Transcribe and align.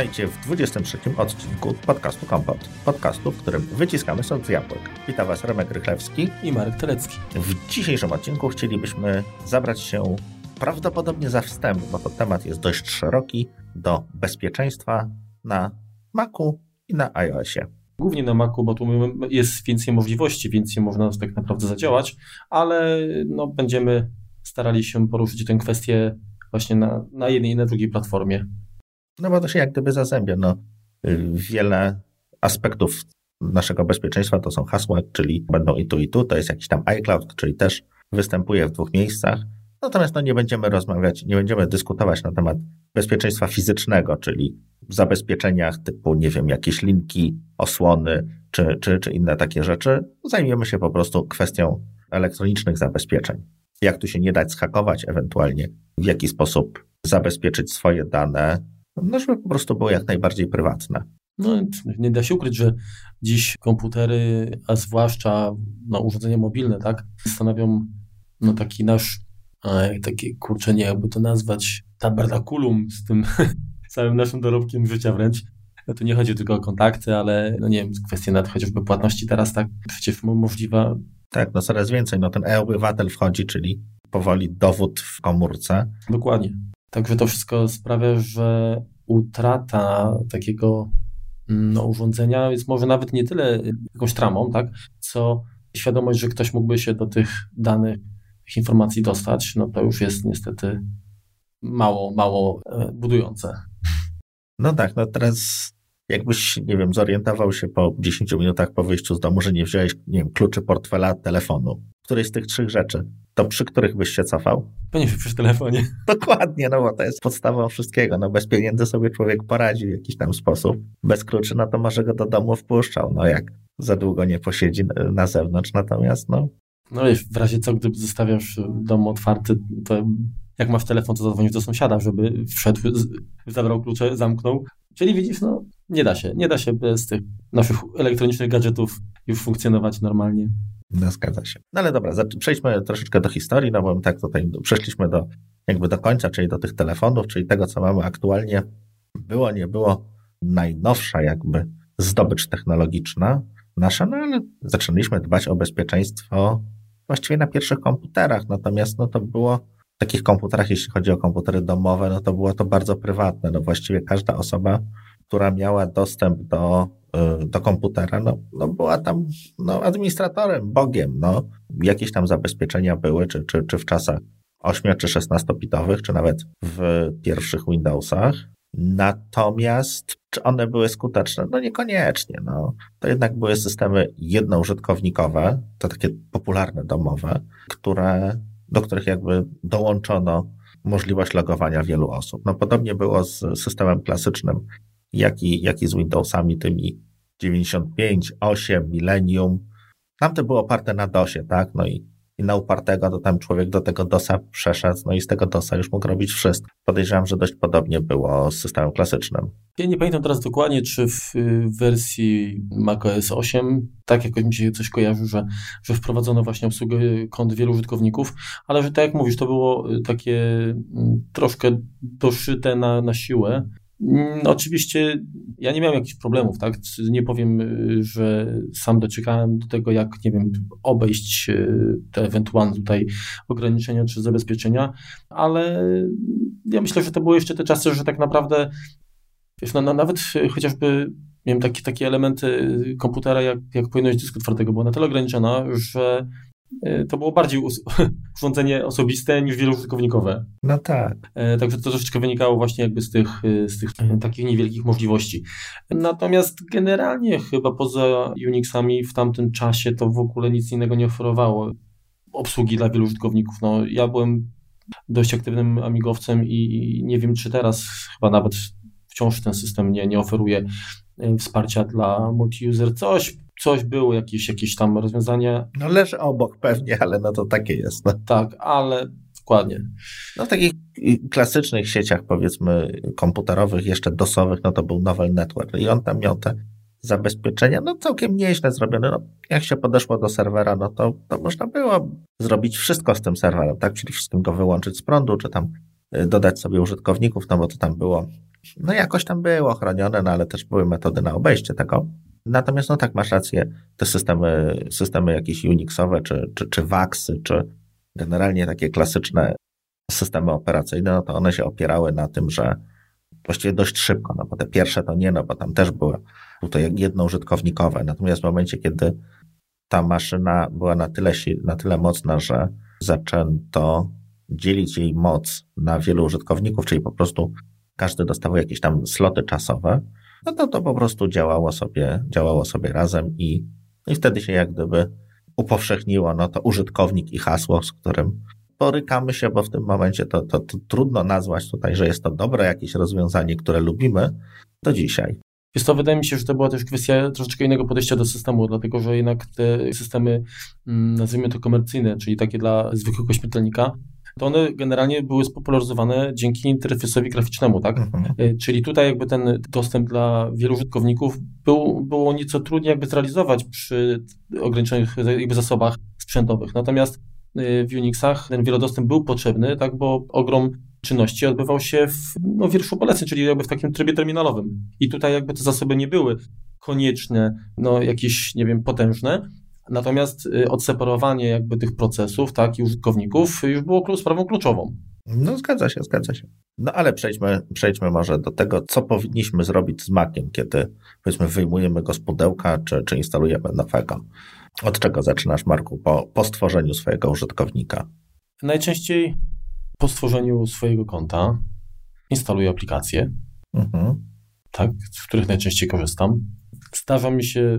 Witajcie 0.00 0.26
w 0.26 0.44
23 0.44 0.98
odcinku 1.16 1.74
podcastu 1.86 2.26
Kompot. 2.26 2.68
Podcastu, 2.84 3.32
w 3.32 3.36
którym 3.36 3.62
wyciskamy 3.62 4.22
sok 4.22 4.46
z 4.46 4.48
jabłek. 4.48 4.80
Witam 5.08 5.26
Was 5.26 5.44
Remek 5.44 5.70
Rychlewski 5.70 6.28
i 6.42 6.52
Marek 6.52 6.76
Telecki. 6.76 7.16
W 7.34 7.68
dzisiejszym 7.68 8.12
odcinku 8.12 8.48
chcielibyśmy 8.48 9.24
zabrać 9.46 9.80
się 9.80 10.16
prawdopodobnie 10.60 11.30
za 11.30 11.40
wstęp, 11.40 11.78
bo 11.92 11.98
to 11.98 12.10
temat 12.10 12.46
jest 12.46 12.60
dość 12.60 12.90
szeroki, 12.90 13.48
do 13.76 14.04
bezpieczeństwa 14.14 15.10
na 15.44 15.70
Macu 16.12 16.60
i 16.88 16.94
na 16.94 17.10
iOSie. 17.14 17.66
Głównie 17.98 18.22
na 18.22 18.34
Macu, 18.34 18.64
bo 18.64 18.74
tu 18.74 18.86
jest 19.30 19.66
więcej 19.66 19.94
możliwości, 19.94 20.50
więcej 20.50 20.82
można 20.82 21.10
tak 21.20 21.36
naprawdę 21.36 21.66
zadziałać, 21.66 22.16
ale 22.50 22.98
no, 23.26 23.46
będziemy 23.46 24.10
starali 24.42 24.84
się 24.84 25.08
poruszyć 25.08 25.44
tę 25.44 25.56
kwestię 25.56 26.16
właśnie 26.50 26.76
na, 26.76 27.04
na 27.12 27.28
jednej 27.28 27.50
i 27.50 27.56
na 27.56 27.66
drugiej 27.66 27.88
platformie. 27.88 28.46
No 29.20 29.30
bo 29.30 29.40
to 29.40 29.48
się 29.48 29.58
jak 29.58 29.72
gdyby 29.72 29.92
zazębia. 29.92 30.36
No, 30.38 30.56
wiele 31.32 32.00
aspektów 32.40 33.00
naszego 33.40 33.84
bezpieczeństwa 33.84 34.38
to 34.38 34.50
są 34.50 34.64
hasła, 34.64 35.00
czyli 35.12 35.46
będą 35.52 35.76
i 35.76 35.86
tu, 35.86 35.98
i 35.98 36.08
tu. 36.08 36.24
To 36.24 36.36
jest 36.36 36.48
jakiś 36.48 36.68
tam 36.68 36.82
iCloud, 36.86 37.36
czyli 37.36 37.54
też 37.54 37.82
występuje 38.12 38.66
w 38.66 38.70
dwóch 38.70 38.92
miejscach. 38.94 39.40
Natomiast 39.82 40.14
no, 40.14 40.20
nie 40.20 40.34
będziemy 40.34 40.68
rozmawiać, 40.68 41.24
nie 41.24 41.36
będziemy 41.36 41.66
dyskutować 41.66 42.22
na 42.22 42.32
temat 42.32 42.56
bezpieczeństwa 42.94 43.46
fizycznego, 43.46 44.16
czyli 44.16 44.56
zabezpieczeniach 44.88 45.78
typu, 45.78 46.14
nie 46.14 46.30
wiem, 46.30 46.48
jakieś 46.48 46.82
linki, 46.82 47.38
osłony 47.58 48.26
czy, 48.50 48.78
czy, 48.80 48.98
czy 48.98 49.10
inne 49.10 49.36
takie 49.36 49.64
rzeczy. 49.64 50.00
Zajmiemy 50.24 50.66
się 50.66 50.78
po 50.78 50.90
prostu 50.90 51.26
kwestią 51.26 51.84
elektronicznych 52.10 52.78
zabezpieczeń. 52.78 53.42
Jak 53.82 53.98
tu 53.98 54.06
się 54.06 54.20
nie 54.20 54.32
dać 54.32 54.52
schakować, 54.52 55.04
ewentualnie 55.08 55.68
w 55.98 56.04
jaki 56.04 56.28
sposób 56.28 56.84
zabezpieczyć 57.06 57.72
swoje 57.72 58.04
dane, 58.04 58.58
no 59.04 59.18
żeby 59.18 59.42
po 59.42 59.48
prostu 59.48 59.74
było 59.74 59.90
jak 59.90 60.06
najbardziej 60.06 60.46
prywatne. 60.46 61.04
No, 61.38 61.62
nie 61.98 62.10
da 62.10 62.22
się 62.22 62.34
ukryć, 62.34 62.56
że 62.56 62.74
dziś 63.22 63.56
komputery, 63.60 64.50
a 64.66 64.76
zwłaszcza 64.76 65.52
no, 65.88 66.00
urządzenia 66.00 66.36
mobilne, 66.36 66.78
tak, 66.78 67.04
stanowią 67.26 67.86
no, 68.40 68.52
taki 68.52 68.84
nasz, 68.84 69.20
takie 70.02 70.34
kurczę, 70.34 70.74
nie 70.74 70.84
jakby 70.84 71.08
to 71.08 71.20
nazwać, 71.20 71.82
tabernakulum 71.98 72.90
z 72.90 73.04
tym 73.04 73.24
całym 73.94 74.16
naszym 74.16 74.40
dorobkiem 74.40 74.86
życia 74.86 75.12
wręcz. 75.12 75.42
No 75.88 75.94
to 75.94 76.04
nie 76.04 76.14
chodzi 76.14 76.34
tylko 76.34 76.54
o 76.54 76.60
kontakty, 76.60 77.16
ale 77.16 77.56
no 77.60 77.68
nie 77.68 77.84
wiem, 77.84 77.92
kwestie 78.06 78.32
nawet 78.32 78.50
chociażby 78.50 78.84
płatności 78.84 79.26
teraz 79.26 79.52
tak 79.52 79.66
przecież 79.88 80.22
możliwa. 80.22 80.96
Tak, 81.28 81.50
no 81.54 81.62
coraz 81.62 81.90
więcej. 81.90 82.18
No 82.18 82.30
ten 82.30 82.44
e-obywatel 82.46 83.08
wchodzi, 83.08 83.46
czyli 83.46 83.82
powoli 84.10 84.52
dowód 84.52 85.00
w 85.00 85.20
komórce. 85.20 85.90
Dokładnie. 86.10 86.52
Także 86.90 87.16
to 87.16 87.26
wszystko 87.26 87.68
sprawia, 87.68 88.20
że 88.20 88.76
utrata 89.10 90.14
takiego 90.30 90.90
mm, 91.48 91.72
no, 91.72 91.86
urządzenia 91.86 92.50
jest 92.50 92.68
może 92.68 92.86
nawet 92.86 93.12
nie 93.12 93.24
tyle 93.24 93.62
jakąś 93.94 94.14
tramą, 94.14 94.50
tak, 94.52 94.66
co 94.98 95.42
świadomość, 95.76 96.20
że 96.20 96.28
ktoś 96.28 96.54
mógłby 96.54 96.78
się 96.78 96.94
do 96.94 97.06
tych 97.06 97.30
danych, 97.56 97.98
tych 98.46 98.56
informacji 98.56 99.02
dostać, 99.02 99.52
no 99.56 99.68
to 99.68 99.82
już 99.82 100.00
jest 100.00 100.24
niestety 100.24 100.80
mało, 101.62 102.14
mało 102.14 102.60
e, 102.66 102.92
budujące. 102.92 103.52
No 104.58 104.72
tak, 104.72 104.96
no 104.96 105.06
teraz 105.06 105.70
jakbyś, 106.08 106.56
nie 106.56 106.76
wiem, 106.76 106.94
zorientował 106.94 107.52
się 107.52 107.68
po 107.68 107.96
10 107.98 108.32
minutach 108.32 108.72
po 108.72 108.84
wyjściu 108.84 109.14
z 109.14 109.20
domu, 109.20 109.40
że 109.40 109.52
nie 109.52 109.64
wziąłeś, 109.64 109.94
nie 110.06 110.18
wiem, 110.18 110.30
kluczy 110.30 110.62
portfela, 110.62 111.14
telefonu, 111.14 111.82
której 112.04 112.24
z 112.24 112.30
tych 112.30 112.46
trzech 112.46 112.70
rzeczy, 112.70 113.04
to 113.42 113.48
przy 113.48 113.64
których 113.64 113.96
byś 113.96 114.08
się 114.08 114.24
cofał? 114.24 114.70
Pewnie 114.90 115.06
przy 115.06 115.34
telefonie. 115.34 115.86
Dokładnie, 116.06 116.68
no 116.68 116.82
bo 116.82 116.92
to 116.92 117.02
jest 117.02 117.20
podstawą 117.20 117.68
wszystkiego. 117.68 118.18
No 118.18 118.30
bez 118.30 118.46
pieniędzy 118.46 118.86
sobie 118.86 119.10
człowiek 119.10 119.44
poradzi 119.44 119.86
w 119.86 119.90
jakiś 119.90 120.16
tam 120.16 120.34
sposób. 120.34 120.76
Bez 121.02 121.24
kluczy, 121.24 121.54
no 121.54 121.66
to 121.66 121.78
może 121.78 122.04
go 122.04 122.14
do 122.14 122.26
domu 122.26 122.56
wpuszczał, 122.56 123.12
no 123.14 123.26
jak 123.26 123.52
za 123.78 123.96
długo 123.96 124.24
nie 124.24 124.38
posiedzi 124.38 124.84
na 125.12 125.26
zewnątrz, 125.26 125.72
natomiast 125.72 126.28
no... 126.28 126.48
No 126.90 127.02
w 127.32 127.36
razie 127.36 127.58
co, 127.58 127.74
gdy 127.74 127.88
zostawiasz 127.94 128.60
dom 128.68 129.08
otwarty, 129.08 129.54
to 129.84 130.06
jak 130.58 130.68
masz 130.68 130.84
telefon, 130.84 131.16
to 131.16 131.24
zadzwonisz 131.24 131.52
do 131.52 131.60
sąsiada, 131.60 132.00
żeby 132.00 132.44
wszedł, 132.44 132.80
zabrał 133.46 133.82
klucze, 133.82 134.16
zamknął. 134.16 134.64
Czyli 135.00 135.14
widzisz, 135.14 135.40
no 135.40 135.64
nie 135.88 136.04
da 136.04 136.14
się, 136.14 136.32
nie 136.34 136.48
da 136.48 136.58
się 136.58 136.72
bez 136.72 137.06
tych 137.06 137.20
naszych 137.52 137.76
elektronicznych 137.98 138.48
gadżetów 138.48 139.00
już 139.26 139.42
funkcjonować 139.42 140.00
normalnie. 140.00 140.48
No, 140.90 141.10
zgadza 141.10 141.44
się. 141.44 141.60
No 141.72 141.80
ale 141.80 141.92
dobra, 141.92 142.12
przejdźmy 142.38 142.82
troszeczkę 142.82 143.20
do 143.20 143.28
historii, 143.28 143.70
no 143.70 143.82
bo 143.82 144.00
tak 144.00 144.20
tutaj 144.20 144.50
przeszliśmy 144.62 145.08
do 145.08 145.26
jakby 145.66 145.88
do 145.88 145.98
końca, 145.98 146.30
czyli 146.30 146.48
do 146.48 146.58
tych 146.58 146.72
telefonów, 146.72 147.26
czyli 147.26 147.46
tego, 147.46 147.66
co 147.66 147.80
mamy 147.80 148.02
aktualnie. 148.02 148.62
Było, 149.14 149.50
nie 149.50 149.68
było 149.68 150.04
najnowsza 150.42 151.22
jakby 151.22 151.66
zdobycz 151.98 152.48
technologiczna 152.48 153.42
nasza, 153.76 154.06
no 154.06 154.16
ale 154.16 154.40
zaczęliśmy 154.62 155.20
dbać 155.20 155.48
o 155.48 155.56
bezpieczeństwo 155.56 156.62
właściwie 157.06 157.36
na 157.36 157.46
pierwszych 157.46 157.80
komputerach, 157.80 158.48
natomiast 158.48 158.98
no 158.98 159.06
to 159.06 159.20
było 159.20 159.66
takich 160.00 160.22
komputerach, 160.22 160.70
jeśli 160.70 160.92
chodzi 160.92 161.10
o 161.10 161.16
komputery 161.16 161.62
domowe, 161.62 162.08
no 162.08 162.20
to 162.20 162.32
było 162.32 162.52
to 162.52 162.64
bardzo 162.64 162.96
prywatne. 162.96 163.50
No 163.50 163.60
właściwie 163.60 164.00
każda 164.00 164.36
osoba, 164.36 164.78
która 165.28 165.50
miała 165.50 165.86
dostęp 165.86 166.42
do 166.42 166.88
Y, 167.16 167.46
do 167.46 167.60
komputera, 167.60 168.20
no, 168.20 168.38
no 168.52 168.68
była 168.68 168.98
tam 168.98 169.26
no, 169.58 169.82
administratorem, 169.82 170.72
bogiem. 170.72 171.18
No. 171.18 171.48
Jakieś 171.82 172.12
tam 172.12 172.26
zabezpieczenia 172.26 172.96
były, 172.96 173.26
czy, 173.26 173.44
czy, 173.44 173.62
czy 173.62 173.78
w 173.78 173.84
czasach 173.84 174.18
8 174.58 174.96
czy 174.96 175.06
16-bitowych, 175.06 176.02
czy 176.02 176.12
nawet 176.12 176.36
w 176.64 177.08
pierwszych 177.22 177.60
Windowsach. 177.68 178.34
Natomiast 178.74 180.16
czy 180.30 180.42
one 180.42 180.66
były 180.66 180.88
skuteczne? 180.88 181.46
No 181.50 181.60
niekoniecznie. 181.60 182.36
No. 182.44 182.74
To 182.98 183.08
jednak 183.08 183.38
były 183.38 183.56
systemy 183.56 184.06
jednoużytkownikowe, 184.18 185.62
to 185.78 185.88
takie 185.88 186.08
popularne 186.30 186.84
domowe, 186.84 187.40
które, 187.68 188.40
do 188.70 188.82
których 188.82 189.06
jakby 189.06 189.44
dołączono 189.64 190.50
możliwość 190.84 191.34
logowania 191.34 191.82
wielu 191.82 192.10
osób. 192.10 192.42
No 192.44 192.54
podobnie 192.54 192.94
było 192.94 193.24
z 193.24 193.60
systemem 193.62 194.02
klasycznym 194.02 194.66
jak 195.12 195.42
i, 195.42 195.60
jak 195.60 195.82
i 195.82 195.86
z 195.86 195.94
Windowsami 195.94 196.58
tymi 196.58 197.00
95, 197.40 198.32
8, 198.40 198.90
Millennium. 198.90 199.66
Tam 200.20 200.34
to 200.34 200.44
było 200.44 200.60
oparte 200.60 200.94
na 200.94 201.06
DOSie, 201.06 201.44
tak? 201.44 201.70
No 201.74 201.86
i, 201.86 202.06
i 202.40 202.44
na 202.44 202.56
upartego 202.56 203.10
to 203.10 203.18
tam 203.18 203.38
człowiek 203.38 203.68
do 203.68 203.80
tego 203.80 204.04
DOSa 204.04 204.38
przeszedł, 204.50 204.98
no 205.06 205.12
i 205.12 205.20
z 205.20 205.26
tego 205.26 205.46
DOSa 205.46 205.76
już 205.76 205.92
mógł 205.92 206.08
robić 206.08 206.32
wszystko. 206.32 206.70
Podejrzewam, 206.84 207.26
że 207.26 207.36
dość 207.36 207.54
podobnie 207.60 208.00
było 208.00 208.50
z 208.50 208.58
systemem 208.58 208.92
klasycznym. 208.92 209.50
Ja 209.78 209.86
nie 209.86 209.96
pamiętam 209.96 210.22
teraz 210.22 210.40
dokładnie, 210.40 210.82
czy 210.82 211.06
w 211.06 211.32
wersji 211.78 212.60
macOS 212.76 213.32
8 213.32 213.88
tak 214.04 214.24
jakoś 214.24 214.44
mi 214.44 214.54
się 214.54 214.70
coś 214.70 214.88
kojarzy, 214.88 215.26
że, 215.26 215.46
że 215.84 215.94
wprowadzono 215.94 216.42
właśnie 216.42 216.68
obsługę 216.68 216.98
kont 217.30 217.54
wielu 217.54 217.72
użytkowników, 217.72 218.32
ale 218.66 218.82
że 218.82 218.92
tak 218.92 219.04
jak 219.04 219.14
mówisz, 219.14 219.36
to 219.36 219.46
było 219.46 219.88
takie 220.04 220.42
mm, 220.96 221.24
troszkę 221.32 221.78
doszyte 222.02 222.76
na, 222.76 223.02
na 223.02 223.14
siłę, 223.14 223.68
oczywiście 224.44 225.20
ja 225.58 225.72
nie 225.72 225.80
miałem 225.80 225.94
jakichś 225.94 226.14
problemów, 226.14 226.58
tak? 226.58 226.74
Nie 227.10 227.22
powiem, 227.22 227.60
y, 227.60 228.02
że 228.02 228.54
sam 228.74 229.00
dociekałem 229.00 229.58
do 229.58 229.66
tego, 229.66 229.90
jak, 229.90 230.08
nie 230.24 230.30
wiem, 230.30 230.52
obejść 230.82 231.48
y, 231.48 231.96
te 232.12 232.22
ewentualne 232.24 232.74
tutaj 232.74 233.06
ograniczenia 233.48 234.04
czy 234.04 234.22
zabezpieczenia, 234.22 234.92
ale 235.28 235.84
ja 236.64 236.80
myślę, 236.80 237.02
że 237.02 237.10
to 237.10 237.20
były 237.20 237.34
jeszcze 237.34 237.54
te 237.54 237.64
czasy, 237.64 237.94
że 237.94 238.04
tak 238.04 238.18
naprawdę 238.18 238.70
wiesz, 239.62 239.74
no, 239.74 239.82
no, 239.82 239.94
nawet 239.94 240.20
chociażby 240.50 241.12
miałem 241.46 241.62
takie, 241.62 241.82
takie 241.82 242.06
elementy 242.06 242.68
komputera, 242.98 243.42
jak, 243.42 243.58
jak 243.74 243.88
pojemność 243.88 244.18
dysku 244.18 244.40
twardego 244.40 244.72
była 244.72 244.84
na 244.84 244.90
tyle 244.90 245.06
ograniczona, 245.06 245.64
że 245.72 246.28
to 247.08 247.18
było 247.18 247.32
bardziej 247.32 247.60
urządzenie 248.36 248.86
osobiste 248.86 249.42
niż 249.42 249.56
wieloużytkownikowe. 249.56 250.44
No 250.62 250.78
tak. 250.78 251.16
E, 251.34 251.56
także 251.56 251.76
to 251.76 251.90
troszeczkę 251.90 252.20
wynikało 252.20 252.56
właśnie 252.56 252.84
jakby 252.84 253.00
z 253.00 253.10
tych, 253.10 253.44
e, 253.44 253.68
z 253.68 253.78
tych 253.78 253.90
takich 254.20 254.44
niewielkich 254.44 254.84
możliwości. 254.84 255.42
Natomiast 255.90 256.58
generalnie 256.72 257.38
chyba 257.38 257.72
poza 257.72 258.34
Unixami 258.48 259.04
w 259.04 259.14
tamtym 259.14 259.52
czasie 259.52 259.92
to 259.92 260.10
w 260.10 260.18
ogóle 260.18 260.50
nic 260.50 260.72
innego 260.72 260.94
nie 260.94 261.06
oferowało 261.06 261.72
obsługi 262.32 262.76
dla 262.76 262.90
wielu 262.90 263.04
użytkowników. 263.04 263.54
No, 263.62 263.86
ja 263.86 264.08
byłem 264.08 264.50
dość 265.08 265.34
aktywnym 265.34 265.78
amigowcem 265.78 266.44
i 266.46 267.00
nie 267.04 267.18
wiem, 267.18 267.34
czy 267.34 267.50
teraz 267.50 267.84
chyba 268.14 268.30
nawet 268.30 268.54
wciąż 269.08 269.40
ten 269.40 269.54
system 269.54 269.92
nie, 269.92 270.06
nie 270.06 270.18
oferuje 270.18 270.66
wsparcia 271.38 271.84
dla 271.84 272.32
multi-user. 272.32 272.94
Coś 272.94 273.36
coś 273.60 273.84
było, 273.84 274.14
jakieś, 274.14 274.48
jakieś 274.48 274.76
tam 274.76 274.98
rozwiązanie. 274.98 275.64
No 275.78 275.88
leży 275.88 276.18
obok 276.18 276.58
pewnie, 276.58 277.02
ale 277.02 277.18
no 277.18 277.32
to 277.32 277.46
takie 277.46 277.74
jest. 277.74 278.04
No. 278.04 278.12
Tak, 278.26 278.56
ale 278.58 279.06
dokładnie. 279.40 279.80
No 280.36 280.44
w 280.44 280.48
takich 280.48 280.72
klasycznych 281.30 281.88
sieciach 281.88 282.22
powiedzmy 282.22 283.00
komputerowych, 283.16 283.86
jeszcze 283.86 284.10
dosowych, 284.10 284.60
no 284.64 284.72
to 284.72 284.82
był 284.82 285.00
Novel 285.00 285.34
Network 285.34 285.76
i 285.78 285.88
on 285.88 286.02
tam 286.02 286.18
miał 286.18 286.36
te 286.36 286.54
zabezpieczenia, 287.00 287.80
no 287.80 287.96
całkiem 287.96 288.36
nieźle 288.36 288.72
zrobione. 288.72 289.10
No, 289.10 289.22
jak 289.50 289.64
się 289.64 289.76
podeszło 289.76 290.18
do 290.18 290.28
serwera, 290.28 290.76
no 290.76 290.88
to, 290.88 291.12
to 291.28 291.38
można 291.38 291.66
było 291.66 292.08
zrobić 292.40 292.76
wszystko 292.76 293.14
z 293.14 293.20
tym 293.20 293.36
serwerem, 293.36 293.76
tak? 293.76 293.92
Czyli 293.92 294.12
wszystkim 294.12 294.42
go 294.42 294.52
wyłączyć 294.52 294.96
z 294.96 295.02
prądu, 295.02 295.36
czy 295.36 295.48
tam 295.48 295.64
y, 295.64 295.68
dodać 296.12 296.60
sobie 296.60 296.80
użytkowników, 296.80 297.48
no 297.50 297.58
bo 297.58 297.66
to 297.66 297.76
tam 297.76 297.94
było, 297.96 298.26
no 298.76 298.92
jakoś 298.92 299.24
tam 299.24 299.42
było 299.42 299.74
chronione, 299.74 300.22
no 300.22 300.30
ale 300.30 300.46
też 300.46 300.64
były 300.64 300.86
metody 300.86 301.22
na 301.22 301.34
obejście 301.34 301.74
tego. 301.74 302.06
Natomiast 302.46 302.88
no 302.88 302.96
tak, 302.96 303.14
masz 303.14 303.30
rację, 303.30 303.70
te 303.96 304.06
systemy, 304.06 304.80
systemy 304.90 305.32
jakieś 305.32 305.64
Unixowe, 305.64 306.20
czy, 306.20 306.50
czy, 306.54 306.66
czy 306.66 306.82
WAXy, 306.82 307.40
czy 307.44 307.68
generalnie 308.16 308.66
takie 308.66 308.88
klasyczne 308.88 309.56
systemy 310.10 310.52
operacyjne, 310.52 311.12
no 311.12 311.22
to 311.22 311.34
one 311.34 311.52
się 311.52 311.64
opierały 311.64 312.12
na 312.12 312.28
tym, 312.28 312.50
że 312.50 312.76
właściwie 313.46 313.72
dość 313.72 313.98
szybko, 313.98 314.34
no 314.38 314.44
bo 314.44 314.56
te 314.56 314.66
pierwsze 314.66 315.02
to 315.02 315.14
nie, 315.14 315.32
no 315.32 315.44
bo 315.44 315.54
tam 315.54 315.74
też 315.74 315.90
były 315.90 316.16
tutaj 316.60 316.92
jednoużytkownikowe. 316.96 318.04
Natomiast 318.04 318.40
w 318.40 318.44
momencie, 318.44 318.78
kiedy 318.78 319.16
ta 319.88 320.02
maszyna 320.02 320.68
była 320.70 320.94
na 320.94 321.08
tyle, 321.08 321.32
na 321.64 321.76
tyle 321.76 321.98
mocna, 321.98 322.40
że 322.40 322.68
zaczęto 323.00 324.10
dzielić 324.50 324.98
jej 324.98 325.14
moc 325.14 325.66
na 325.76 326.00
wielu 326.00 326.24
użytkowników, 326.24 326.86
czyli 326.86 327.00
po 327.00 327.12
prostu 327.12 327.52
każdy 327.96 328.24
dostawał 328.24 328.56
jakieś 328.56 328.80
tam 328.80 329.06
sloty 329.06 329.42
czasowe, 329.42 330.00
no 330.46 330.52
to 330.52 330.66
to 330.66 330.82
po 330.82 330.94
prostu 330.94 331.28
działało 331.28 331.72
sobie, 331.72 332.24
działało 332.28 332.64
sobie 332.64 332.92
razem 332.92 333.34
i, 333.38 333.64
i 334.06 334.14
wtedy 334.14 334.40
się 334.40 334.52
jak 334.52 334.72
gdyby 334.72 335.10
upowszechniło 335.56 336.34
no 336.34 336.48
to 336.48 336.60
użytkownik 336.60 337.32
i 337.32 337.38
hasło, 337.38 337.82
z 337.82 337.92
którym 337.92 338.40
borykamy 338.78 339.34
się, 339.34 339.50
bo 339.50 339.62
w 339.62 339.70
tym 339.70 339.82
momencie 339.82 340.26
to, 340.26 340.42
to, 340.42 340.60
to 340.60 340.78
trudno 340.88 341.24
nazwać 341.24 341.70
tutaj, 341.70 341.96
że 341.96 342.06
jest 342.06 342.22
to 342.22 342.30
dobre 342.30 342.64
jakieś 342.64 342.94
rozwiązanie, 342.94 343.56
które 343.56 343.80
lubimy, 343.80 344.30
do 344.84 344.92
dzisiaj. 344.92 345.36
Więc 345.74 345.86
to 345.86 345.94
wydaje 345.94 346.18
mi 346.18 346.24
się, 346.24 346.38
że 346.38 346.44
to 346.44 346.54
była 346.54 346.68
też 346.68 346.84
kwestia 346.84 347.30
troszeczkę 347.30 347.64
innego 347.64 347.84
podejścia 347.84 348.16
do 348.16 348.24
systemu, 348.24 348.68
dlatego 348.68 349.00
że 349.00 349.16
jednak 349.16 349.46
te 349.46 349.92
systemy, 349.92 350.42
mm, 350.86 351.14
nazwijmy 351.14 351.48
to 351.48 351.60
komercyjne, 351.60 352.16
czyli 352.16 352.36
takie 352.36 352.58
dla 352.58 352.90
zwykłego 352.92 353.32
śmiertelnika, 353.32 353.92
to 354.40 354.46
one 354.46 354.72
generalnie 354.72 355.22
były 355.22 355.44
spopularyzowane 355.44 356.32
dzięki 356.34 356.68
interfejsowi 356.68 357.30
graficznemu, 357.30 357.80
tak? 357.80 357.98
Mhm. 357.98 358.34
E, 358.38 358.56
czyli 358.56 358.82
tutaj 358.82 359.06
jakby 359.06 359.26
ten 359.26 359.62
dostęp 359.68 360.08
dla 360.08 360.50
wielu 360.54 360.74
użytkowników 360.74 361.38
był, 361.64 362.04
było 362.04 362.32
nieco 362.32 362.60
trudniej 362.60 362.90
jakby 362.90 363.06
zrealizować 363.06 363.64
przy 363.64 364.24
ograniczonych 364.60 365.16
jakby 365.38 365.54
zasobach 365.54 365.96
sprzętowych. 366.18 366.74
Natomiast 366.74 367.20
Y, 367.58 367.86
w 367.90 367.94
Unixach 367.94 368.48
ten 368.48 368.64
wielodostęp 368.64 369.08
był 369.08 369.24
potrzebny, 369.24 369.76
tak, 369.76 369.96
bo 369.96 370.26
ogrom 370.28 370.70
czynności 371.00 371.46
odbywał 371.46 371.80
się 371.80 372.06
w 372.06 372.34
no, 372.40 372.68
wierszu 372.68 372.96
poleceń, 372.96 373.28
czyli 373.28 373.44
jakby 373.44 373.64
w 373.64 373.68
takim 373.68 373.92
trybie 373.92 374.12
terminalowym. 374.12 374.88
I 375.00 375.08
tutaj 375.08 375.32
jakby 375.32 375.54
te 375.54 375.62
zasoby 375.62 375.96
nie 375.96 376.08
były 376.08 376.36
konieczne, 376.78 377.54
no 377.76 378.02
jakieś, 378.02 378.54
nie 378.54 378.66
wiem, 378.66 378.82
potężne, 378.82 379.50
natomiast 379.90 380.46
y, 380.46 380.68
odseparowanie 380.68 381.48
jakby 381.48 381.76
tych 381.76 381.96
procesów, 381.96 382.52
tak, 382.52 382.78
i 382.78 382.82
użytkowników 382.82 383.62
już 383.62 383.82
było 383.82 384.16
sprawą 384.16 384.44
kluczową. 384.44 384.96
No 385.26 385.58
zgadza 385.58 385.88
się, 385.88 386.02
zgadza 386.02 386.34
się. 386.34 386.48
No 386.78 386.92
ale 386.92 387.12
przejdźmy, 387.12 387.60
przejdźmy 387.74 388.10
może 388.10 388.38
do 388.38 388.50
tego, 388.50 388.82
co 388.88 389.02
powinniśmy 389.02 389.64
zrobić 389.64 390.02
z 390.02 390.10
Maciem, 390.10 390.50
kiedy 390.50 390.94
powiedzmy 391.24 391.48
wyjmujemy 391.48 392.02
go 392.02 392.14
z 392.14 392.20
pudełka, 392.20 392.78
czy, 392.78 393.02
czy 393.04 393.16
instalujemy 393.16 393.68
nowego. 393.74 394.24
Od 394.82 394.98
czego 394.98 395.22
zaczynasz, 395.22 395.66
Marku, 395.66 395.98
po, 395.98 396.26
po 396.34 396.44
stworzeniu 396.44 396.94
swojego 396.94 397.30
użytkownika? 397.30 398.08
Najczęściej 398.62 399.36
po 399.98 400.08
stworzeniu 400.08 400.66
swojego 400.66 401.04
konta 401.04 401.58
instaluję 402.30 402.70
aplikacje, 402.70 403.32
mhm. 403.74 404.24
tak, 404.70 404.90
z 405.12 405.26
których 405.26 405.48
najczęściej 405.48 405.88
korzystam. 405.88 406.40
Zdarza 406.94 407.30
mi 407.30 407.44
się, 407.44 407.78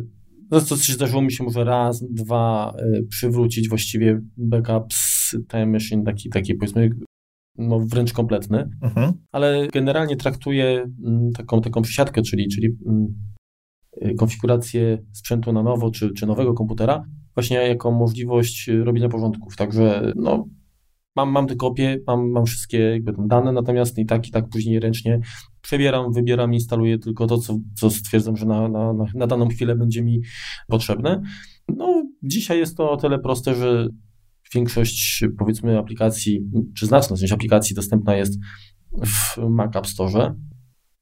no 0.51 0.61
to 0.61 0.75
zdarzyło 0.75 1.21
mi 1.21 1.31
się 1.31 1.43
może 1.43 1.63
raz, 1.63 2.03
dwa 2.09 2.75
y, 2.79 3.07
przywrócić 3.09 3.69
właściwie 3.69 4.21
backup 4.37 4.93
z 4.93 5.35
Time 5.51 5.65
Machine, 5.65 6.03
taki, 6.03 6.29
taki 6.29 6.55
powiedzmy 6.55 6.89
no 7.57 7.79
wręcz 7.79 8.13
kompletny, 8.13 8.69
mhm. 8.81 9.13
ale 9.31 9.67
generalnie 9.67 10.15
traktuję 10.15 10.87
mm, 11.05 11.31
taką, 11.31 11.61
taką 11.61 11.81
przysiadkę, 11.81 12.21
czyli, 12.21 12.47
czyli 12.47 12.77
mm, 12.85 13.13
Y, 13.97 14.15
konfigurację 14.15 14.97
sprzętu 15.11 15.53
na 15.53 15.63
nowo, 15.63 15.91
czy, 15.91 16.13
czy 16.13 16.25
nowego 16.25 16.53
komputera, 16.53 17.05
właśnie 17.33 17.57
jako 17.57 17.91
możliwość 17.91 18.69
robienia 18.83 19.09
porządków. 19.09 19.55
Także 19.55 20.13
no, 20.15 20.45
mam, 21.15 21.31
mam 21.31 21.47
te 21.47 21.55
kopie, 21.55 21.99
mam, 22.07 22.31
mam 22.31 22.45
wszystkie 22.45 22.79
jakby 22.79 23.13
dane, 23.27 23.51
natomiast 23.51 23.97
i 23.97 24.05
tak, 24.05 24.27
i 24.27 24.31
tak 24.31 24.49
później 24.49 24.79
ręcznie 24.79 25.19
przebieram, 25.61 26.13
wybieram, 26.13 26.53
instaluję 26.53 26.99
tylko 26.99 27.27
to, 27.27 27.37
co, 27.37 27.59
co 27.75 27.89
stwierdzam, 27.89 28.37
że 28.37 28.45
na, 28.45 28.69
na, 28.69 28.93
na 29.15 29.27
daną 29.27 29.47
chwilę 29.47 29.75
będzie 29.75 30.03
mi 30.03 30.21
potrzebne. 30.67 31.21
No, 31.67 32.03
dzisiaj 32.23 32.59
jest 32.59 32.77
to 32.77 32.91
o 32.91 32.97
tyle 32.97 33.19
proste, 33.19 33.55
że 33.55 33.87
większość, 34.53 35.25
powiedzmy, 35.37 35.77
aplikacji, 35.77 36.41
czy 36.77 36.85
znaczna 36.85 37.17
część 37.17 37.33
aplikacji 37.33 37.75
dostępna 37.75 38.15
jest 38.15 38.39
w 39.05 39.37
Mac 39.49 39.75
App 39.75 39.87
Store. 39.87 40.35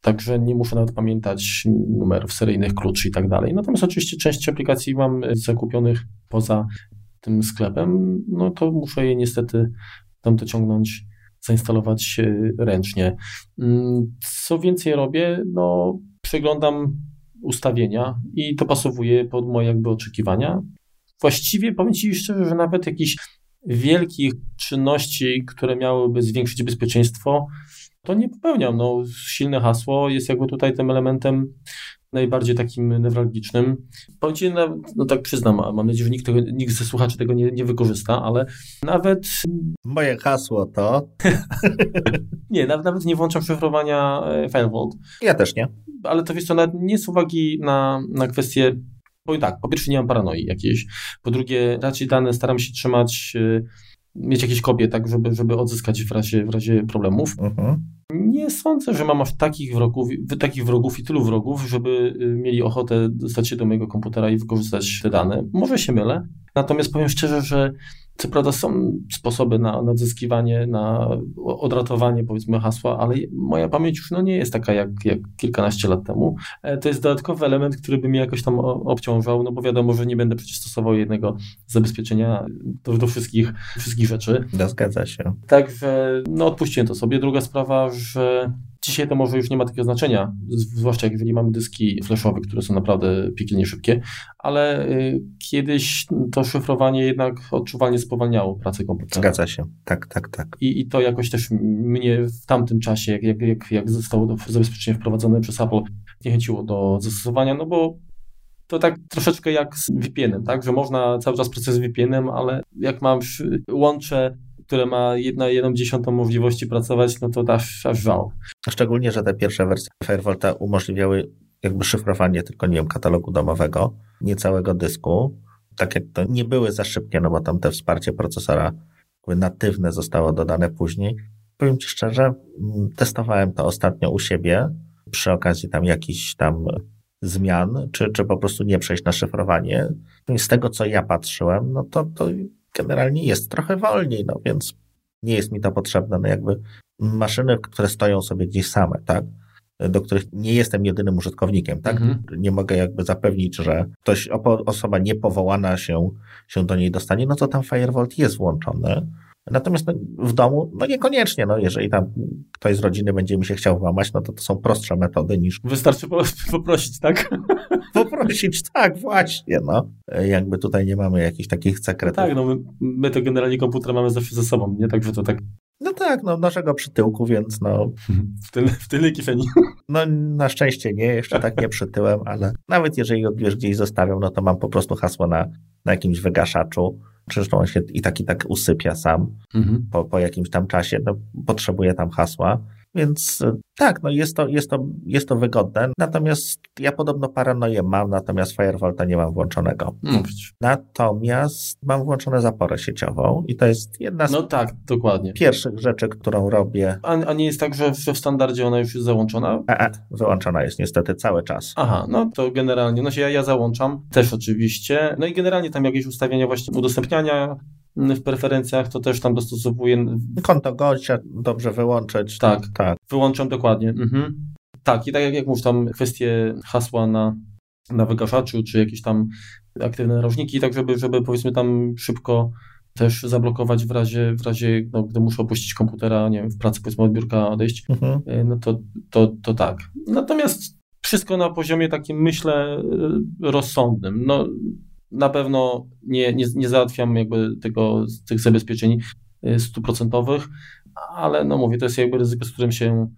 Także 0.01 0.39
nie 0.39 0.55
muszę 0.55 0.75
nawet 0.75 0.95
pamiętać 0.95 1.67
numerów 1.97 2.33
seryjnych 2.33 2.73
kluczy 2.73 3.07
i 3.07 3.11
tak 3.11 3.29
dalej. 3.29 3.53
Natomiast 3.53 3.83
oczywiście 3.83 4.17
część 4.17 4.49
aplikacji 4.49 4.95
mam 4.95 5.21
zakupionych 5.33 6.03
poza 6.29 6.65
tym 7.21 7.43
sklepem, 7.43 8.19
no 8.27 8.51
to 8.51 8.71
muszę 8.71 9.05
je 9.05 9.15
niestety 9.15 9.71
tam 10.21 10.35
dociągnąć, 10.35 11.05
zainstalować 11.41 12.21
ręcznie. 12.59 13.15
Mm, 13.59 14.15
co 14.45 14.59
więcej 14.59 14.93
robię, 14.93 15.43
no 15.53 15.97
przeglądam 16.21 16.97
ustawienia 17.41 18.15
i 18.33 18.55
dopasowuję 18.55 19.25
pod 19.25 19.47
moje 19.47 19.67
jakby 19.67 19.89
oczekiwania. 19.89 20.61
Właściwie 21.21 21.73
powiem 21.73 21.93
Ci 21.93 22.15
szczerze, 22.15 22.45
że 22.45 22.55
nawet 22.55 22.85
jakichś 22.85 23.15
wielkich 23.65 24.33
czynności, 24.57 25.45
które 25.47 25.75
miałyby 25.75 26.21
zwiększyć 26.21 26.63
bezpieczeństwo, 26.63 27.47
to 28.01 28.13
nie 28.13 28.29
popełniam. 28.29 28.77
No, 28.77 29.03
silne 29.27 29.59
hasło 29.59 30.09
jest 30.09 30.29
jakby 30.29 30.47
tutaj 30.47 30.73
tym 30.73 30.91
elementem 30.91 31.53
najbardziej 32.13 32.55
takim 32.55 33.01
newralgicznym. 33.01 33.77
Powiem 34.19 34.53
no, 34.53 34.77
no 34.95 35.05
tak 35.05 35.21
przyznam, 35.21 35.55
mam 35.55 35.87
nadzieję, 35.87 36.03
że 36.03 36.09
nikt, 36.09 36.25
tego, 36.25 36.39
nikt 36.39 36.73
ze 36.73 36.85
słuchaczy 36.85 37.17
tego 37.17 37.33
nie, 37.33 37.51
nie 37.51 37.65
wykorzysta, 37.65 38.23
ale 38.23 38.45
nawet... 38.83 39.27
Moje 39.85 40.17
hasło 40.17 40.65
to... 40.65 41.07
nie, 42.49 42.67
nawet, 42.67 42.85
nawet 42.85 43.05
nie 43.05 43.15
włączam 43.15 43.41
szyfrowania 43.41 44.21
e, 44.25 44.49
FileVault. 44.49 44.95
Ja 45.21 45.33
też 45.33 45.55
nie. 45.55 45.67
Ale 46.03 46.23
to 46.23 46.33
wiesz 46.33 46.45
co, 46.45 46.53
nawet 46.53 46.75
nie 46.75 46.97
z 46.97 47.07
uwagi 47.07 47.59
na, 47.61 48.01
na 48.09 48.27
kwestię 48.27 48.75
Powiem 49.23 49.41
tak, 49.41 49.59
po 49.61 49.69
pierwsze 49.69 49.91
nie 49.91 49.97
mam 49.97 50.07
paranoi 50.07 50.45
jakiejś, 50.45 50.85
po 51.21 51.31
drugie 51.31 51.79
raczej 51.81 52.07
dane 52.07 52.33
staram 52.33 52.59
się 52.59 52.73
trzymać 52.73 53.33
e, 53.35 53.61
mieć 54.15 54.41
jakieś 54.41 54.61
kopie, 54.61 54.87
tak, 54.87 55.07
żeby, 55.07 55.35
żeby 55.35 55.55
odzyskać 55.55 56.03
w 56.03 56.11
razie, 56.11 56.45
w 56.45 56.49
razie 56.49 56.83
problemów. 56.83 57.35
Uh-huh. 57.37 57.77
Nie 58.13 58.49
sądzę, 58.49 58.93
że 58.93 59.05
mam 59.05 59.21
aż 59.21 59.37
takich 59.37 59.75
wrogów, 59.75 60.09
takich 60.39 60.65
wrogów 60.65 60.99
i 60.99 61.03
tylu 61.03 61.23
wrogów, 61.23 61.61
żeby 61.61 62.13
y, 62.21 62.35
mieli 62.35 62.61
ochotę 62.61 63.09
dostać 63.09 63.47
się 63.47 63.55
do 63.55 63.65
mojego 63.65 63.87
komputera 63.87 64.29
i 64.29 64.37
wykorzystać 64.37 64.99
te 65.03 65.09
dane. 65.09 65.43
Może 65.53 65.77
się 65.77 65.93
mylę, 65.93 66.27
natomiast 66.55 66.93
powiem 66.93 67.09
szczerze, 67.09 67.41
że 67.41 67.73
co 68.19 68.27
prawda 68.27 68.51
są 68.51 68.93
sposoby 69.11 69.59
na, 69.59 69.81
na 69.81 69.91
odzyskiwanie, 69.91 70.67
na 70.67 71.09
odratowanie 71.45 72.23
powiedzmy 72.23 72.59
hasła, 72.59 72.97
ale 72.99 73.15
moja 73.31 73.69
pamięć 73.69 73.97
już 73.97 74.11
no, 74.11 74.21
nie 74.21 74.35
jest 74.37 74.53
taka 74.53 74.73
jak, 74.73 74.89
jak 75.05 75.19
kilkanaście 75.37 75.87
lat 75.87 76.03
temu. 76.03 76.35
E, 76.63 76.77
to 76.77 76.87
jest 76.87 77.01
dodatkowy 77.01 77.45
element, 77.45 77.77
który 77.77 77.97
by 77.97 78.09
mnie 78.09 78.19
jakoś 78.19 78.43
tam 78.43 78.59
obciążał, 78.59 79.43
no 79.43 79.51
bo 79.51 79.61
wiadomo, 79.61 79.93
że 79.93 80.05
nie 80.05 80.15
będę 80.15 80.35
przecież 80.35 80.57
stosował 80.57 80.93
jednego 80.93 81.37
zabezpieczenia 81.67 82.45
do, 82.83 82.97
do 82.97 83.07
wszystkich, 83.07 83.53
wszystkich 83.77 84.07
rzeczy. 84.07 84.47
Zgadza 84.67 85.05
się. 85.05 85.33
Także 85.47 86.23
no 86.29 86.45
odpuściłem 86.45 86.87
to 86.87 86.95
sobie. 86.95 87.19
Druga 87.19 87.41
sprawa, 87.41 87.89
że 87.91 88.51
Dzisiaj 88.81 89.07
to 89.07 89.15
może 89.15 89.37
już 89.37 89.49
nie 89.49 89.57
ma 89.57 89.65
takiego 89.65 89.83
znaczenia, 89.83 90.33
zwłaszcza 90.49 91.07
jeżeli 91.07 91.33
mamy 91.33 91.51
dyski 91.51 92.03
flashowe, 92.03 92.41
które 92.41 92.61
są 92.61 92.73
naprawdę 92.73 93.31
piekielnie 93.35 93.65
szybkie, 93.65 94.01
ale 94.37 94.89
y, 94.89 95.21
kiedyś 95.49 96.05
to 96.31 96.43
szyfrowanie 96.43 97.05
jednak 97.05 97.35
odczuwalnie 97.51 97.99
spowalniało 97.99 98.55
pracę 98.55 98.83
komputera. 98.83 99.21
Zgadza 99.21 99.47
się, 99.47 99.63
tak, 99.85 100.07
tak, 100.07 100.29
tak. 100.29 100.47
I, 100.61 100.79
i 100.79 100.87
to 100.87 101.01
jakoś 101.01 101.29
też 101.29 101.51
mnie 101.61 102.23
w 102.23 102.45
tamtym 102.45 102.79
czasie, 102.79 103.11
jak, 103.11 103.23
jak, 103.23 103.41
jak, 103.41 103.71
jak 103.71 103.89
zostało 103.89 104.35
zabezpieczenie 104.47 104.97
wprowadzone 104.97 105.41
przez 105.41 105.61
Apple, 105.61 105.81
niechęciło 106.25 106.63
do 106.63 106.97
zastosowania, 107.01 107.53
no 107.53 107.65
bo 107.65 107.97
to 108.67 108.79
tak 108.79 108.95
troszeczkę 109.09 109.51
jak 109.51 109.77
z 109.77 109.91
VPN-em, 109.91 110.43
tak, 110.43 110.63
że 110.63 110.71
można 110.71 111.19
cały 111.19 111.37
czas 111.37 111.49
z 111.55 111.77
VPN-em, 111.77 112.29
ale 112.29 112.61
jak 112.79 113.01
mam 113.01 113.19
łączę 113.71 114.37
które 114.69 114.85
ma 114.85 115.17
jedna 115.17 115.47
jedną 115.47 115.73
dziesiątą 115.73 116.11
możliwości 116.11 116.67
pracować, 116.67 117.21
no 117.21 117.29
to 117.29 117.53
aż, 117.53 117.85
aż 117.85 117.99
żał. 117.99 118.31
Szczególnie, 118.69 119.11
że 119.11 119.23
te 119.23 119.33
pierwsze 119.33 119.65
wersje 119.65 119.89
Firevolta 120.03 120.53
umożliwiały 120.53 121.31
jakby 121.63 121.83
szyfrowanie 121.83 122.43
tylko, 122.43 122.67
nie 122.67 122.75
wiem, 122.75 122.87
katalogu 122.87 123.31
domowego, 123.31 123.93
nie 124.21 124.35
całego 124.35 124.73
dysku. 124.73 125.37
Tak 125.77 125.95
jak 125.95 126.03
to 126.13 126.23
nie 126.23 126.45
były 126.45 126.71
za 126.71 126.83
szybkie, 126.83 127.19
no 127.21 127.29
bo 127.29 127.39
tam 127.39 127.59
te 127.59 127.71
wsparcie 127.71 128.13
procesora 128.13 128.71
natywne 129.27 129.91
zostało 129.91 130.33
dodane 130.33 130.69
później. 130.69 131.15
Powiem 131.57 131.77
Ci 131.77 131.87
szczerze, 131.87 132.23
mm, 132.23 132.89
testowałem 132.95 133.53
to 133.53 133.65
ostatnio 133.65 134.11
u 134.11 134.19
siebie 134.19 134.69
przy 135.11 135.31
okazji 135.31 135.69
tam 135.69 135.83
jakichś 135.83 136.35
tam 136.35 136.65
zmian, 137.21 137.89
czy, 137.91 138.11
czy 138.11 138.25
po 138.25 138.37
prostu 138.37 138.63
nie 138.63 138.79
przejść 138.79 139.03
na 139.03 139.11
szyfrowanie. 139.11 139.87
Z 140.37 140.47
tego, 140.47 140.69
co 140.69 140.85
ja 140.85 141.03
patrzyłem, 141.03 141.73
no 141.73 141.83
to, 141.83 142.03
to 142.15 142.27
generalnie 142.83 143.23
jest 143.23 143.51
trochę 143.51 143.77
wolniej, 143.77 144.25
no 144.25 144.41
więc 144.45 144.73
nie 145.23 145.35
jest 145.35 145.51
mi 145.51 145.61
to 145.61 145.71
potrzebne. 145.71 146.19
No 146.19 146.27
jakby 146.27 146.59
maszyny, 146.99 147.57
które 147.57 147.87
stoją 147.87 148.21
sobie 148.21 148.47
gdzieś 148.47 148.67
same, 148.67 148.99
tak? 149.05 149.23
do 149.89 150.01
których 150.01 150.23
nie 150.33 150.53
jestem 150.53 150.85
jedynym 150.85 151.17
użytkownikiem, 151.17 151.81
tak? 151.81 152.01
Mhm. 152.01 152.41
Nie 152.41 152.51
mogę 152.51 152.75
jakby 152.77 153.03
zapewnić, 153.03 153.55
że 153.55 153.85
ktoś, 154.01 154.29
osoba 154.65 154.97
niepowołana 154.97 155.77
się, 155.77 156.09
się 156.47 156.65
do 156.65 156.75
niej 156.75 156.91
dostanie, 156.91 157.25
no 157.25 157.35
to 157.35 157.47
tam 157.47 157.63
Firewall 157.63 158.07
jest 158.17 158.37
włączony. 158.37 159.07
Natomiast 159.51 159.87
no, 159.87 159.93
w 160.17 160.33
domu, 160.33 160.71
no 160.75 160.85
niekoniecznie, 160.85 161.45
no 161.45 161.57
jeżeli 161.57 161.89
tam 161.89 162.05
ktoś 162.51 162.75
z 162.75 162.79
rodziny 162.79 163.13
będzie 163.13 163.37
mi 163.37 163.45
się 163.45 163.55
chciał 163.55 163.79
włamać, 163.79 164.13
no 164.13 164.21
to 164.21 164.33
to 164.33 164.41
są 164.41 164.57
prostsze 164.57 164.95
metody 164.95 165.37
niż... 165.37 165.61
Wystarczy 165.63 166.07
poprosić, 166.51 166.99
tak? 166.99 167.29
Poprosić, 167.93 168.63
tak, 168.73 168.97
właśnie, 168.97 169.59
no. 169.65 169.89
Jakby 170.25 170.57
tutaj 170.57 170.85
nie 170.85 170.95
mamy 170.95 171.21
jakichś 171.21 171.47
takich 171.47 171.79
sekretów. 171.79 172.15
Tak, 172.15 172.35
no 172.35 172.45
my, 172.45 172.55
my 172.81 173.09
to 173.09 173.21
generalnie 173.21 173.57
komputer 173.57 173.93
mamy 173.93 174.09
zawsze 174.09 174.35
ze 174.35 174.43
sobą, 174.43 174.75
nie? 174.79 174.87
Także 174.87 175.11
to 175.11 175.23
tak 175.23 175.37
no 175.81 175.93
tak, 175.93 176.23
no 176.23 176.37
naszego 176.37 176.73
przytyłku, 176.73 177.25
więc 177.25 177.61
no... 177.61 177.91
W 178.47 178.51
tyle, 178.51 178.67
w 178.67 178.87
tyle 178.87 179.11
kifeni. 179.11 179.43
No 179.89 179.99
na 180.35 180.49
szczęście 180.49 180.93
nie, 180.93 181.05
jeszcze 181.05 181.39
tak 181.39 181.61
nie 181.61 181.69
przytyłem, 181.69 182.19
ale 182.25 182.51
nawet 182.67 182.97
jeżeli 182.97 183.21
go 183.21 183.31
gdzieś 183.31 183.75
zostawiam, 183.75 184.19
no 184.19 184.29
to 184.29 184.41
mam 184.41 184.57
po 184.57 184.69
prostu 184.69 184.95
hasło 184.95 185.27
na, 185.27 185.47
na 185.85 185.91
jakimś 185.91 186.19
wygaszaczu. 186.19 186.99
Zresztą 187.33 187.57
on 187.57 187.67
się 187.67 187.81
i 187.93 188.01
tak 188.01 188.19
i 188.19 188.25
tak 188.25 188.43
usypia 188.47 188.95
sam 188.95 189.35
mhm. 189.55 189.87
po, 189.91 190.05
po 190.05 190.19
jakimś 190.19 190.49
tam 190.49 190.67
czasie, 190.67 190.99
no 191.05 191.15
potrzebuje 191.45 191.93
tam 191.93 192.09
hasła. 192.09 192.61
Więc 192.95 193.41
e, 193.41 193.51
tak, 193.77 194.03
no 194.03 194.09
jest 194.09 194.35
to, 194.35 194.47
jest 194.47 194.69
to, 194.69 194.85
jest 195.05 195.29
to 195.29 195.35
wygodne. 195.35 195.89
Natomiast 195.97 196.59
ja 196.79 196.91
podobno 196.91 197.29
paranoję 197.29 197.83
mam, 197.83 198.09
natomiast 198.09 198.51
Firewalta 198.51 199.05
nie 199.05 199.17
mam 199.17 199.33
włączonego. 199.33 199.95
Mówić. 200.03 200.53
Natomiast 200.61 201.79
mam 201.83 202.03
włączone 202.03 202.41
zaporę 202.41 202.77
sieciową 202.77 203.43
i 203.47 203.55
to 203.55 203.65
jest 203.65 204.01
jedna 204.01 204.27
z 204.27 204.31
no 204.31 204.43
tak, 204.43 204.73
dokładnie. 204.85 205.33
pierwszych 205.33 205.79
rzeczy, 205.79 206.07
którą 206.07 206.49
robię. 206.49 206.99
A, 207.03 207.11
a 207.11 207.33
nie 207.33 207.45
jest 207.45 207.59
tak, 207.59 207.75
że, 207.75 207.93
że 207.93 208.13
w 208.13 208.17
standardzie 208.17 208.67
ona 208.67 208.79
już 208.79 208.93
jest 208.95 209.05
załączona? 209.05 209.63
A, 209.67 209.85
a, 209.85 209.89
wyłączona 210.11 210.63
jest 210.63 210.79
niestety 210.79 211.15
cały 211.15 211.43
czas. 211.43 211.73
Aha, 211.75 212.05
no 212.09 212.31
to 212.35 212.51
generalnie, 212.51 213.01
no 213.01 213.11
się 213.11 213.21
ja, 213.21 213.29
ja 213.29 213.43
załączam 213.43 214.01
też 214.11 214.33
oczywiście. 214.33 215.15
No 215.19 215.25
i 215.25 215.33
generalnie 215.33 215.69
tam 215.69 215.85
jakieś 215.85 216.05
ustawienia 216.05 216.47
właśnie 216.47 216.79
udostępniania 216.79 217.55
w 217.95 218.23
preferencjach 218.23 218.87
to 218.87 218.99
też 218.99 219.19
tam 219.19 219.33
dostosowuję. 219.33 220.05
Konto 220.43 220.75
gościa 220.75 221.17
dobrze 221.25 221.71
wyłączyć. 221.71 222.37
Tak, 222.37 222.67
tak. 222.73 222.97
Wyłączam 223.09 223.49
dokładnie. 223.49 223.89
Mhm. 223.89 224.53
Tak, 224.83 225.07
i 225.07 225.11
tak 225.11 225.21
jak, 225.21 225.33
jak 225.33 225.47
mówisz, 225.47 225.63
tam 225.63 225.87
kwestie 225.87 226.55
hasła 226.65 227.07
na, 227.07 227.35
na 227.91 228.05
wygaszaczu, 228.05 228.63
czy 228.63 228.79
jakieś 228.79 229.01
tam 229.01 229.27
aktywne 229.81 230.15
narożniki, 230.15 230.59
tak 230.59 230.73
żeby, 230.73 230.97
żeby 230.97 231.21
powiedzmy 231.21 231.51
tam 231.51 231.93
szybko 231.97 232.51
też 232.93 233.23
zablokować 233.23 233.85
w 233.85 233.91
razie, 233.91 234.35
w 234.35 234.45
razie 234.45 234.89
no, 234.93 235.03
gdy 235.03 235.19
muszę 235.19 235.41
opuścić 235.41 235.73
komputera, 235.73 236.29
nie 236.29 236.41
wiem, 236.41 236.49
w 236.49 236.57
pracy 236.57 236.81
powiedzmy 236.81 237.03
od 237.03 237.11
biurka 237.11 237.49
odejść, 237.49 237.85
mhm. 237.89 238.21
E, 238.25 238.43
no 238.43 238.57
to, 238.57 238.79
to, 239.09 239.33
to 239.43 239.53
tak. 239.53 239.77
Natomiast 240.07 240.77
wszystko 241.01 241.37
na 241.37 241.49
poziomie 241.49 241.89
takim, 241.89 242.21
myślę, 242.21 242.53
e, 242.53 243.51
rozsądnym. 243.51 244.23
No, 244.25 244.47
na 245.11 245.29
pewno 245.29 245.87
nie, 246.03 246.33
nie, 246.33 246.45
nie 246.55 246.69
załatwiam 246.69 247.15
jakby 247.15 247.55
tego, 247.61 248.05
tych 248.27 248.39
zabezpieczeń 248.39 248.99
y, 249.47 249.59
stuprocentowych, 249.59 250.47
ale 251.15 251.45
no 251.45 251.57
mówię, 251.57 251.77
to 251.77 251.85
jest 251.85 251.97
jakby 251.97 252.17
ryzyko, 252.17 252.45
z 252.45 252.51
którym 252.51 252.71
się 252.71 253.09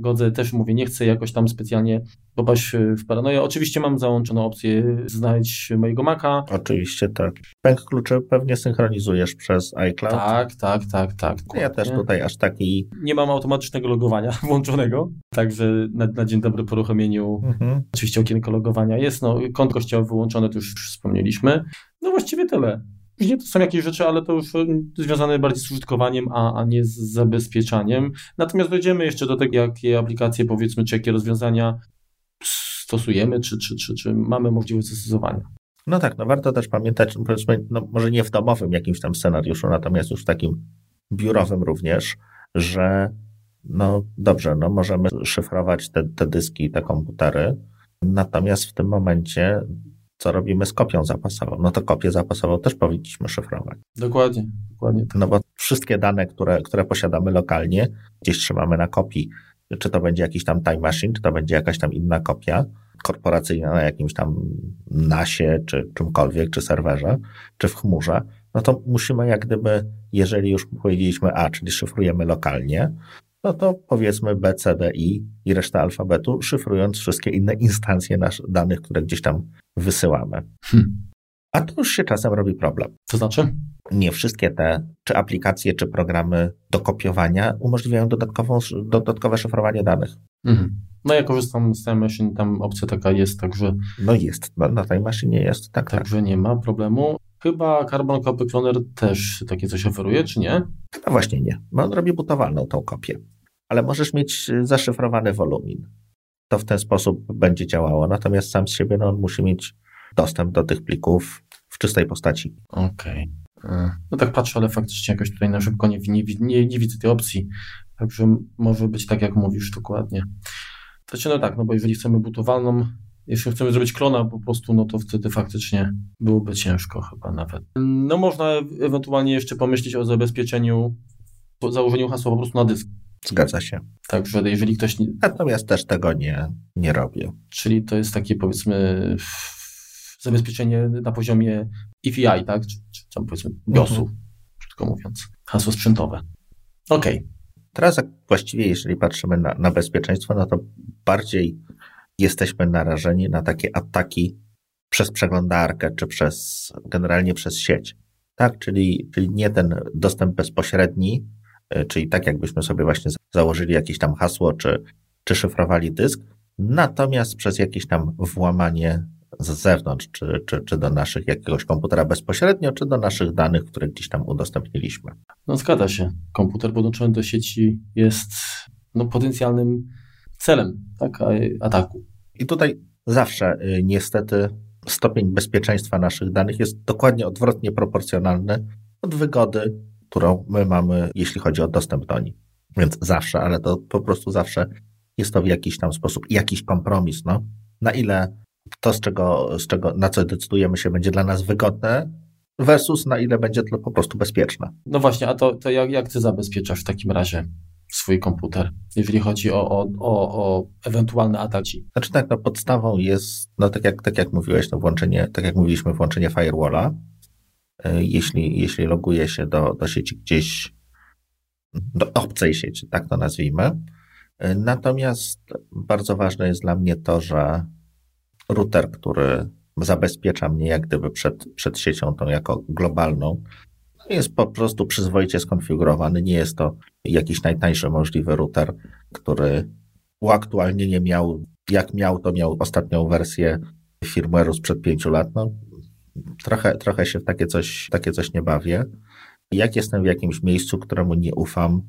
godzę, 0.00 0.30
też 0.30 0.52
mówię, 0.52 0.74
nie 0.74 0.86
chcę 0.86 1.06
jakoś 1.06 1.32
tam 1.32 1.48
specjalnie 1.48 2.00
popaść 2.34 2.76
w 2.76 3.06
paranoję. 3.06 3.42
Oczywiście 3.42 3.80
mam 3.80 3.98
załączoną 3.98 4.44
opcję 4.44 4.96
znajdź 5.06 5.72
mojego 5.78 6.02
Maca. 6.02 6.44
Oczywiście, 6.50 7.08
tak. 7.08 7.34
Pęk 7.62 7.80
kluczy 7.80 8.20
pewnie 8.30 8.56
synchronizujesz 8.56 9.34
przez 9.34 9.76
iCloud. 9.76 10.14
Tak, 10.14 10.54
tak, 10.54 10.82
tak, 10.92 11.12
tak. 11.12 11.38
Ja 11.54 11.70
też 11.70 11.90
tutaj 11.90 12.20
aż 12.22 12.36
taki... 12.36 12.88
Nie 13.02 13.14
mam 13.14 13.30
automatycznego 13.30 13.88
logowania 13.88 14.30
włączonego, 14.48 15.10
także 15.34 15.88
na, 15.94 16.06
na 16.06 16.24
dzień 16.24 16.40
dobry 16.40 16.64
po 16.64 16.74
uruchomieniu 16.74 17.42
mhm. 17.44 17.82
oczywiście 17.94 18.20
okienko 18.20 18.50
logowania 18.50 18.98
jest. 18.98 19.22
No, 19.22 19.38
konto 19.54 19.74
kościołowe 19.74 20.08
wyłączone, 20.08 20.48
to 20.48 20.58
już 20.58 20.74
wspomnieliśmy. 20.74 21.64
No 22.02 22.10
właściwie 22.10 22.46
tyle. 22.46 22.80
Później 23.20 23.38
to 23.38 23.46
są 23.46 23.60
jakieś 23.60 23.84
rzeczy, 23.84 24.06
ale 24.06 24.22
to 24.22 24.32
już 24.32 24.54
e, 24.54 24.66
związane 24.98 25.38
bardziej 25.38 25.64
z 25.64 25.70
użytkowaniem, 25.70 26.28
a, 26.32 26.60
a 26.60 26.64
nie 26.64 26.84
z 26.84 27.12
zabezpieczaniem. 27.12 28.12
Natomiast 28.38 28.70
dojdziemy 28.70 29.04
jeszcze 29.04 29.26
do 29.26 29.36
tego, 29.36 29.56
jakie 29.56 29.98
aplikacje, 29.98 30.44
powiedzmy, 30.44 30.84
czy 30.84 30.96
jakie 30.96 31.12
rozwiązania 31.12 31.78
stosujemy, 32.42 33.40
czy, 33.40 33.58
czy, 33.58 33.76
czy, 33.76 33.94
czy 33.94 34.14
mamy 34.14 34.50
możliwość 34.50 34.88
zastosowania. 34.88 35.40
No 35.86 35.98
tak, 35.98 36.18
no 36.18 36.26
warto 36.26 36.52
też 36.52 36.68
pamiętać, 36.68 37.14
powiedzmy, 37.26 37.64
no 37.70 37.88
może 37.92 38.10
nie 38.10 38.24
w 38.24 38.30
domowym 38.30 38.72
jakimś 38.72 39.00
tam 39.00 39.14
scenariuszu, 39.14 39.68
natomiast 39.68 40.10
już 40.10 40.22
w 40.22 40.24
takim 40.24 40.66
biurowym 41.12 41.62
również, 41.62 42.16
że 42.54 43.14
no 43.64 44.02
dobrze, 44.18 44.56
no 44.56 44.70
możemy 44.70 45.08
szyfrować 45.24 45.90
te, 45.90 46.08
te 46.16 46.26
dyski, 46.26 46.70
te 46.70 46.82
komputery, 46.82 47.56
natomiast 48.02 48.64
w 48.64 48.72
tym 48.72 48.88
momencie 48.88 49.60
co 50.20 50.32
robimy 50.32 50.66
z 50.66 50.72
kopią 50.72 51.04
zapasową? 51.04 51.58
No 51.62 51.70
to 51.70 51.82
kopię 51.82 52.12
zapasową 52.12 52.60
też 52.60 52.74
powinniśmy 52.74 53.28
szyfrować. 53.28 53.78
Dokładnie, 53.96 54.46
dokładnie. 54.70 55.06
Tak. 55.06 55.14
No 55.14 55.28
bo 55.28 55.40
wszystkie 55.54 55.98
dane, 55.98 56.26
które, 56.26 56.62
które 56.62 56.84
posiadamy 56.84 57.30
lokalnie, 57.30 57.88
gdzieś 58.22 58.38
trzymamy 58.38 58.76
na 58.76 58.88
kopii. 58.88 59.28
Czy 59.78 59.90
to 59.90 60.00
będzie 60.00 60.22
jakiś 60.22 60.44
tam 60.44 60.62
time 60.62 60.78
machine, 60.78 61.12
czy 61.12 61.22
to 61.22 61.32
będzie 61.32 61.54
jakaś 61.54 61.78
tam 61.78 61.92
inna 61.92 62.20
kopia 62.20 62.64
korporacyjna 63.02 63.70
na 63.70 63.82
jakimś 63.82 64.14
tam 64.14 64.36
nasie, 64.90 65.58
czy 65.66 65.90
czymkolwiek, 65.94 66.50
czy 66.50 66.60
serwerze, 66.60 67.18
czy 67.58 67.68
w 67.68 67.74
chmurze, 67.74 68.22
no 68.54 68.62
to 68.62 68.82
musimy 68.86 69.26
jak 69.26 69.46
gdyby, 69.46 69.84
jeżeli 70.12 70.50
już 70.50 70.66
powiedzieliśmy 70.82 71.32
A, 71.32 71.50
czyli 71.50 71.72
szyfrujemy 71.72 72.24
lokalnie, 72.24 72.92
no 73.44 73.54
to 73.54 73.74
powiedzmy 73.74 74.36
B, 74.36 74.54
C, 74.54 74.76
D, 74.76 74.90
I 74.94 75.26
i 75.44 75.54
reszta 75.54 75.80
alfabetu, 75.80 76.42
szyfrując 76.42 76.98
wszystkie 76.98 77.30
inne 77.30 77.54
instancje 77.54 78.16
nasz, 78.18 78.42
danych, 78.48 78.80
które 78.80 79.02
gdzieś 79.02 79.22
tam 79.22 79.42
wysyłamy. 79.76 80.42
Hmm. 80.64 81.10
A 81.52 81.60
tu 81.60 81.74
już 81.78 81.90
się 81.90 82.04
czasem 82.04 82.32
robi 82.32 82.54
problem. 82.54 82.96
To 83.10 83.16
znaczy? 83.16 83.54
Nie 83.90 84.12
wszystkie 84.12 84.50
te, 84.50 84.86
czy 85.04 85.16
aplikacje, 85.16 85.74
czy 85.74 85.86
programy 85.86 86.52
do 86.70 86.80
kopiowania 86.80 87.54
umożliwiają 87.60 88.08
dodatkową, 88.08 88.58
dodatkowe 88.84 89.38
szyfrowanie 89.38 89.82
danych. 89.82 90.10
Mhm. 90.44 90.80
No 91.04 91.14
ja 91.14 91.22
korzystam 91.22 91.74
z 91.74 91.84
Time 91.84 91.96
Machine, 91.96 92.34
tam 92.34 92.62
opcja 92.62 92.88
taka 92.88 93.10
jest, 93.10 93.40
także... 93.40 93.74
No 94.04 94.14
jest, 94.14 94.52
no, 94.56 94.68
na 94.68 94.84
Time 94.84 95.00
Machine 95.00 95.36
jest, 95.36 95.72
tak, 95.72 95.90
tak. 95.90 96.00
Także 96.00 96.16
tak. 96.16 96.24
nie 96.24 96.36
ma 96.36 96.56
problemu. 96.56 97.16
Chyba 97.42 97.84
Carbon 97.84 98.22
Copy 98.22 98.46
Cloner 98.46 98.76
też 98.94 99.44
takie 99.48 99.68
coś 99.68 99.86
oferuje, 99.86 100.24
czy 100.24 100.40
nie? 100.40 100.62
No 101.06 101.12
właśnie 101.12 101.40
nie. 101.40 101.60
No 101.72 101.84
on 101.84 101.92
robi 101.92 102.12
butowalną 102.12 102.66
tą 102.66 102.82
kopię. 102.82 103.18
Ale 103.68 103.82
możesz 103.82 104.14
mieć 104.14 104.50
zaszyfrowany 104.62 105.32
wolumin. 105.32 105.88
To 106.48 106.58
w 106.58 106.64
ten 106.64 106.78
sposób 106.78 107.32
będzie 107.32 107.66
działało. 107.66 108.06
Natomiast 108.06 108.50
sam 108.50 108.68
z 108.68 108.72
siebie 108.72 108.96
no, 108.98 109.08
on 109.08 109.20
musi 109.20 109.42
mieć 109.42 109.74
dostęp 110.16 110.52
do 110.52 110.62
tych 110.62 110.84
plików 110.84 111.42
w 111.68 111.78
czystej 111.78 112.06
postaci. 112.06 112.56
Okej. 112.68 113.30
Okay. 113.56 113.90
No 114.10 114.18
tak 114.18 114.32
patrzę, 114.32 114.58
ale 114.58 114.68
faktycznie 114.68 115.14
jakoś 115.14 115.32
tutaj 115.32 115.50
na 115.50 115.60
szybko 115.60 115.86
nie, 115.86 115.98
nie, 115.98 116.22
nie, 116.40 116.66
nie 116.66 116.78
widzę 116.78 116.98
tej 116.98 117.10
opcji. 117.10 117.48
Także 117.98 118.36
może 118.58 118.88
być 118.88 119.06
tak, 119.06 119.22
jak 119.22 119.36
mówisz 119.36 119.70
dokładnie. 119.70 120.22
Znaczy, 121.10 121.28
no 121.28 121.38
tak, 121.38 121.56
no 121.56 121.64
bo 121.64 121.74
jeżeli 121.74 121.94
chcemy 121.94 122.20
butowalną, 122.20 122.86
jeśli 123.30 123.52
chcemy 123.52 123.72
zrobić 123.72 123.92
klona 123.92 124.24
po 124.24 124.40
prostu, 124.40 124.74
no 124.74 124.84
to 124.84 124.98
wtedy 124.98 125.30
faktycznie 125.30 125.92
byłoby 126.20 126.54
ciężko 126.54 127.00
chyba 127.00 127.32
nawet. 127.32 127.62
No 127.76 128.16
można 128.16 128.44
ewentualnie 128.80 129.32
jeszcze 129.32 129.56
pomyśleć 129.56 129.94
o 129.94 130.04
zabezpieczeniu, 130.04 130.96
o 131.60 131.72
założeniu 131.72 132.08
hasła 132.08 132.30
po 132.30 132.36
prostu 132.36 132.58
na 132.58 132.64
dysk. 132.64 132.88
Zgadza 133.26 133.60
się. 133.60 133.80
Także 134.08 134.50
jeżeli 134.50 134.76
ktoś... 134.76 134.98
Nie... 134.98 135.06
Natomiast 135.22 135.68
też 135.68 135.86
tego 135.86 136.12
nie, 136.12 136.48
nie 136.76 136.92
robię. 136.92 137.32
Czyli 137.50 137.84
to 137.84 137.96
jest 137.96 138.14
takie 138.14 138.34
powiedzmy 138.34 139.16
zabezpieczenie 140.20 140.88
na 140.88 141.12
poziomie 141.12 141.68
EFI, 142.06 142.44
tak? 142.46 142.66
Czy, 142.66 142.76
czy 142.94 143.02
tam 143.14 143.26
powiedzmy 143.26 143.50
BIOSu, 143.68 144.00
mhm. 144.00 144.18
krótko 144.60 144.86
mówiąc. 144.86 145.28
Hasło 145.46 145.72
sprzętowe. 145.72 146.20
Okej. 146.90 147.16
Okay. 147.16 147.28
Teraz 147.72 148.00
właściwie, 148.28 148.66
jeżeli 148.66 148.96
patrzymy 148.96 149.36
na, 149.36 149.54
na 149.54 149.70
bezpieczeństwo, 149.70 150.34
no 150.34 150.46
to 150.46 150.58
bardziej 151.04 151.58
jesteśmy 152.20 152.66
narażeni 152.66 153.28
na 153.28 153.42
takie 153.42 153.76
ataki 153.76 154.38
przez 154.88 155.10
przeglądarkę, 155.10 155.90
czy 155.96 156.06
przez, 156.06 156.68
generalnie 156.84 157.34
przez 157.34 157.58
sieć. 157.58 157.96
Tak, 158.34 158.58
czyli, 158.58 159.10
czyli 159.14 159.30
nie 159.30 159.50
ten 159.50 159.74
dostęp 159.94 160.34
bezpośredni, 160.34 161.26
e, 161.70 161.84
czyli 161.84 162.08
tak 162.08 162.26
jakbyśmy 162.26 162.62
sobie 162.62 162.84
właśnie 162.84 163.10
założyli 163.34 163.74
jakieś 163.74 163.98
tam 163.98 164.14
hasło, 164.14 164.52
czy, 164.52 164.82
czy 165.24 165.34
szyfrowali 165.34 165.92
dysk, 165.92 166.20
natomiast 166.58 167.36
przez 167.36 167.58
jakieś 167.58 167.86
tam 167.86 168.16
włamanie 168.18 169.04
z 169.38 169.50
zewnątrz, 169.50 170.08
czy, 170.12 170.44
czy, 170.46 170.60
czy 170.60 170.78
do 170.78 170.90
naszych 170.90 171.28
jakiegoś 171.28 171.64
komputera 171.64 172.04
bezpośrednio, 172.04 172.72
czy 172.72 172.86
do 172.86 172.98
naszych 172.98 173.32
danych, 173.32 173.64
które 173.64 173.88
gdzieś 173.88 174.08
tam 174.08 174.22
udostępniliśmy. 174.26 175.12
No 175.46 175.56
zgadza 175.56 175.88
się. 175.88 176.10
Komputer 176.32 176.72
podłączony 176.72 177.12
do 177.12 177.22
sieci 177.22 177.80
jest 177.94 178.30
no, 178.94 179.04
potencjalnym 179.04 179.88
celem 180.38 180.84
tak, 180.98 181.18
ataku. 181.60 182.04
I 182.40 182.46
tutaj 182.46 182.80
zawsze 183.06 183.58
y, 183.62 183.82
niestety 183.84 184.48
stopień 184.86 185.34
bezpieczeństwa 185.34 185.98
naszych 185.98 186.32
danych 186.32 186.58
jest 186.58 186.84
dokładnie 186.84 187.26
odwrotnie 187.26 187.72
proporcjonalny 187.72 188.66
od 189.02 189.14
wygody, 189.14 189.74
którą 190.10 190.46
my 190.48 190.66
mamy, 190.66 191.10
jeśli 191.14 191.40
chodzi 191.40 191.62
o 191.62 191.68
dostęp 191.68 192.06
do 192.06 192.18
nich. 192.18 192.34
Więc 192.76 192.98
zawsze, 193.00 193.40
ale 193.40 193.60
to 193.60 193.76
po 193.76 194.00
prostu 194.00 194.30
zawsze 194.30 194.66
jest 195.18 195.34
to 195.34 195.42
w 195.42 195.46
jakiś 195.46 195.78
tam 195.78 195.92
sposób 195.92 196.26
jakiś 196.30 196.62
kompromis, 196.62 197.24
no. 197.24 197.42
Na 197.80 197.90
ile 197.90 198.36
to, 198.80 198.92
z 198.92 199.00
czego, 199.00 199.58
z 199.58 199.66
czego, 199.66 199.94
na 199.96 200.08
co 200.08 200.24
decydujemy 200.24 200.76
się, 200.76 200.90
będzie 200.90 201.10
dla 201.10 201.24
nas 201.24 201.42
wygodne, 201.42 202.10
versus 202.58 203.06
na 203.06 203.18
ile 203.18 203.38
będzie 203.38 203.62
to 203.62 203.78
po 203.78 203.90
prostu 203.90 204.18
bezpieczne. 204.18 204.68
No 204.86 205.00
właśnie, 205.00 205.28
a 205.28 205.34
to, 205.34 205.54
to 205.54 205.70
jak, 205.70 205.90
jak 205.90 206.08
ty 206.08 206.20
zabezpieczasz 206.20 206.80
w 206.80 206.84
takim 206.84 207.10
razie 207.10 207.44
swój 207.92 208.18
komputer, 208.18 208.70
jeżeli 208.96 209.18
chodzi 209.18 209.50
o, 209.50 209.68
o, 209.68 209.88
o, 209.98 210.44
o 210.44 210.66
ewentualne 210.84 211.38
ataki? 211.38 211.86
Znaczy 211.92 212.12
tak, 212.12 212.30
no 212.30 212.38
podstawą 212.38 212.98
jest, 212.98 213.50
no 213.58 213.68
tak 213.68 213.84
jak, 213.84 214.02
tak 214.02 214.18
jak 214.18 214.32
mówiłeś, 214.32 214.70
no 214.70 214.78
włączenie, 214.78 215.28
tak 215.32 215.44
jak 215.44 215.56
mówiliśmy, 215.56 215.92
włączenie 215.92 216.30
firewalla. 216.30 216.94
E, 217.84 218.04
jeśli, 218.04 218.60
jeśli 218.60 218.86
loguje 218.86 219.28
się 219.28 219.46
do, 219.46 219.74
do 219.74 219.88
sieci 219.88 220.16
gdzieś, 220.16 220.74
do 221.74 222.12
obcej 222.12 222.54
sieci, 222.54 222.88
tak 222.88 223.08
to 223.08 223.16
nazwijmy. 223.16 223.70
E, 224.38 224.54
natomiast 224.54 225.40
bardzo 225.72 226.16
ważne 226.16 226.48
jest 226.48 226.62
dla 226.62 226.76
mnie 226.76 226.96
to, 226.96 227.20
że 227.20 227.66
router, 228.48 228.90
który 228.90 229.50
zabezpiecza 229.76 230.48
mnie 230.48 230.68
jak 230.68 230.82
gdyby 230.86 231.10
przed, 231.10 231.54
przed 231.54 231.78
siecią 231.78 232.14
tą 232.14 232.28
jako 232.28 232.62
globalną, 232.68 233.42
jest 234.14 234.34
po 234.34 234.46
prostu 234.46 234.86
przyzwoicie 234.86 235.40
skonfigurowany. 235.40 236.22
Nie 236.22 236.34
jest 236.34 236.56
to 236.56 236.76
jakiś 237.04 237.42
najtańszy 237.42 237.90
możliwy 237.90 238.36
router, 238.36 238.74
który 239.12 239.68
uaktualnienie 240.20 241.00
miał, 241.00 241.44
jak 241.70 241.94
miał, 241.94 242.18
to 242.18 242.32
miał 242.32 242.56
ostatnią 242.60 243.08
wersję 243.08 243.58
firmware'u 244.04 244.52
sprzed 244.52 244.82
pięciu 244.82 245.10
lat. 245.10 245.28
No, 245.34 245.50
trochę, 246.44 246.76
trochę 246.76 247.06
się 247.06 247.18
w 247.18 247.24
takie 247.24 247.46
coś, 247.46 247.88
takie 247.90 248.12
coś 248.12 248.32
nie 248.32 248.42
bawię. 248.42 248.84
Jak 249.52 249.76
jestem 249.76 250.02
w 250.02 250.06
jakimś 250.06 250.42
miejscu, 250.42 250.78
któremu 250.78 251.14
nie 251.14 251.34
ufam, 251.34 251.82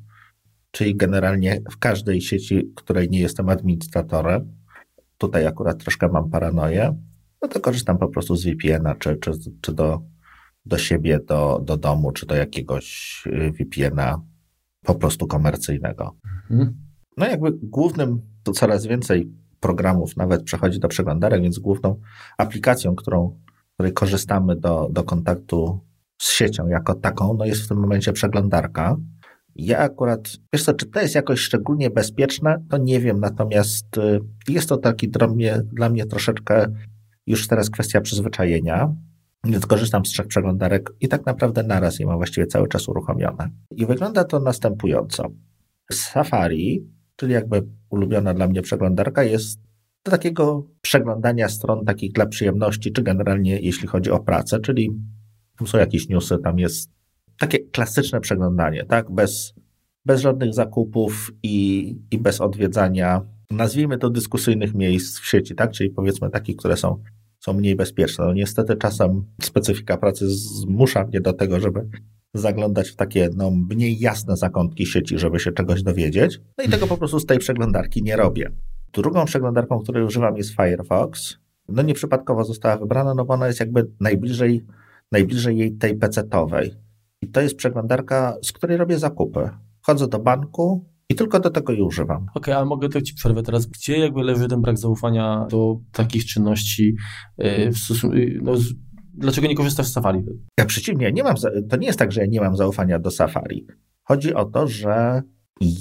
czyli 0.70 0.96
generalnie 0.96 1.60
w 1.70 1.78
każdej 1.78 2.20
sieci, 2.20 2.72
której 2.76 3.10
nie 3.10 3.20
jestem 3.20 3.48
administratorem, 3.48 4.52
tutaj 5.18 5.46
akurat 5.46 5.78
troszkę 5.78 6.08
mam 6.08 6.30
paranoję, 6.30 6.96
no 7.42 7.48
to 7.48 7.60
korzystam 7.60 7.98
po 7.98 8.08
prostu 8.08 8.36
z 8.36 8.44
VPN-a, 8.44 8.94
czy, 8.94 9.16
czy, 9.16 9.30
czy 9.60 9.72
do, 9.72 10.02
do 10.66 10.78
siebie, 10.78 11.20
do, 11.28 11.60
do 11.64 11.76
domu, 11.76 12.12
czy 12.12 12.26
do 12.26 12.34
jakiegoś 12.34 13.22
y, 13.26 13.52
VPN-a 13.52 14.22
po 14.84 14.94
prostu 14.94 15.26
komercyjnego. 15.26 16.16
Mhm. 16.50 16.76
No 17.16 17.26
jakby 17.26 17.52
głównym, 17.62 18.20
to 18.42 18.52
coraz 18.52 18.86
więcej 18.86 19.32
programów 19.60 20.16
nawet 20.16 20.42
przechodzi 20.42 20.80
do 20.80 20.88
przeglądarek, 20.88 21.42
więc 21.42 21.58
główną 21.58 22.00
aplikacją, 22.38 22.94
którą, 22.94 23.40
której 23.74 23.92
korzystamy 23.92 24.56
do, 24.56 24.88
do 24.92 25.04
kontaktu 25.04 25.80
z 26.18 26.32
siecią 26.32 26.68
jako 26.68 26.94
taką, 26.94 27.34
no 27.34 27.44
jest 27.44 27.62
w 27.62 27.68
tym 27.68 27.78
momencie 27.78 28.12
przeglądarka. 28.12 28.96
Ja 29.54 29.78
akurat, 29.78 30.30
wiesz 30.52 30.64
co, 30.64 30.74
czy 30.74 30.86
to 30.86 31.00
jest 31.00 31.14
jakoś 31.14 31.40
szczególnie 31.40 31.90
bezpieczne, 31.90 32.64
to 32.70 32.76
nie 32.76 33.00
wiem, 33.00 33.20
natomiast 33.20 33.98
y, 33.98 34.20
jest 34.48 34.68
to 34.68 34.76
taki 34.76 35.08
dla 35.08 35.26
mnie, 35.26 35.62
dla 35.72 35.88
mnie 35.88 36.06
troszeczkę 36.06 36.66
już 37.26 37.48
teraz 37.48 37.70
kwestia 37.70 38.00
przyzwyczajenia, 38.00 38.94
więc 39.44 39.66
korzystam 39.66 40.06
z 40.06 40.08
trzech 40.08 40.26
przeglądarek 40.26 40.92
i 41.00 41.08
tak 41.08 41.26
naprawdę 41.26 41.62
naraz 41.62 41.98
je 41.98 42.06
mam 42.06 42.16
właściwie 42.16 42.46
cały 42.46 42.68
czas 42.68 42.88
uruchomione. 42.88 43.50
I 43.70 43.86
wygląda 43.86 44.24
to 44.24 44.40
następująco. 44.40 45.30
Safari, 45.92 46.86
czyli 47.16 47.32
jakby 47.32 47.62
ulubiona 47.90 48.34
dla 48.34 48.48
mnie 48.48 48.62
przeglądarka, 48.62 49.22
jest 49.22 49.60
do 50.04 50.10
takiego 50.10 50.66
przeglądania 50.80 51.48
stron 51.48 51.84
takich 51.84 52.12
dla 52.12 52.26
przyjemności, 52.26 52.92
czy 52.92 53.02
generalnie 53.02 53.60
jeśli 53.60 53.88
chodzi 53.88 54.10
o 54.10 54.20
pracę, 54.20 54.60
czyli 54.60 54.90
tam 55.58 55.66
są 55.66 55.78
jakieś 55.78 56.08
newsy, 56.08 56.38
tam 56.38 56.58
jest 56.58 56.90
takie 57.38 57.58
klasyczne 57.58 58.20
przeglądanie, 58.20 58.84
tak? 58.84 59.10
Bez, 59.10 59.54
bez 60.04 60.20
żadnych 60.20 60.54
zakupów 60.54 61.30
i, 61.42 61.88
i 62.10 62.18
bez 62.18 62.40
odwiedzania 62.40 63.26
nazwijmy 63.50 63.98
to 63.98 64.10
dyskusyjnych 64.10 64.74
miejsc 64.74 65.18
w 65.18 65.26
sieci, 65.26 65.54
tak? 65.54 65.70
Czyli 65.70 65.90
powiedzmy 65.90 66.30
takich, 66.30 66.56
które 66.56 66.76
są, 66.76 67.02
są 67.44 67.52
mniej 67.52 67.76
bezpieczne. 67.76 68.24
No 68.24 68.32
niestety 68.32 68.76
czasem 68.76 69.24
specyfika 69.42 69.96
pracy 69.96 70.28
zmusza 70.28 71.04
mnie 71.04 71.20
do 71.20 71.32
tego, 71.32 71.60
żeby 71.60 71.88
zaglądać 72.34 72.88
w 72.88 72.96
takie 72.96 73.30
no, 73.36 73.50
mniej 73.50 73.98
jasne 73.98 74.36
zakątki 74.36 74.86
sieci, 74.86 75.18
żeby 75.18 75.40
się 75.40 75.52
czegoś 75.52 75.82
dowiedzieć. 75.82 76.40
No 76.58 76.64
i 76.64 76.68
tego 76.68 76.86
po 76.86 76.96
prostu 76.96 77.20
z 77.20 77.26
tej 77.26 77.38
przeglądarki 77.38 78.02
nie 78.02 78.16
robię. 78.16 78.50
Drugą 78.92 79.24
przeglądarką, 79.24 79.78
której 79.78 80.04
używam 80.04 80.36
jest 80.36 80.50
Firefox. 80.50 81.36
No 81.68 81.82
nieprzypadkowo 81.82 82.44
została 82.44 82.76
wybrana, 82.76 83.14
no 83.14 83.24
bo 83.24 83.34
ona 83.34 83.46
jest 83.46 83.60
jakby 83.60 83.90
najbliżej, 84.00 84.64
najbliżej 85.12 85.58
jej 85.58 85.72
tej 85.72 85.96
pecetowej. 85.96 86.74
I 87.22 87.28
to 87.28 87.40
jest 87.40 87.56
przeglądarka, 87.56 88.36
z 88.42 88.52
której 88.52 88.76
robię 88.76 88.98
zakupy. 88.98 89.50
Wchodzę 89.82 90.08
do 90.08 90.18
banku, 90.18 90.84
i 91.12 91.14
tylko 91.14 91.40
do 91.40 91.50
tego 91.50 91.72
je 91.72 91.84
używam. 91.84 92.22
Okej, 92.22 92.32
okay, 92.34 92.56
ale 92.56 92.66
mogę 92.66 92.88
to 92.88 93.00
ci 93.00 93.14
przerwę 93.14 93.42
teraz. 93.42 93.66
Gdzie 93.66 93.98
jakby 93.98 94.22
leży 94.22 94.48
ten 94.48 94.60
brak 94.60 94.78
zaufania 94.78 95.46
do 95.50 95.80
takich 95.92 96.24
czynności 96.24 96.96
y, 97.44 97.70
w 97.70 97.78
stosunku, 97.78 98.16
y, 98.16 98.40
no, 98.42 98.52
dlaczego 99.14 99.46
nie 99.46 99.54
korzystasz 99.54 99.86
z 99.86 99.92
Safari? 99.92 100.22
Ja 100.58 100.64
przeciwnie, 100.64 101.12
nie 101.12 101.22
mam, 101.22 101.34
to 101.70 101.76
nie 101.76 101.86
jest 101.86 101.98
tak, 101.98 102.12
że 102.12 102.20
ja 102.20 102.26
nie 102.26 102.40
mam 102.40 102.56
zaufania 102.56 102.98
do 102.98 103.10
Safari. 103.10 103.66
Chodzi 104.02 104.34
o 104.34 104.44
to, 104.44 104.68
że 104.68 105.22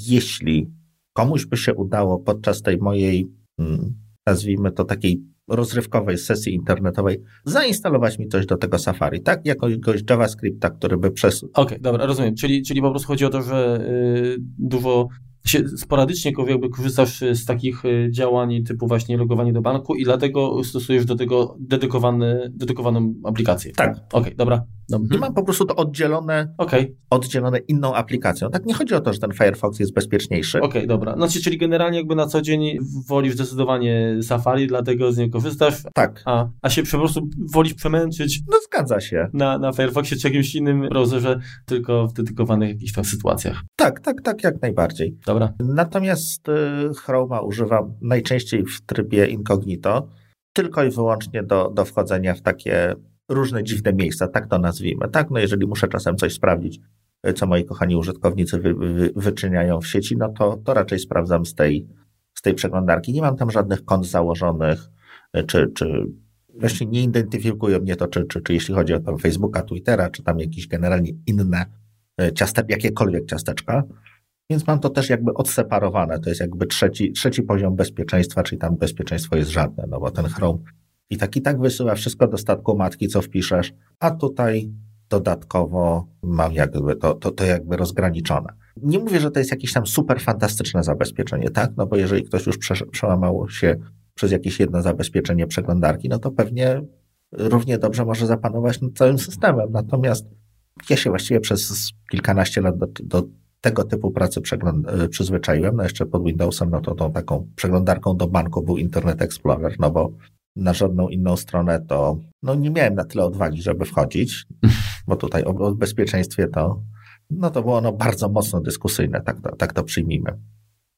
jeśli 0.07 0.73
komuś 1.13 1.45
by 1.45 1.57
się 1.57 1.73
udało 1.73 2.19
podczas 2.19 2.61
tej 2.61 2.77
mojej, 2.77 3.31
mm, 3.57 3.93
nazwijmy 4.25 4.71
to 4.71 4.83
takiej 4.83 5.23
rozrywkowej 5.55 6.17
sesji 6.17 6.53
internetowej 6.53 7.21
zainstalować 7.45 8.19
mi 8.19 8.27
coś 8.27 8.45
do 8.45 8.57
tego 8.57 8.79
Safari, 8.79 9.21
tak? 9.21 9.45
Jakiegoś 9.45 10.01
JavaScripta, 10.09 10.69
który 10.69 10.97
by 10.97 11.11
przez... 11.11 11.43
Okej, 11.43 11.51
okay, 11.53 11.79
dobra, 11.79 12.05
rozumiem. 12.05 12.35
Czyli, 12.35 12.63
czyli 12.63 12.81
po 12.81 12.89
prostu 12.89 13.07
chodzi 13.07 13.25
o 13.25 13.29
to, 13.29 13.41
że 13.41 13.85
yy, 13.87 14.37
dużo 14.59 15.07
się 15.45 15.67
sporadycznie 15.77 16.31
jakby 16.47 16.69
korzystasz 16.69 17.19
z 17.33 17.45
takich 17.45 17.85
y, 17.85 18.09
działań 18.11 18.63
typu 18.63 18.87
właśnie 18.87 19.17
logowanie 19.17 19.53
do 19.53 19.61
banku 19.61 19.95
i 19.95 20.03
dlatego 20.03 20.63
stosujesz 20.63 21.05
do 21.05 21.15
tego 21.15 21.55
dedykowany, 21.59 22.51
dedykowaną 22.53 23.13
aplikację. 23.23 23.71
Tak. 23.71 23.89
Okej, 23.89 24.05
okay, 24.11 24.35
dobra. 24.35 24.65
I 25.15 25.17
mam 25.17 25.33
po 25.33 25.43
prostu 25.43 25.65
to 25.65 25.75
oddzielone, 25.75 26.53
okay. 26.57 26.95
oddzielone 27.09 27.57
inną 27.57 27.95
aplikacją. 27.95 28.49
Tak 28.49 28.65
nie 28.65 28.73
chodzi 28.73 28.95
o 28.95 29.01
to, 29.01 29.13
że 29.13 29.19
ten 29.19 29.31
Firefox 29.31 29.79
jest 29.79 29.93
bezpieczniejszy. 29.93 30.57
Okej, 30.57 30.69
okay, 30.69 30.87
dobra. 30.87 31.15
Znaczy, 31.15 31.41
czyli 31.41 31.57
generalnie 31.57 31.97
jakby 31.97 32.15
na 32.15 32.27
co 32.27 32.41
dzień 32.41 32.77
wolisz 33.07 33.33
zdecydowanie 33.33 34.17
Safari, 34.21 34.67
dlatego 34.67 35.11
z 35.11 35.17
niego 35.17 35.39
korzystasz. 35.39 35.83
Tak. 35.93 36.21
A, 36.25 36.47
a 36.61 36.69
się 36.69 36.83
po 36.83 36.97
prostu 36.97 37.27
wolisz 37.53 37.73
przemęczyć. 37.73 38.41
No 38.51 38.57
zgadza 38.65 38.99
się. 38.99 39.27
Na, 39.33 39.57
na 39.57 39.73
Firefoxie 39.73 40.17
czy 40.17 40.27
jakimś 40.27 40.55
innym 40.55 40.89
browserze, 40.89 41.39
tylko 41.65 42.07
w 42.07 42.13
dedykowanych 42.13 42.69
jakichś 42.69 42.93
tam 42.93 43.05
sytuacjach. 43.05 43.63
Tak, 43.75 43.99
tak, 43.99 44.21
tak, 44.21 44.43
jak 44.43 44.61
najbardziej. 44.61 45.17
Dobra. 45.25 45.53
Natomiast 45.59 46.49
y, 46.49 46.51
Chroma 46.95 47.41
używam 47.41 47.93
najczęściej 48.01 48.65
w 48.65 48.81
trybie 48.85 49.25
incognito, 49.25 50.07
tylko 50.53 50.83
i 50.83 50.89
wyłącznie 50.89 51.43
do, 51.43 51.69
do 51.69 51.85
wchodzenia 51.85 52.33
w 52.33 52.41
takie 52.41 52.95
różne 53.33 53.63
dziwne 53.63 53.93
miejsca, 53.93 54.27
tak 54.27 54.47
to 54.47 54.59
nazwijmy. 54.59 55.09
Tak, 55.09 55.31
no 55.31 55.39
jeżeli 55.39 55.67
muszę 55.67 55.87
czasem 55.87 56.17
coś 56.17 56.33
sprawdzić, 56.33 56.79
y, 57.27 57.33
co 57.33 57.47
moi 57.47 57.65
kochani 57.65 57.95
użytkownicy 57.95 58.59
wy, 58.59 58.73
wy, 58.73 59.11
wyczyniają 59.15 59.81
w 59.81 59.87
sieci, 59.87 60.17
no 60.17 60.29
to, 60.29 60.57
to 60.65 60.73
raczej 60.73 60.99
sprawdzam 60.99 61.45
z 61.45 61.55
tej, 61.55 61.87
z 62.33 62.41
tej 62.41 62.53
przeglądarki. 62.53 63.13
Nie 63.13 63.21
mam 63.21 63.37
tam 63.37 63.51
żadnych 63.51 63.85
kont 63.85 64.05
założonych, 64.05 64.89
y, 65.37 65.43
czy, 65.43 65.71
czy 65.75 66.05
właśnie 66.59 66.87
nie 66.87 67.03
identyfikują 67.03 67.79
mnie 67.79 67.95
to, 67.95 68.07
czy, 68.07 68.25
czy, 68.25 68.41
czy 68.41 68.53
jeśli 68.53 68.75
chodzi 68.75 68.93
o 68.93 68.99
tam 68.99 69.17
Facebooka, 69.17 69.63
Twittera, 69.63 70.09
czy 70.09 70.23
tam 70.23 70.39
jakieś 70.39 70.67
generalnie 70.67 71.11
inne 71.27 71.65
ciaste, 72.35 72.63
jakiekolwiek 72.69 73.25
ciasteczka, 73.25 73.83
więc 74.49 74.67
mam 74.67 74.79
to 74.79 74.89
też 74.89 75.09
jakby 75.09 75.33
odseparowane. 75.33 76.19
To 76.19 76.29
jest 76.29 76.41
jakby 76.41 76.65
trzeci, 76.65 77.11
trzeci 77.11 77.43
poziom 77.43 77.75
bezpieczeństwa, 77.75 78.43
czyli 78.43 78.59
tam 78.59 78.77
bezpieczeństwo 78.77 79.35
jest 79.35 79.49
żadne, 79.49 79.85
no 79.89 79.99
bo 79.99 80.11
ten 80.11 80.25
Chrome 80.25 80.59
i 81.11 81.17
tak 81.17 81.35
i 81.35 81.41
tak 81.41 81.59
wysyła 81.59 81.95
wszystko 81.95 82.27
do 82.27 82.37
statku 82.37 82.77
matki, 82.77 83.07
co 83.07 83.21
wpiszesz, 83.21 83.73
a 83.99 84.11
tutaj 84.11 84.71
dodatkowo 85.09 86.07
mam 86.23 86.53
jakby 86.53 86.95
to, 86.95 87.13
to, 87.13 87.31
to 87.31 87.43
jakby 87.43 87.77
rozgraniczone. 87.77 88.53
Nie 88.77 88.99
mówię, 88.99 89.19
że 89.19 89.31
to 89.31 89.39
jest 89.39 89.51
jakieś 89.51 89.73
tam 89.73 89.87
super 89.87 90.21
fantastyczne 90.21 90.83
zabezpieczenie, 90.83 91.49
tak? 91.49 91.71
No 91.77 91.85
bo 91.85 91.95
jeżeli 91.95 92.23
ktoś 92.23 92.45
już 92.45 92.57
przełamał 92.91 93.49
się 93.49 93.75
przez 94.15 94.31
jakieś 94.31 94.59
jedno 94.59 94.81
zabezpieczenie 94.81 95.47
przeglądarki, 95.47 96.09
no 96.09 96.19
to 96.19 96.31
pewnie 96.31 96.81
równie 97.31 97.77
dobrze 97.77 98.05
może 98.05 98.27
zapanować 98.27 98.81
nad 98.81 98.93
całym 98.93 99.19
systemem. 99.19 99.71
Natomiast 99.71 100.25
ja 100.89 100.97
się 100.97 101.09
właściwie 101.09 101.39
przez 101.39 101.91
kilkanaście 102.11 102.61
lat 102.61 102.77
do, 102.77 102.87
do 103.03 103.23
tego 103.61 103.83
typu 103.83 104.11
pracy 104.11 104.41
e, 104.87 105.07
przyzwyczaiłem. 105.07 105.75
No 105.75 105.83
jeszcze 105.83 106.05
pod 106.05 106.23
Windowsem, 106.23 106.69
no 106.69 106.81
to 106.81 106.95
tą 106.95 107.11
taką 107.11 107.47
przeglądarką 107.55 108.17
do 108.17 108.27
banku 108.27 108.61
był 108.61 108.77
Internet 108.77 109.21
Explorer, 109.21 109.75
no 109.79 109.91
bo 109.91 110.11
na 110.55 110.73
żadną 110.73 111.09
inną 111.09 111.37
stronę 111.37 111.85
to 111.87 112.17
no 112.43 112.55
nie 112.55 112.69
miałem 112.69 112.95
na 112.95 113.05
tyle 113.05 113.25
odwagi, 113.25 113.61
żeby 113.61 113.85
wchodzić, 113.85 114.45
bo 115.07 115.15
tutaj 115.15 115.43
o, 115.43 115.49
o 115.49 115.75
bezpieczeństwie 115.75 116.47
to 116.47 116.81
no 117.31 117.49
to 117.49 117.61
było 117.61 117.77
ono 117.77 117.91
bardzo 117.93 118.29
mocno 118.29 118.61
dyskusyjne, 118.61 119.21
tak 119.21 119.41
to, 119.41 119.55
tak 119.55 119.73
to 119.73 119.83
przyjmijmy. 119.83 120.37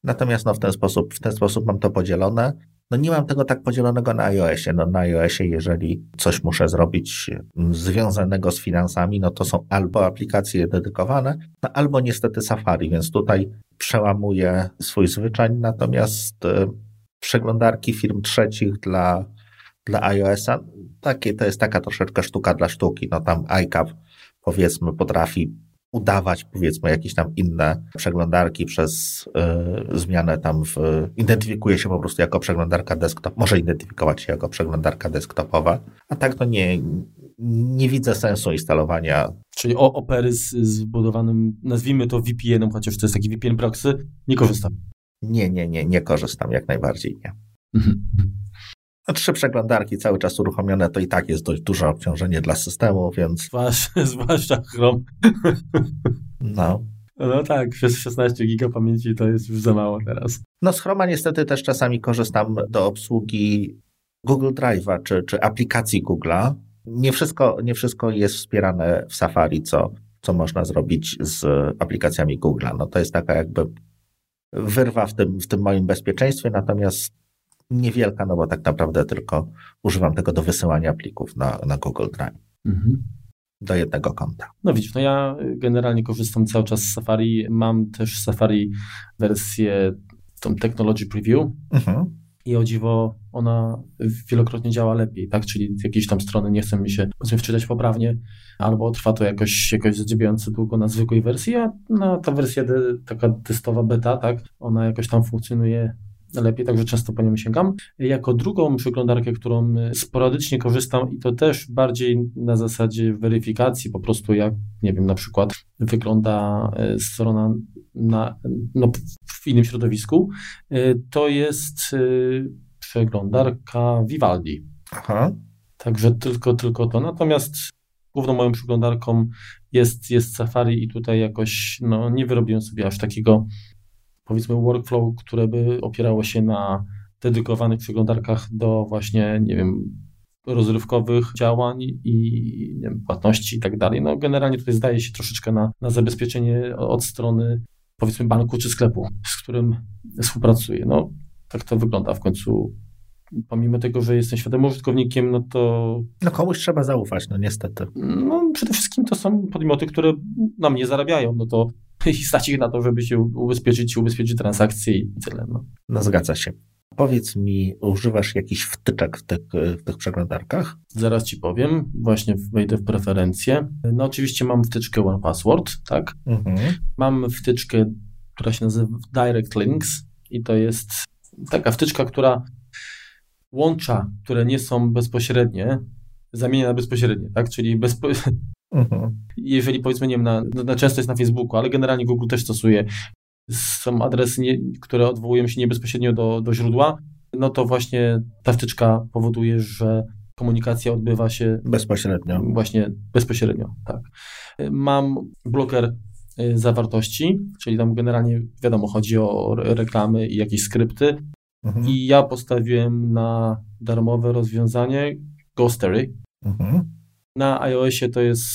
Natomiast 0.03 0.45
no 0.45 0.53
w 0.53 0.59
ten 0.59 0.71
sposób, 0.71 1.13
w 1.13 1.19
ten 1.19 1.31
sposób 1.31 1.65
mam 1.65 1.79
to 1.79 1.89
podzielone. 1.89 2.53
no 2.91 2.97
nie 2.97 3.09
mam 3.09 3.25
tego 3.25 3.45
tak 3.45 3.63
podzielonego 3.63 4.13
na 4.13 4.23
iOSie. 4.23 4.73
No 4.73 4.85
na 4.85 4.99
iOSie, 4.99 5.45
jeżeli 5.45 6.03
coś 6.17 6.43
muszę 6.43 6.67
zrobić 6.67 7.31
związanego 7.71 8.51
z 8.51 8.59
finansami, 8.59 9.19
no 9.19 9.31
to 9.31 9.45
są 9.45 9.65
albo 9.69 10.05
aplikacje 10.05 10.67
dedykowane, 10.67 11.37
no 11.63 11.69
albo 11.73 11.99
niestety 11.99 12.41
Safari, 12.41 12.89
więc 12.89 13.11
tutaj 13.11 13.49
przełamuję 13.77 14.69
swój 14.81 15.07
zwyczaj, 15.07 15.49
natomiast 15.51 16.45
y, 16.45 16.67
przeglądarki 17.19 17.93
firm 17.93 18.21
trzecich 18.21 18.79
dla, 18.79 19.25
dla 19.85 20.03
iOS-a, 20.03 20.59
takie, 21.01 21.33
to 21.33 21.45
jest 21.45 21.59
taka 21.59 21.81
troszeczkę 21.81 22.23
sztuka 22.23 22.53
dla 22.53 22.69
sztuki. 22.69 23.07
No 23.11 23.21
tam 23.21 23.43
iCap 23.47 23.89
powiedzmy 24.41 24.93
potrafi 24.93 25.53
udawać 25.93 26.43
powiedzmy 26.43 26.89
jakieś 26.89 27.13
tam 27.13 27.35
inne 27.35 27.83
przeglądarki 27.97 28.65
przez 28.65 29.23
y, 29.93 29.99
zmianę 29.99 30.37
tam 30.37 30.63
w, 30.65 30.75
identyfikuje 31.17 31.77
się 31.77 31.89
po 31.89 31.99
prostu 31.99 32.21
jako 32.21 32.39
przeglądarka 32.39 32.95
desktop, 32.95 33.37
może 33.37 33.59
identyfikować 33.59 34.21
się 34.21 34.33
jako 34.33 34.49
przeglądarka 34.49 35.09
desktopowa, 35.09 35.79
a 36.09 36.15
tak 36.15 36.35
to 36.35 36.45
nie, 36.45 36.79
nie 37.39 37.89
widzę 37.89 38.15
sensu 38.15 38.51
instalowania. 38.51 39.29
Czyli 39.55 39.75
o 39.75 39.93
opery 39.93 40.33
z, 40.33 40.49
z 40.49 40.81
wbudowanym, 40.81 41.59
nazwijmy 41.63 42.07
to 42.07 42.19
VPN-em, 42.19 42.71
chociaż 42.71 42.97
to 42.97 43.05
jest 43.05 43.13
taki 43.13 43.29
VPN 43.29 43.57
proxy, 43.57 44.07
nie 44.27 44.35
korzystam. 44.35 44.77
Nie, 45.21 45.49
nie, 45.49 45.67
nie, 45.67 45.85
nie 45.85 46.01
korzystam, 46.01 46.51
jak 46.51 46.67
najbardziej 46.67 47.19
nie. 47.23 47.33
A 49.07 49.13
trzy 49.13 49.33
przeglądarki 49.33 49.97
cały 49.97 50.19
czas 50.19 50.39
uruchomione, 50.39 50.89
to 50.89 50.99
i 50.99 51.07
tak 51.07 51.29
jest 51.29 51.45
dość 51.45 51.61
duże 51.61 51.87
obciążenie 51.87 52.41
dla 52.41 52.55
systemu, 52.55 53.11
więc... 53.11 53.43
Zwłaszcza, 53.43 54.05
zwłaszcza 54.05 54.61
Chrome. 54.61 54.99
No. 56.41 56.83
No 57.17 57.43
tak, 57.43 57.69
przez 57.69 57.97
16 57.97 58.45
giga 58.45 58.69
pamięci 58.69 59.15
to 59.15 59.27
jest 59.27 59.49
już 59.49 59.59
za 59.59 59.73
mało 59.73 59.99
teraz. 60.05 60.39
No 60.61 60.73
z 60.73 60.81
Chroma 60.81 61.05
niestety 61.05 61.45
też 61.45 61.63
czasami 61.63 62.01
korzystam 62.01 62.55
do 62.69 62.85
obsługi 62.85 63.77
Google 64.25 64.49
Drive'a 64.49 65.03
czy, 65.03 65.23
czy 65.23 65.41
aplikacji 65.41 66.03
Google'a. 66.03 66.53
Nie 66.85 67.11
wszystko, 67.11 67.57
nie 67.63 67.73
wszystko 67.73 68.11
jest 68.11 68.35
wspierane 68.35 69.05
w 69.09 69.15
Safari, 69.15 69.61
co, 69.61 69.93
co 70.21 70.33
można 70.33 70.65
zrobić 70.65 71.17
z 71.19 71.45
aplikacjami 71.79 72.39
Google'a. 72.39 72.77
No 72.77 72.87
to 72.87 72.99
jest 72.99 73.13
taka 73.13 73.33
jakby 73.33 73.65
wyrwa 74.53 75.05
w 75.05 75.13
tym, 75.13 75.39
w 75.39 75.47
tym 75.47 75.61
moim 75.61 75.85
bezpieczeństwie, 75.85 76.49
natomiast 76.49 77.22
niewielka, 77.69 78.25
no 78.25 78.35
bo 78.35 78.47
tak 78.47 78.65
naprawdę 78.65 79.05
tylko 79.05 79.51
używam 79.83 80.13
tego 80.13 80.33
do 80.33 80.41
wysyłania 80.41 80.93
plików 80.93 81.35
na, 81.35 81.59
na 81.67 81.77
Google 81.77 82.07
Drive. 82.17 82.37
Mhm. 82.65 83.03
Do 83.61 83.75
jednego 83.75 84.13
konta. 84.13 84.49
No 84.63 84.73
widzisz, 84.73 84.93
no 84.93 85.01
ja 85.01 85.35
generalnie 85.57 86.03
korzystam 86.03 86.45
cały 86.45 86.63
czas 86.63 86.79
z 86.79 86.93
Safari. 86.93 87.47
Mam 87.49 87.91
też 87.91 88.17
Safari 88.23 88.71
wersję 89.19 89.93
tą 90.41 90.55
Technology 90.55 91.05
Preview. 91.05 91.47
Mhm. 91.71 92.23
I 92.45 92.55
o 92.55 92.63
dziwo 92.63 93.19
ona 93.31 93.83
wielokrotnie 94.29 94.71
działa 94.71 94.93
lepiej, 94.93 95.29
tak? 95.29 95.45
Czyli 95.45 95.75
jakieś 95.83 96.07
tam 96.07 96.21
strony 96.21 96.51
nie 96.51 96.61
chcą 96.61 96.81
mi 96.81 96.89
się 96.89 97.09
powiedzmy 97.17 97.37
wczytać 97.37 97.65
poprawnie, 97.65 98.17
albo 98.59 98.91
trwa 98.91 99.13
to 99.13 99.23
jakoś, 99.23 99.71
jakoś 99.71 99.97
zadziwiająco 99.97 100.51
długo 100.51 100.77
na 100.77 100.87
zwykłej 100.87 101.21
wersji, 101.21 101.55
a 101.55 101.71
na 101.89 102.17
ta 102.17 102.31
wersja 102.31 102.63
de, 102.63 102.75
taka 103.05 103.29
testowa 103.29 103.83
beta, 103.83 104.17
tak? 104.17 104.37
Ona 104.59 104.85
jakoś 104.85 105.07
tam 105.07 105.23
funkcjonuje 105.23 105.95
lepiej, 106.41 106.65
także 106.65 106.85
często 106.85 107.13
po 107.13 107.21
nią 107.21 107.37
sięgam. 107.37 107.73
Jako 107.99 108.33
drugą 108.33 108.75
przeglądarkę, 108.75 109.31
którą 109.31 109.75
sporadycznie 109.93 110.57
korzystam 110.57 111.11
i 111.11 111.19
to 111.19 111.31
też 111.31 111.71
bardziej 111.71 112.31
na 112.35 112.55
zasadzie 112.55 113.13
weryfikacji, 113.13 113.91
po 113.91 113.99
prostu 113.99 114.33
jak, 114.33 114.53
nie 114.81 114.93
wiem, 114.93 115.05
na 115.05 115.15
przykład 115.15 115.53
wygląda 115.79 116.69
e, 116.75 116.99
strona 116.99 117.53
na, 117.95 118.39
no, 118.75 118.91
w 119.27 119.47
innym 119.47 119.63
środowisku, 119.63 120.29
e, 120.69 120.95
to 121.09 121.27
jest 121.27 121.95
przeglądarka 122.79 124.03
Vivaldi. 124.05 124.65
Aha. 124.91 125.31
Także 125.77 126.11
tylko, 126.11 126.53
tylko 126.53 126.87
to. 126.87 126.99
Natomiast 126.99 127.55
główną 128.13 128.33
moją 128.33 128.51
przeglądarką 128.51 129.27
jest, 129.71 130.11
jest 130.11 130.35
Safari 130.35 130.83
i 130.83 130.87
tutaj 130.87 131.19
jakoś 131.19 131.79
no, 131.81 132.09
nie 132.09 132.25
wyrobiłem 132.25 132.61
sobie 132.61 132.87
aż 132.87 132.97
takiego 132.97 133.47
powiedzmy 134.23 134.55
workflow, 134.55 135.15
które 135.15 135.47
by 135.47 135.81
opierało 135.81 136.23
się 136.23 136.41
na 136.41 136.85
dedykowanych 137.21 137.79
przeglądarkach 137.79 138.47
do 138.51 138.85
właśnie, 138.89 139.39
nie 139.43 139.55
wiem, 139.55 139.83
rozrywkowych 140.47 141.25
działań 141.37 141.81
i 141.81 142.79
wiem, 142.81 143.03
płatności 143.07 143.55
i 143.55 143.59
tak 143.59 143.77
dalej. 143.77 144.01
No 144.01 144.17
generalnie 144.17 144.57
tutaj 144.57 144.73
zdaje 144.73 144.99
się 144.99 145.11
troszeczkę 145.11 145.51
na, 145.51 145.71
na 145.81 145.89
zabezpieczenie 145.89 146.75
od 146.77 147.03
strony 147.03 147.61
powiedzmy 147.97 148.25
banku 148.25 148.57
czy 148.57 148.69
sklepu, 148.69 149.07
z 149.27 149.41
którym 149.41 149.75
współpracuję. 150.21 150.85
No 150.87 151.09
tak 151.49 151.63
to 151.63 151.77
wygląda 151.77 152.13
w 152.13 152.19
końcu. 152.19 152.73
Pomimo 153.47 153.79
tego, 153.79 154.01
że 154.01 154.15
jestem 154.15 154.39
świadomym 154.39 154.71
użytkownikiem, 154.71 155.31
no 155.31 155.39
to... 155.51 156.01
No 156.21 156.31
komuś 156.31 156.59
trzeba 156.59 156.83
zaufać, 156.83 157.29
no 157.29 157.37
niestety. 157.37 157.85
No 157.95 158.51
przede 158.53 158.73
wszystkim 158.73 159.05
to 159.05 159.15
są 159.15 159.47
podmioty, 159.47 159.85
które 159.85 160.13
na 160.59 160.69
mnie 160.69 160.87
zarabiają, 160.87 161.33
no 161.35 161.45
to 161.45 161.67
i 162.11 162.13
stać 162.13 162.49
ich 162.49 162.59
na 162.59 162.69
to, 162.69 162.81
żeby 162.81 163.01
się 163.01 163.19
ubezpieczyć, 163.19 163.97
ubezpieczyć 163.97 164.37
transakcje 164.37 164.97
i 164.97 165.13
tyle. 165.25 165.45
No. 165.49 165.65
no 165.89 166.03
zgadza 166.03 166.35
się. 166.35 166.51
Powiedz 166.95 167.35
mi, 167.35 167.73
używasz 167.81 168.35
jakichś 168.35 168.61
wtyczek 168.61 169.17
w 169.17 169.23
tych, 169.23 169.39
w 169.53 169.83
tych 169.83 169.97
przeglądarkach? 169.97 170.77
Zaraz 170.87 171.23
ci 171.23 171.37
powiem, 171.37 171.91
właśnie 172.01 172.35
wejdę 172.53 172.77
w 172.77 172.83
preferencje. 172.83 173.67
No 173.93 174.03
oczywiście 174.03 174.45
mam 174.45 174.63
wtyczkę 174.63 175.05
One 175.05 175.19
Password, 175.19 175.71
tak? 175.89 176.13
Mhm. 176.25 176.57
Mam 176.97 177.29
wtyczkę, 177.29 177.93
która 178.33 178.53
się 178.53 178.65
nazywa 178.65 178.97
Direct 179.13 179.55
Links 179.55 180.03
i 180.29 180.43
to 180.43 180.55
jest 180.55 180.91
taka 181.51 181.71
wtyczka, 181.71 182.05
która 182.05 182.43
łącza, 183.51 184.11
które 184.23 184.45
nie 184.45 184.59
są 184.59 184.93
bezpośrednie, 184.93 185.79
zamienia 186.33 186.67
na 186.67 186.73
bezpośrednie, 186.73 187.29
tak? 187.35 187.49
Czyli 187.49 187.77
bezpo... 187.77 188.07
Mhm. 188.73 189.17
Jeżeli 189.37 189.79
powiedzmy, 189.79 190.07
nie 190.07 190.15
wiem, 190.15 190.23
na, 190.23 190.43
na, 190.65 190.75
często 190.75 190.99
jest 190.99 191.09
na 191.09 191.15
Facebooku, 191.15 191.57
ale 191.57 191.69
generalnie 191.69 192.05
Google 192.05 192.27
też 192.27 192.41
stosuje, 192.41 192.85
są 193.51 194.01
adresy, 194.01 194.41
nie, 194.41 194.57
które 194.81 195.07
odwołują 195.07 195.47
się 195.47 195.61
nie 195.61 195.67
bezpośrednio 195.67 196.13
do, 196.13 196.41
do 196.41 196.53
źródła, 196.53 196.97
no 197.33 197.49
to 197.49 197.65
właśnie 197.65 198.21
ta 198.43 198.53
wtyczka 198.53 199.05
powoduje, 199.13 199.59
że 199.59 200.03
komunikacja 200.35 200.93
odbywa 200.93 201.29
się 201.29 201.59
bezpośrednio. 201.63 202.41
Właśnie 202.53 202.91
bezpośrednio, 203.13 203.75
tak. 203.85 204.01
Mam 204.71 205.15
bloker 205.45 205.95
y, 206.39 206.57
zawartości, 206.57 207.39
czyli 207.61 207.77
tam 207.77 207.93
generalnie 207.93 208.41
wiadomo, 208.63 208.87
chodzi 208.87 209.17
o 209.17 209.55
reklamy 209.57 210.27
i 210.27 210.35
jakieś 210.35 210.61
skrypty. 210.61 211.17
Mhm. 211.63 211.87
I 211.87 212.05
ja 212.05 212.23
postawiłem 212.23 213.13
na 213.13 213.57
darmowe 213.81 214.31
rozwiązanie 214.31 215.15
Ghostery. 215.55 216.13
Mhm. 216.45 217.02
Na 217.35 217.61
iOSie 217.61 218.09
to 218.09 218.21
jest, 218.21 218.47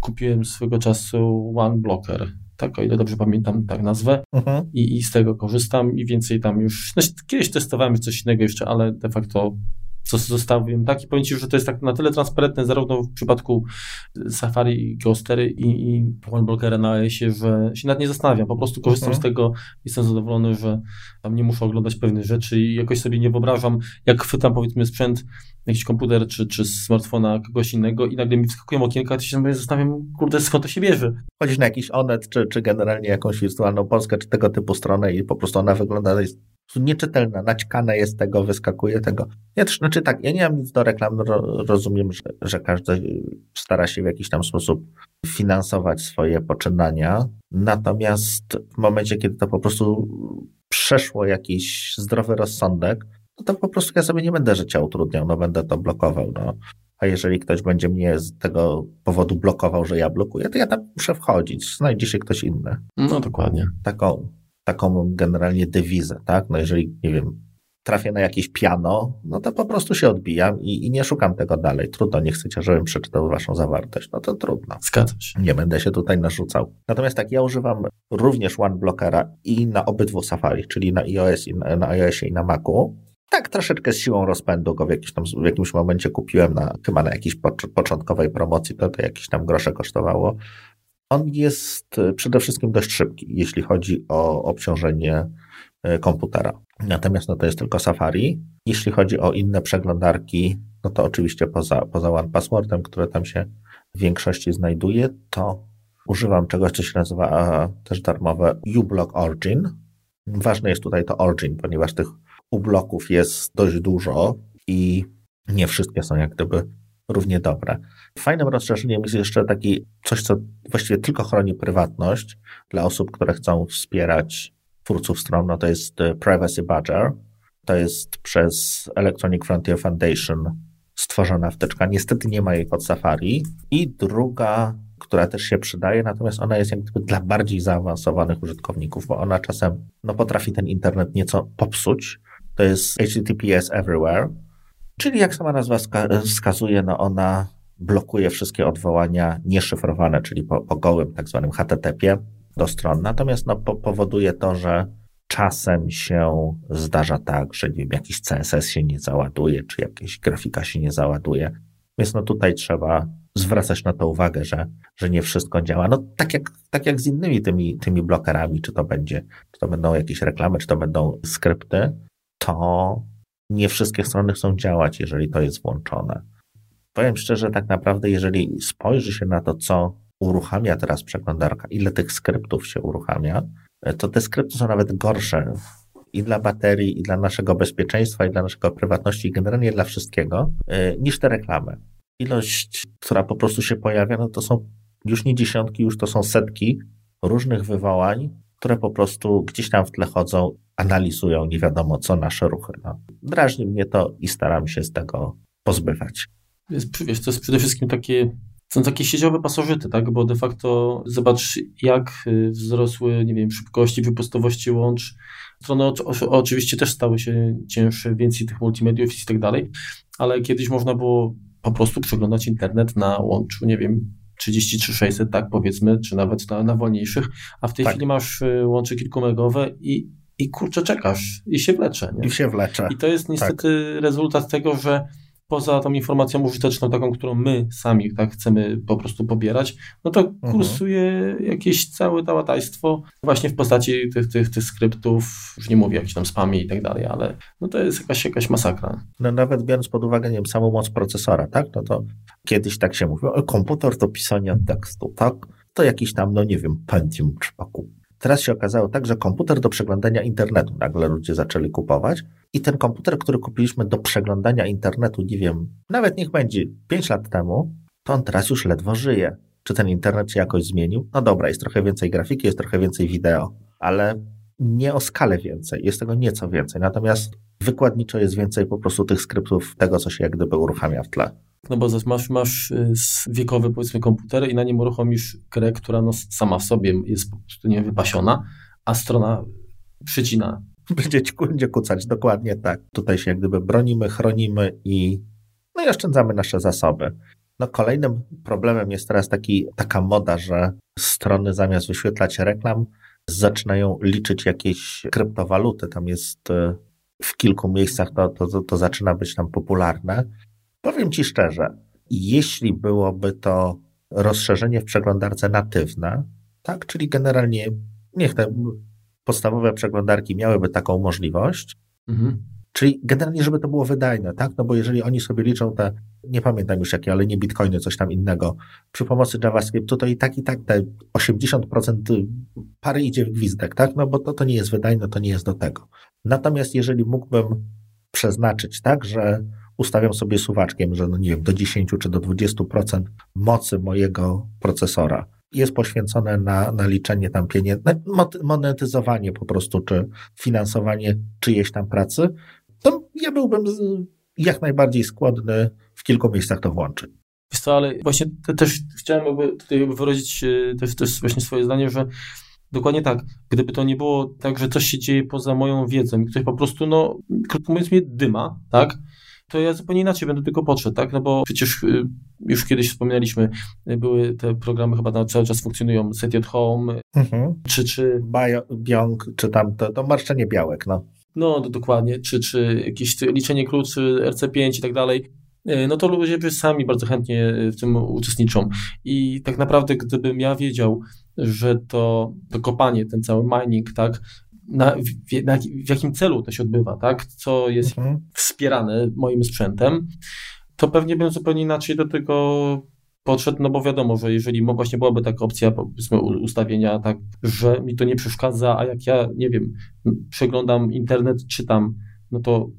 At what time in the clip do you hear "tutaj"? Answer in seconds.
75.90-76.18, 110.82-111.04, 162.22-162.54, 292.94-293.18, 359.56-359.86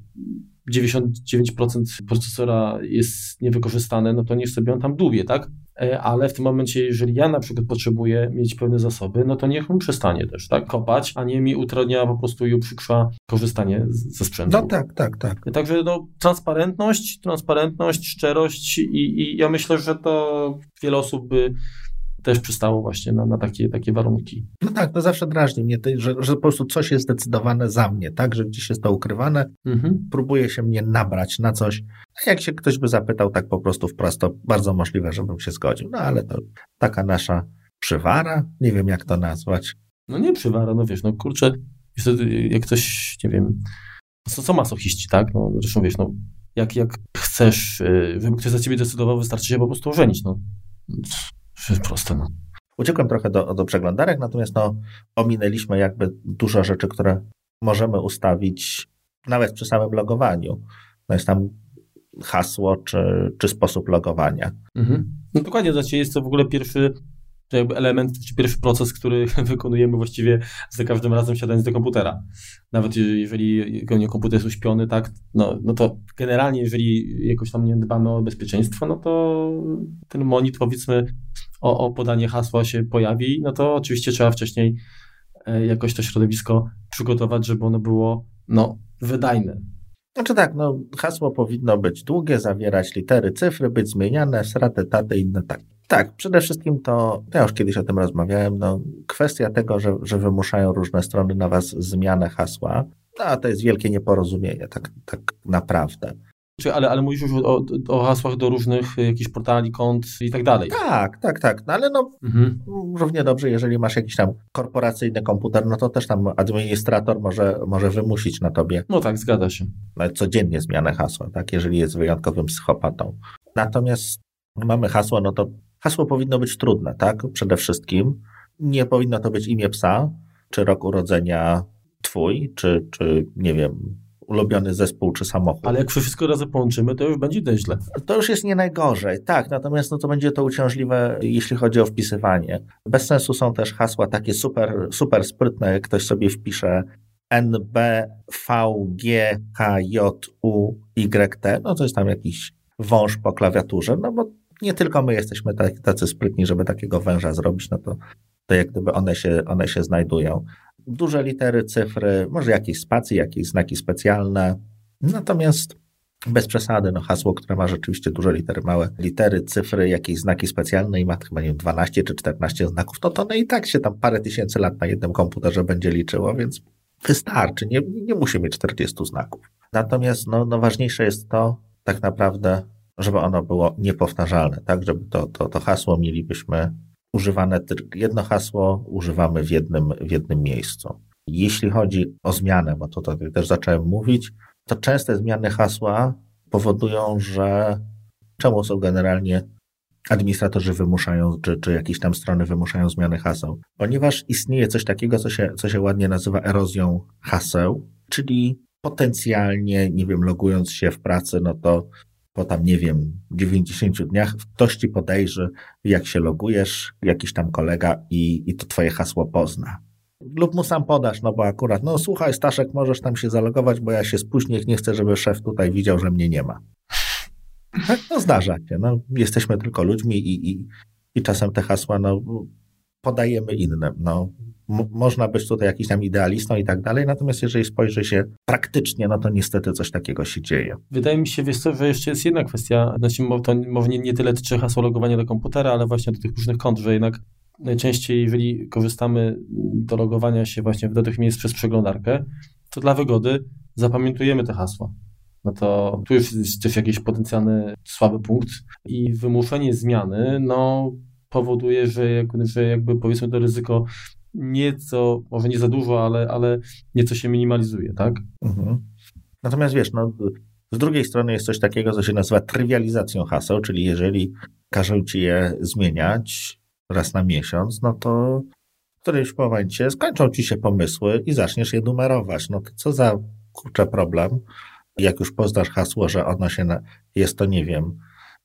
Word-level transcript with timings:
99% 0.72 1.82
procesora 2.08 2.78
jest 2.82 3.40
niewykorzystane, 3.40 4.12
no 4.12 4.24
to 4.24 4.34
niech 4.34 4.50
sobie 4.50 4.72
on 4.72 4.80
tam 4.80 4.96
dłubie, 4.96 5.24
tak? 5.24 5.48
E, 5.80 6.00
ale 6.00 6.28
w 6.28 6.32
tym 6.32 6.44
momencie, 6.44 6.84
jeżeli 6.84 7.14
ja 7.14 7.28
na 7.28 7.40
przykład 7.40 7.66
potrzebuję 7.66 8.30
mieć 8.32 8.54
pewne 8.54 8.78
zasoby, 8.78 9.24
no 9.26 9.36
to 9.36 9.46
niech 9.46 9.70
on 9.70 9.78
przestanie 9.78 10.26
też, 10.26 10.48
tak? 10.48 10.66
Kopać, 10.66 11.12
a 11.14 11.24
nie 11.24 11.40
mi 11.40 11.56
utrudnia 11.56 12.06
po 12.06 12.18
prostu 12.18 12.46
i 12.46 12.54
uprzykrza 12.54 13.08
korzystanie 13.26 13.86
ze 13.88 14.24
sprzętu. 14.24 14.56
No 14.56 14.66
tak, 14.66 14.94
tak, 14.94 15.16
tak. 15.16 15.38
Także 15.52 15.82
no, 15.82 16.06
transparentność, 16.20 17.20
transparentność, 17.20 18.08
szczerość 18.08 18.78
i, 18.78 19.20
i 19.20 19.36
ja 19.36 19.48
myślę, 19.48 19.78
że 19.78 19.94
to 19.94 20.58
wiele 20.82 20.96
osób 20.96 21.28
by 21.28 21.54
też 22.24 22.40
przystało 22.40 22.82
właśnie 22.82 23.12
na, 23.12 23.26
na 23.26 23.38
takie, 23.38 23.68
takie 23.68 23.92
warunki. 23.92 24.46
No 24.62 24.70
tak, 24.70 24.92
to 24.92 25.00
zawsze 25.00 25.26
drażni 25.26 25.64
mnie, 25.64 25.76
że, 25.96 26.14
że 26.18 26.34
po 26.34 26.40
prostu 26.40 26.64
coś 26.64 26.90
jest 26.90 27.02
zdecydowane 27.02 27.70
za 27.70 27.90
mnie, 27.90 28.10
tak, 28.10 28.34
że 28.34 28.44
gdzieś 28.44 28.68
jest 28.68 28.82
to 28.82 28.92
ukrywane, 28.92 29.50
mhm. 29.66 30.08
próbuje 30.10 30.50
się 30.50 30.62
mnie 30.62 30.82
nabrać 30.82 31.38
na 31.38 31.52
coś, 31.52 31.82
a 32.26 32.30
jak 32.30 32.40
się 32.40 32.52
ktoś 32.52 32.78
by 32.78 32.88
zapytał 32.88 33.30
tak 33.30 33.48
po 33.48 33.60
prostu 33.60 33.88
wprost, 33.88 34.20
to 34.20 34.34
bardzo 34.44 34.74
możliwe, 34.74 35.12
żebym 35.12 35.40
się 35.40 35.50
zgodził, 35.50 35.88
no 35.92 35.98
ale 35.98 36.24
to 36.24 36.38
taka 36.78 37.02
nasza 37.02 37.46
przywara, 37.78 38.44
nie 38.60 38.72
wiem 38.72 38.88
jak 38.88 39.04
to 39.04 39.16
nazwać. 39.16 39.74
No 40.08 40.18
nie 40.18 40.32
przywara, 40.32 40.74
no 40.74 40.86
wiesz, 40.86 41.02
no 41.02 41.12
kurczę, 41.12 41.52
jak 42.50 42.62
ktoś, 42.62 43.16
nie 43.24 43.30
wiem, 43.30 43.60
co, 44.28 44.42
co 44.42 44.52
masochiści, 44.52 45.08
tak, 45.08 45.34
no 45.34 45.52
zresztą 45.60 45.82
wiesz, 45.82 45.96
no 45.96 46.10
jak, 46.56 46.76
jak 46.76 46.98
chcesz, 47.16 47.80
y, 47.80 48.18
żeby 48.20 48.36
ktoś 48.36 48.52
za 48.52 48.58
ciebie 48.60 48.76
decydował, 48.76 49.18
wystarczy 49.18 49.46
się 49.46 49.58
po 49.58 49.66
prostu 49.66 49.90
ożenić, 49.90 50.22
no 50.24 50.38
proste. 51.88 52.14
No. 52.14 52.28
Uciekłem 52.78 53.08
trochę 53.08 53.30
do, 53.30 53.54
do 53.54 53.64
przeglądarek, 53.64 54.18
natomiast 54.18 54.54
no, 54.54 54.74
ominęliśmy 55.16 55.78
jakby 55.78 56.12
dużo 56.24 56.64
rzeczy, 56.64 56.88
które 56.88 57.20
możemy 57.62 58.00
ustawić 58.00 58.88
nawet 59.26 59.52
przy 59.52 59.64
samym 59.64 59.92
logowaniu. 59.92 60.60
No 61.08 61.14
jest 61.14 61.26
tam 61.26 61.48
hasło 62.22 62.76
czy, 62.76 63.32
czy 63.38 63.48
sposób 63.48 63.88
logowania. 63.88 64.50
Mhm. 64.74 65.18
No 65.34 65.40
dokładnie, 65.40 65.72
znaczy 65.72 65.96
jest 65.96 66.14
to 66.14 66.22
w 66.22 66.26
ogóle 66.26 66.44
pierwszy 66.44 66.94
jakby 67.58 67.76
element, 67.76 68.26
czy 68.26 68.34
pierwszy 68.34 68.60
proces, 68.60 68.92
który 68.92 69.26
wykonujemy 69.44 69.96
właściwie 69.96 70.40
za 70.70 70.84
każdym 70.84 71.14
razem 71.14 71.36
siadając 71.36 71.64
do 71.64 71.72
komputera. 71.72 72.22
Nawet 72.72 72.96
jeżeli 72.96 73.86
komputer 73.86 74.32
jest 74.32 74.46
uśpiony, 74.46 74.86
tak, 74.86 75.10
no, 75.34 75.58
no 75.62 75.74
to 75.74 75.96
generalnie 76.16 76.60
jeżeli 76.60 77.16
jakoś 77.28 77.50
tam 77.50 77.64
nie 77.64 77.76
dbamy 77.76 78.10
o 78.10 78.22
bezpieczeństwo, 78.22 78.86
no 78.86 78.96
to 78.96 79.52
ten 80.08 80.24
monitor 80.24 80.58
powiedzmy 80.58 81.06
o, 81.60 81.78
o 81.78 81.92
podanie 81.92 82.28
hasła 82.28 82.64
się 82.64 82.82
pojawi, 82.82 83.40
no 83.42 83.52
to 83.52 83.74
oczywiście 83.74 84.12
trzeba 84.12 84.30
wcześniej 84.30 84.76
e, 85.46 85.66
jakoś 85.66 85.94
to 85.94 86.02
środowisko 86.02 86.70
przygotować, 86.90 87.46
żeby 87.46 87.64
ono 87.64 87.78
było 87.78 88.26
no, 88.48 88.78
wydajne. 89.00 89.60
Znaczy 90.14 90.34
tak, 90.34 90.54
no, 90.54 90.80
hasło 90.98 91.30
powinno 91.30 91.78
być 91.78 92.04
długie, 92.04 92.40
zawierać 92.40 92.94
litery, 92.94 93.32
cyfry, 93.32 93.70
być 93.70 93.88
zmieniane, 93.88 94.44
sraty, 94.44 94.84
taty, 94.84 95.18
inne 95.18 95.42
tak. 95.42 95.73
Tak, 95.88 96.12
przede 96.16 96.40
wszystkim 96.40 96.82
to, 96.82 97.22
ja 97.34 97.42
już 97.42 97.52
kiedyś 97.52 97.76
o 97.76 97.82
tym 97.82 97.98
rozmawiałem, 97.98 98.58
no, 98.58 98.80
kwestia 99.06 99.50
tego, 99.50 99.80
że, 99.80 99.96
że 100.02 100.18
wymuszają 100.18 100.72
różne 100.72 101.02
strony 101.02 101.34
na 101.34 101.48
was 101.48 101.66
zmianę 101.66 102.28
hasła, 102.28 102.84
no, 103.18 103.36
to 103.36 103.48
jest 103.48 103.62
wielkie 103.62 103.90
nieporozumienie, 103.90 104.68
tak, 104.68 104.90
tak 105.04 105.20
naprawdę. 105.44 106.12
Czy, 106.60 106.74
ale, 106.74 106.90
ale 106.90 107.02
mówisz 107.02 107.20
już 107.20 107.32
o, 107.32 107.64
o 107.88 108.04
hasłach 108.04 108.36
do 108.36 108.48
różnych 108.48 108.98
y, 108.98 109.02
jakichś 109.02 109.30
portali, 109.30 109.70
kont 109.70 110.06
i 110.20 110.30
tak 110.30 110.42
dalej. 110.42 110.70
Tak, 110.70 111.18
tak, 111.18 111.40
tak. 111.40 111.66
No 111.66 111.72
ale 111.72 111.90
no 111.90 112.10
mhm. 112.22 112.60
równie 112.96 113.24
dobrze, 113.24 113.50
jeżeli 113.50 113.78
masz 113.78 113.96
jakiś 113.96 114.16
tam 114.16 114.32
korporacyjny 114.52 115.22
komputer, 115.22 115.66
no 115.66 115.76
to 115.76 115.88
też 115.88 116.06
tam 116.06 116.26
administrator 116.36 117.20
może, 117.20 117.60
może 117.66 117.90
wymusić 117.90 118.40
na 118.40 118.50
tobie. 118.50 118.84
No 118.88 119.00
tak, 119.00 119.18
zgadza 119.18 119.50
się. 119.50 119.66
Nawet 119.96 120.18
codziennie 120.18 120.60
zmianę 120.60 120.92
hasła, 120.92 121.30
tak, 121.34 121.52
jeżeli 121.52 121.78
jest 121.78 121.98
wyjątkowym 121.98 122.46
psychopatą. 122.46 123.18
Natomiast 123.56 124.20
mamy 124.56 124.88
hasło, 124.88 125.20
no 125.20 125.32
to 125.32 125.46
hasło 125.84 126.06
powinno 126.06 126.38
być 126.38 126.56
trudne, 126.56 126.94
tak, 126.94 127.22
przede 127.32 127.56
wszystkim. 127.56 128.22
Nie 128.60 128.86
powinno 128.86 129.18
to 129.18 129.30
być 129.30 129.46
imię 129.46 129.68
psa, 129.68 130.10
czy 130.50 130.64
rok 130.64 130.84
urodzenia 130.84 131.62
twój, 132.02 132.52
czy, 132.54 132.86
czy 132.90 133.26
nie 133.36 133.54
wiem, 133.54 133.96
ulubiony 134.26 134.74
zespół 134.74 135.12
czy 135.12 135.24
samochód. 135.24 135.66
Ale 135.66 135.78
jak 135.78 135.90
wszystko 135.90 136.26
razem 136.26 136.50
połączymy, 136.50 136.94
to 136.94 137.08
już 137.08 137.18
będzie 137.18 137.42
nieźle. 137.42 137.78
To 138.06 138.16
już 138.16 138.28
jest 138.28 138.44
nie 138.44 138.54
najgorzej, 138.54 139.24
tak, 139.24 139.50
natomiast 139.50 139.90
no 139.90 139.98
to 139.98 140.08
będzie 140.08 140.32
to 140.32 140.44
uciążliwe, 140.44 141.18
jeśli 141.22 141.56
chodzi 141.56 141.80
o 141.80 141.86
wpisywanie. 141.86 142.60
Bez 142.88 143.06
sensu 143.06 143.34
są 143.34 143.54
też 143.54 143.74
hasła 143.74 144.06
takie 144.06 144.34
super, 144.34 144.88
super 144.90 145.24
sprytne, 145.24 145.72
jak 145.72 145.82
ktoś 145.82 146.06
sobie 146.06 146.30
wpisze 146.30 146.82
N, 147.30 147.56
B, 147.64 148.06
V, 148.48 148.74
G, 148.88 149.36
H, 149.56 149.76
J, 149.80 150.26
U, 150.42 150.74
Y, 150.96 151.40
T, 151.40 151.60
no 151.64 151.74
to 151.74 151.82
jest 151.82 151.94
tam 151.94 152.08
jakiś 152.08 152.52
wąż 152.78 153.16
po 153.16 153.32
klawiaturze, 153.32 153.96
no 153.96 154.12
bo 154.12 154.30
nie 154.62 154.74
tylko 154.74 155.02
my 155.02 155.14
jesteśmy 155.14 155.52
tacy 155.82 156.06
sprytni, 156.06 156.46
żeby 156.46 156.64
takiego 156.64 157.00
węża 157.00 157.32
zrobić, 157.32 157.70
no 157.70 157.78
to, 157.78 157.96
to 158.46 158.54
jak 158.54 158.70
gdyby 158.70 158.92
one 158.92 159.14
się, 159.14 159.42
one 159.46 159.68
się 159.68 159.82
znajdują 159.82 160.44
duże 160.86 161.22
litery, 161.22 161.64
cyfry, 161.64 162.26
może 162.30 162.50
jakieś 162.50 162.80
spacje, 162.80 163.16
jakieś 163.16 163.46
znaki 163.46 163.76
specjalne. 163.76 164.58
Natomiast 165.00 165.76
bez 166.26 166.46
przesady, 166.46 166.92
no 166.92 167.00
hasło, 167.00 167.34
które 167.34 167.56
ma 167.56 167.68
rzeczywiście 167.68 168.10
duże 168.10 168.32
litery, 168.32 168.62
małe 168.64 168.88
litery, 168.98 169.42
cyfry, 169.42 169.88
jakieś 169.88 170.18
znaki 170.18 170.46
specjalne 170.46 171.00
i 171.00 171.04
ma 171.04 171.16
chyba 171.28 171.40
nie 171.40 171.48
wiem, 171.48 171.56
12 171.56 172.02
czy 172.02 172.14
14 172.14 172.68
znaków, 172.68 173.00
to 173.00 173.10
to 173.10 173.26
no 173.28 173.34
i 173.34 173.46
tak 173.46 173.66
się 173.66 173.80
tam 173.80 173.98
parę 173.98 174.20
tysięcy 174.20 174.58
lat 174.58 174.80
na 174.80 174.86
jednym 174.86 175.12
komputerze 175.12 175.64
będzie 175.64 175.90
liczyło, 175.90 176.34
więc 176.34 176.60
wystarczy, 177.06 177.66
nie, 177.66 177.80
nie 177.80 178.14
musi 178.14 178.40
mieć 178.40 178.52
40 178.52 179.06
znaków. 179.06 179.50
Natomiast 179.72 180.26
no, 180.26 180.44
no 180.44 180.58
ważniejsze 180.58 181.04
jest 181.04 181.28
to 181.28 181.60
tak 181.84 182.02
naprawdę, 182.02 182.62
żeby 182.98 183.18
ono 183.18 183.42
było 183.42 183.74
niepowtarzalne, 183.78 184.60
tak, 184.64 184.84
żeby 184.84 185.04
to, 185.10 185.26
to, 185.26 185.48
to 185.48 185.60
hasło 185.60 185.98
mielibyśmy 185.98 186.74
używane 187.14 187.60
jedno 187.94 188.22
hasło 188.22 188.84
używamy 188.86 189.42
w 189.42 189.50
jednym, 189.50 189.88
w 190.00 190.10
jednym 190.10 190.42
miejscu. 190.42 191.00
Jeśli 191.26 191.70
chodzi 191.70 192.16
o 192.22 192.32
zmianę, 192.32 192.76
bo 192.76 192.88
to 192.88 193.00
tutaj 193.00 193.32
też 193.32 193.46
zacząłem 193.46 193.84
mówić, 193.84 194.32
to 194.68 194.76
częste 194.76 195.16
zmiany 195.16 195.50
hasła 195.50 196.14
powodują, 196.50 197.16
że 197.18 197.78
czemu 198.36 198.64
są 198.64 198.76
generalnie 198.76 199.42
administratorzy 200.10 200.72
wymuszają, 200.72 201.40
czy, 201.42 201.56
czy 201.56 201.72
jakieś 201.72 202.00
tam 202.00 202.14
strony 202.14 202.44
wymuszają 202.44 202.88
zmiany 202.88 203.18
haseł? 203.18 203.60
Ponieważ 203.78 204.24
istnieje 204.28 204.68
coś 204.68 204.84
takiego, 204.84 205.18
co 205.18 205.30
się, 205.30 205.50
co 205.56 205.68
się 205.68 205.80
ładnie 205.80 206.08
nazywa 206.08 206.40
erozją 206.40 207.00
haseł, 207.20 207.88
czyli 208.10 208.58
potencjalnie, 208.80 209.90
nie 209.90 210.06
wiem, 210.06 210.22
logując 210.22 210.72
się 210.72 210.90
w 210.90 211.00
pracy, 211.00 211.40
no 211.42 211.54
to 211.54 211.88
po 212.34 212.44
tam, 212.44 212.64
nie 212.64 212.78
wiem, 212.78 213.20
90 213.30 214.02
dniach 214.02 214.34
ktoś 214.54 214.76
ci 214.76 214.88
podejrzy, 214.88 215.48
jak 215.84 216.06
się 216.06 216.20
logujesz, 216.20 216.92
jakiś 217.02 217.32
tam 217.32 217.50
kolega 217.50 217.96
i, 218.10 218.42
i 218.46 218.54
to 218.54 218.66
twoje 218.66 218.90
hasło 218.90 219.26
pozna. 219.26 219.78
Lub 220.36 220.54
mu 220.54 220.64
sam 220.64 220.84
podasz, 220.84 221.22
no 221.22 221.32
bo 221.32 221.44
akurat, 221.46 221.82
no 221.82 221.98
słuchaj 221.98 222.34
Staszek, 222.34 222.74
możesz 222.74 223.00
tam 223.00 223.16
się 223.16 223.30
zalogować, 223.30 223.80
bo 223.80 223.92
ja 223.92 224.04
się 224.04 224.18
spóźnię, 224.18 224.60
nie 224.66 224.76
chcę, 224.76 224.94
żeby 224.94 225.16
szef 225.16 225.42
tutaj 225.42 225.70
widział, 225.70 225.98
że 225.98 226.10
mnie 226.10 226.28
nie 226.28 226.42
ma. 226.42 226.60
Tak, 227.86 228.00
no 228.10 228.20
zdarza 228.20 228.56
się, 228.68 228.78
no 228.78 229.00
jesteśmy 229.10 229.58
tylko 229.58 229.82
ludźmi 229.82 230.18
i, 230.18 230.50
i, 230.50 230.66
i 231.14 231.22
czasem 231.22 231.52
te 231.52 231.62
hasła, 231.62 231.98
no 231.98 232.20
podajemy 233.04 233.52
innym, 233.54 233.80
no 234.00 234.28
można 234.90 235.28
być 235.28 235.48
tutaj 235.48 235.66
jakiś 235.66 235.88
tam 235.88 236.02
idealistą 236.02 236.56
i 236.56 236.64
tak 236.64 236.80
dalej, 236.80 237.06
natomiast 237.06 237.42
jeżeli 237.42 237.64
spojrzy 237.64 238.04
się 238.04 238.24
praktycznie, 238.44 239.08
no 239.08 239.18
to 239.18 239.30
niestety 239.30 239.72
coś 239.72 239.90
takiego 239.90 240.24
się 240.24 240.42
dzieje. 240.42 240.76
Wydaje 240.90 241.18
mi 241.18 241.28
się, 241.28 241.42
wiesz 241.42 241.58
co, 241.58 241.74
że 241.74 241.88
jeszcze 241.88 242.10
jest 242.10 242.24
jedna 242.24 242.44
kwestia, 242.44 242.94
znaczy 242.98 243.22
to 243.44 243.54
może 243.68 243.88
nie, 243.88 243.98
nie 243.98 244.14
tyle 244.14 244.32
tyczy 244.32 244.58
hasło 244.58 244.82
logowania 244.82 245.16
do 245.16 245.24
komputera, 245.24 245.72
ale 245.72 245.86
właśnie 245.86 246.12
do 246.12 246.18
tych 246.18 246.36
różnych 246.36 246.56
kont, 246.56 246.78
że 246.78 246.92
jednak 246.92 247.18
najczęściej, 247.58 248.22
jeżeli 248.22 248.68
korzystamy 248.68 249.36
do 249.74 249.96
logowania 249.96 250.44
się 250.44 250.62
właśnie 250.62 250.88
do 250.88 251.02
tych 251.02 251.18
miejsc 251.18 251.38
przez 251.38 251.54
przeglądarkę, 251.54 252.24
to 252.70 252.80
dla 252.80 252.94
wygody 252.94 253.44
zapamiętujemy 253.74 254.44
te 254.44 254.52
hasła. 254.52 254.90
No 255.44 255.52
to 255.52 256.02
tu 256.06 256.14
już 256.14 256.32
jest 256.32 256.62
też 256.62 256.76
jakiś 256.76 257.00
potencjalny 257.00 257.74
słaby 257.84 258.20
punkt 258.20 258.48
i 258.84 259.12
wymuszenie 259.12 259.74
zmiany, 259.74 260.38
no 260.40 260.92
powoduje, 261.34 261.86
że, 261.86 262.10
jak, 262.10 262.26
że 262.44 262.62
jakby 262.62 262.96
powiedzmy 262.96 263.28
to 263.28 263.38
ryzyko 263.38 263.84
nieco, 264.34 265.22
może 265.30 265.48
nie 265.48 265.58
za 265.58 265.68
dużo, 265.68 266.06
ale, 266.06 266.28
ale 266.30 266.58
nieco 266.94 267.14
się 267.14 267.28
minimalizuje, 267.28 267.92
tak? 267.92 268.14
Mhm. 268.42 268.78
Natomiast 269.42 269.74
wiesz, 269.74 269.92
no, 269.92 270.12
z 270.72 270.78
drugiej 270.78 271.04
strony 271.04 271.32
jest 271.32 271.46
coś 271.46 271.58
takiego, 271.58 271.92
co 271.92 272.02
się 272.02 272.12
nazywa 272.12 272.40
trywializacją 272.40 273.24
haseł, 273.24 273.60
czyli 273.60 273.84
jeżeli 273.84 274.32
każą 274.70 275.04
ci 275.04 275.20
je 275.20 275.56
zmieniać 275.60 276.60
raz 276.90 277.14
na 277.14 277.24
miesiąc, 277.24 277.82
no 277.82 277.92
to 277.92 278.42
w 278.98 279.00
którymś 279.00 279.36
momencie 279.38 279.90
skończą 279.90 280.30
ci 280.30 280.42
się 280.42 280.56
pomysły 280.56 281.22
i 281.26 281.32
zaczniesz 281.32 281.72
je 281.72 281.80
numerować. 281.80 282.48
No 282.50 282.60
to 282.60 282.70
co 282.76 282.92
za 282.92 283.18
kurczę 283.52 283.86
problem, 283.86 284.30
jak 284.98 285.20
już 285.20 285.32
poznasz 285.32 285.70
hasło, 285.70 286.08
że 286.08 286.26
ono 286.26 286.48
się, 286.48 286.64
na, 286.64 286.80
jest 287.14 287.38
to, 287.38 287.44
nie 287.44 287.64
wiem, 287.64 287.98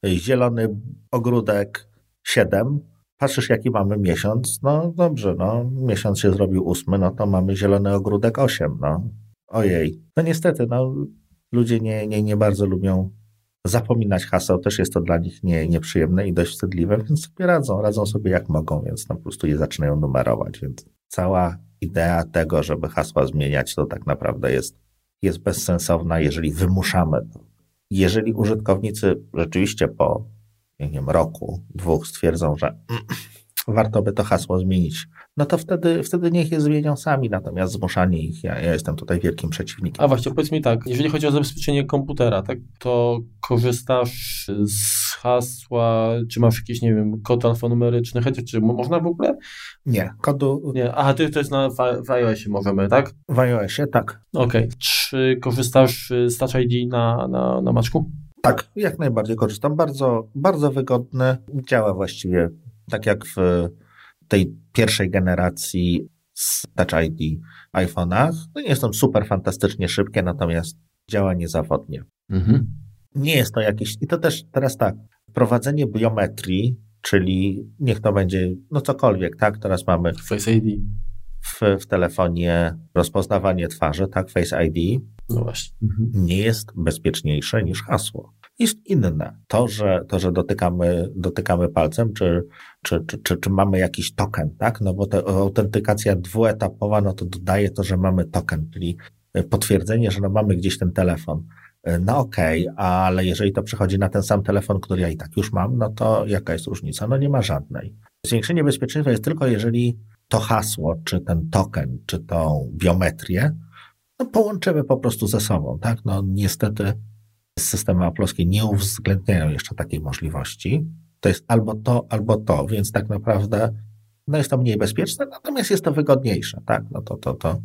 zielony 0.05 0.69
ogródek 1.11 1.88
7, 2.29 2.79
patrzysz 3.17 3.49
jaki 3.49 3.69
mamy 3.69 3.97
miesiąc, 3.97 4.59
no 4.63 4.93
dobrze, 4.95 5.35
no. 5.37 5.71
Miesiąc 5.71 6.19
się 6.19 6.31
zrobił 6.31 6.67
ósmy, 6.67 6.97
no 6.97 7.11
to 7.11 7.25
mamy 7.25 7.55
zielony 7.55 7.93
ogródek 7.93 8.39
8, 8.39 8.77
no. 8.81 9.09
Ojej. 9.47 10.03
No 10.17 10.23
niestety, 10.23 10.67
no 10.69 10.95
ludzie 11.51 11.79
nie, 11.79 12.07
nie, 12.07 12.23
nie 12.23 12.37
bardzo 12.37 12.65
lubią 12.65 13.09
zapominać 13.65 14.25
haseł, 14.25 14.59
też 14.59 14.79
jest 14.79 14.93
to 14.93 15.01
dla 15.01 15.17
nich 15.17 15.43
nie, 15.43 15.67
nieprzyjemne 15.67 16.27
i 16.27 16.33
dość 16.33 16.51
wstydliwe, 16.51 16.97
więc 16.97 17.25
sobie 17.25 17.45
radzą, 17.45 17.81
radzą 17.81 18.05
sobie 18.05 18.31
jak 18.31 18.49
mogą, 18.49 18.81
więc 18.81 19.09
no 19.09 19.15
po 19.15 19.21
prostu 19.21 19.47
je 19.47 19.57
zaczynają 19.57 19.95
numerować, 19.95 20.59
więc 20.59 20.85
cała 21.07 21.57
idea 21.81 22.23
tego, 22.23 22.63
żeby 22.63 22.87
hasła 22.89 23.25
zmieniać, 23.25 23.75
to 23.75 23.85
tak 23.85 24.05
naprawdę 24.05 24.51
jest, 24.51 24.79
jest 25.21 25.39
bezsensowna, 25.39 26.19
jeżeli 26.19 26.51
wymuszamy 26.51 27.17
to. 27.33 27.39
Jeżeli 27.91 28.33
użytkownicy 28.33 29.23
rzeczywiście 29.33 29.87
po 29.87 30.38
wiem, 30.79 31.09
roku, 31.09 31.63
dwóch 31.75 32.07
stwierdzą, 32.07 32.55
że 32.55 32.77
warto 33.67 34.01
by 34.01 34.13
to 34.13 34.23
hasło 34.23 34.59
zmienić, 34.59 35.07
no 35.37 35.45
to 35.45 35.57
wtedy, 35.57 36.03
wtedy 36.03 36.31
niech 36.31 36.51
je 36.51 36.61
zmienią 36.61 36.95
sami, 36.95 37.29
natomiast 37.29 37.73
zmuszanie 37.73 38.19
ich, 38.19 38.43
ja, 38.43 38.59
ja 38.59 38.73
jestem 38.73 38.95
tutaj 38.95 39.19
wielkim 39.19 39.49
przeciwnikiem. 39.49 40.05
A 40.05 40.07
właśnie, 40.07 40.31
powiedz 40.31 40.51
mi 40.51 40.61
tak, 40.61 40.79
jeżeli 40.85 41.09
chodzi 41.09 41.27
o 41.27 41.31
zabezpieczenie 41.31 41.85
komputera, 41.85 42.41
tak, 42.41 42.57
to 42.79 43.19
korzystasz 43.47 44.45
z 44.63 45.13
hasła, 45.13 46.11
czy 46.31 46.39
masz 46.39 46.57
jakiś, 46.57 46.81
nie 46.81 46.95
wiem, 46.95 47.21
kod 47.21 47.45
alfanumeryczny, 47.45 48.21
chociaż 48.21 48.45
czy 48.45 48.61
można 48.61 48.99
w 48.99 49.07
ogóle? 49.07 49.37
Nie, 49.85 50.13
kodu... 50.21 50.71
Nie, 50.75 50.95
aha, 50.95 51.13
ty 51.13 51.29
to 51.29 51.39
jest 51.39 51.51
na 51.51 51.69
w 52.07 52.11
iOSie 52.11 52.49
możemy, 52.49 52.87
tak? 52.87 53.13
W 53.29 53.39
iOSie, 53.39 53.87
tak. 53.87 54.21
Okej. 54.33 54.61
Okay. 54.61 54.77
Czy 54.79 55.37
korzystasz 55.41 56.13
z 56.27 56.37
Touch 56.37 56.55
ID 56.55 56.91
na, 56.91 57.27
na, 57.27 57.61
na 57.61 57.71
Maczku? 57.71 58.11
Tak, 58.41 58.69
jak 58.75 58.99
najbardziej 58.99 59.35
korzystam. 59.35 59.75
Bardzo, 59.75 60.29
bardzo 60.35 60.71
wygodny. 60.71 61.37
Działa 61.69 61.93
właściwie 61.93 62.49
tak 62.89 63.05
jak 63.05 63.25
w 63.25 63.37
tej 64.27 64.55
pierwszej 64.73 65.09
generacji 65.09 66.09
z 66.33 66.65
Touch 66.75 67.03
ID 67.03 67.41
iPhone'ach. 67.73 68.31
No 68.55 68.61
nie 68.61 68.75
są 68.75 68.93
super 68.93 69.27
fantastycznie 69.27 69.89
szybkie, 69.89 70.23
natomiast 70.23 70.77
działa 71.11 71.33
niezawodnie. 71.33 72.03
Mhm. 72.29 72.67
Nie 73.15 73.35
jest 73.35 73.53
to 73.53 73.59
jakieś, 73.61 73.95
i 74.01 74.07
to 74.07 74.17
też 74.17 74.43
teraz 74.51 74.77
tak, 74.77 74.95
wprowadzenie 75.29 75.87
biometrii, 75.87 76.77
czyli 77.01 77.67
niech 77.79 77.99
to 77.99 78.13
będzie, 78.13 78.49
no 78.71 78.81
cokolwiek, 78.81 79.35
tak, 79.35 79.57
teraz 79.57 79.87
mamy 79.87 80.13
Face 80.13 80.53
ID. 80.53 80.81
W, 81.41 81.61
w 81.81 81.85
telefonie 81.85 82.75
rozpoznawanie 82.95 83.67
twarzy, 83.67 84.07
tak, 84.07 84.29
Face 84.29 84.65
ID. 84.65 85.01
No 85.29 85.43
właśnie. 85.43 85.77
Mhm. 85.83 86.25
Nie 86.25 86.37
jest 86.37 86.71
bezpieczniejsze 86.75 87.63
niż 87.63 87.83
hasło 87.83 88.33
jest 88.59 88.85
inne. 88.85 89.37
To, 89.47 89.67
że, 89.67 90.05
to, 90.07 90.19
że 90.19 90.31
dotykamy, 90.31 91.09
dotykamy 91.15 91.69
palcem, 91.69 92.13
czy, 92.13 92.47
czy, 92.83 93.05
czy, 93.07 93.17
czy, 93.17 93.37
czy 93.37 93.49
mamy 93.49 93.79
jakiś 93.79 94.15
token, 94.15 94.55
tak? 94.57 94.81
No 94.81 94.93
bo 94.93 95.07
ta 95.07 95.17
autentykacja 95.17 96.15
dwuetapowa, 96.15 97.01
no 97.01 97.13
to 97.13 97.25
dodaje 97.25 97.69
to, 97.69 97.83
że 97.83 97.97
mamy 97.97 98.25
token, 98.25 98.69
czyli 98.73 98.97
potwierdzenie, 99.49 100.11
że 100.11 100.21
no 100.21 100.29
mamy 100.29 100.55
gdzieś 100.55 100.77
ten 100.77 100.91
telefon. 100.91 101.43
No 101.99 102.17
okej, 102.17 102.69
okay, 102.69 102.85
ale 102.85 103.25
jeżeli 103.25 103.51
to 103.51 103.63
przychodzi 103.63 103.99
na 103.99 104.09
ten 104.09 104.23
sam 104.23 104.43
telefon, 104.43 104.79
który 104.79 105.01
ja 105.01 105.09
i 105.09 105.17
tak 105.17 105.37
już 105.37 105.53
mam, 105.53 105.77
no 105.77 105.89
to 105.89 106.25
jaka 106.25 106.53
jest 106.53 106.67
różnica? 106.67 107.07
No 107.07 107.17
nie 107.17 107.29
ma 107.29 107.41
żadnej. 107.41 107.95
Zwiększenie 108.25 108.63
bezpieczeństwa 108.63 109.11
jest 109.11 109.23
tylko, 109.23 109.47
jeżeli 109.47 109.99
to 110.27 110.39
hasło, 110.39 110.95
czy 111.05 111.21
ten 111.21 111.49
token, 111.49 111.99
czy 112.05 112.19
tą 112.19 112.71
biometrię, 112.77 113.55
no 114.19 114.25
połączymy 114.25 114.83
po 114.83 114.97
prostu 114.97 115.27
ze 115.27 115.39
sobą, 115.39 115.79
tak? 115.81 116.05
No 116.05 116.23
niestety 116.25 116.93
systemy 117.59 118.05
aplowskie 118.05 118.45
nie 118.45 118.65
uwzględniają 118.65 119.49
jeszcze 119.49 119.75
takiej 119.75 119.99
możliwości. 119.99 120.85
To 121.19 121.29
jest 121.29 121.45
albo 121.47 121.75
to, 121.75 122.05
albo 122.09 122.37
to, 122.37 122.65
więc 122.65 122.91
tak 122.91 123.09
naprawdę 123.09 123.73
no 124.27 124.37
jest 124.37 124.49
to 124.49 124.57
mniej 124.57 124.77
bezpieczne, 124.77 125.25
natomiast 125.25 125.71
jest 125.71 125.83
to 125.83 125.91
wygodniejsze, 125.91 126.61
tak? 126.65 126.83
No 126.91 127.01
to, 127.01 127.17
to, 127.17 127.33
to, 127.33 127.61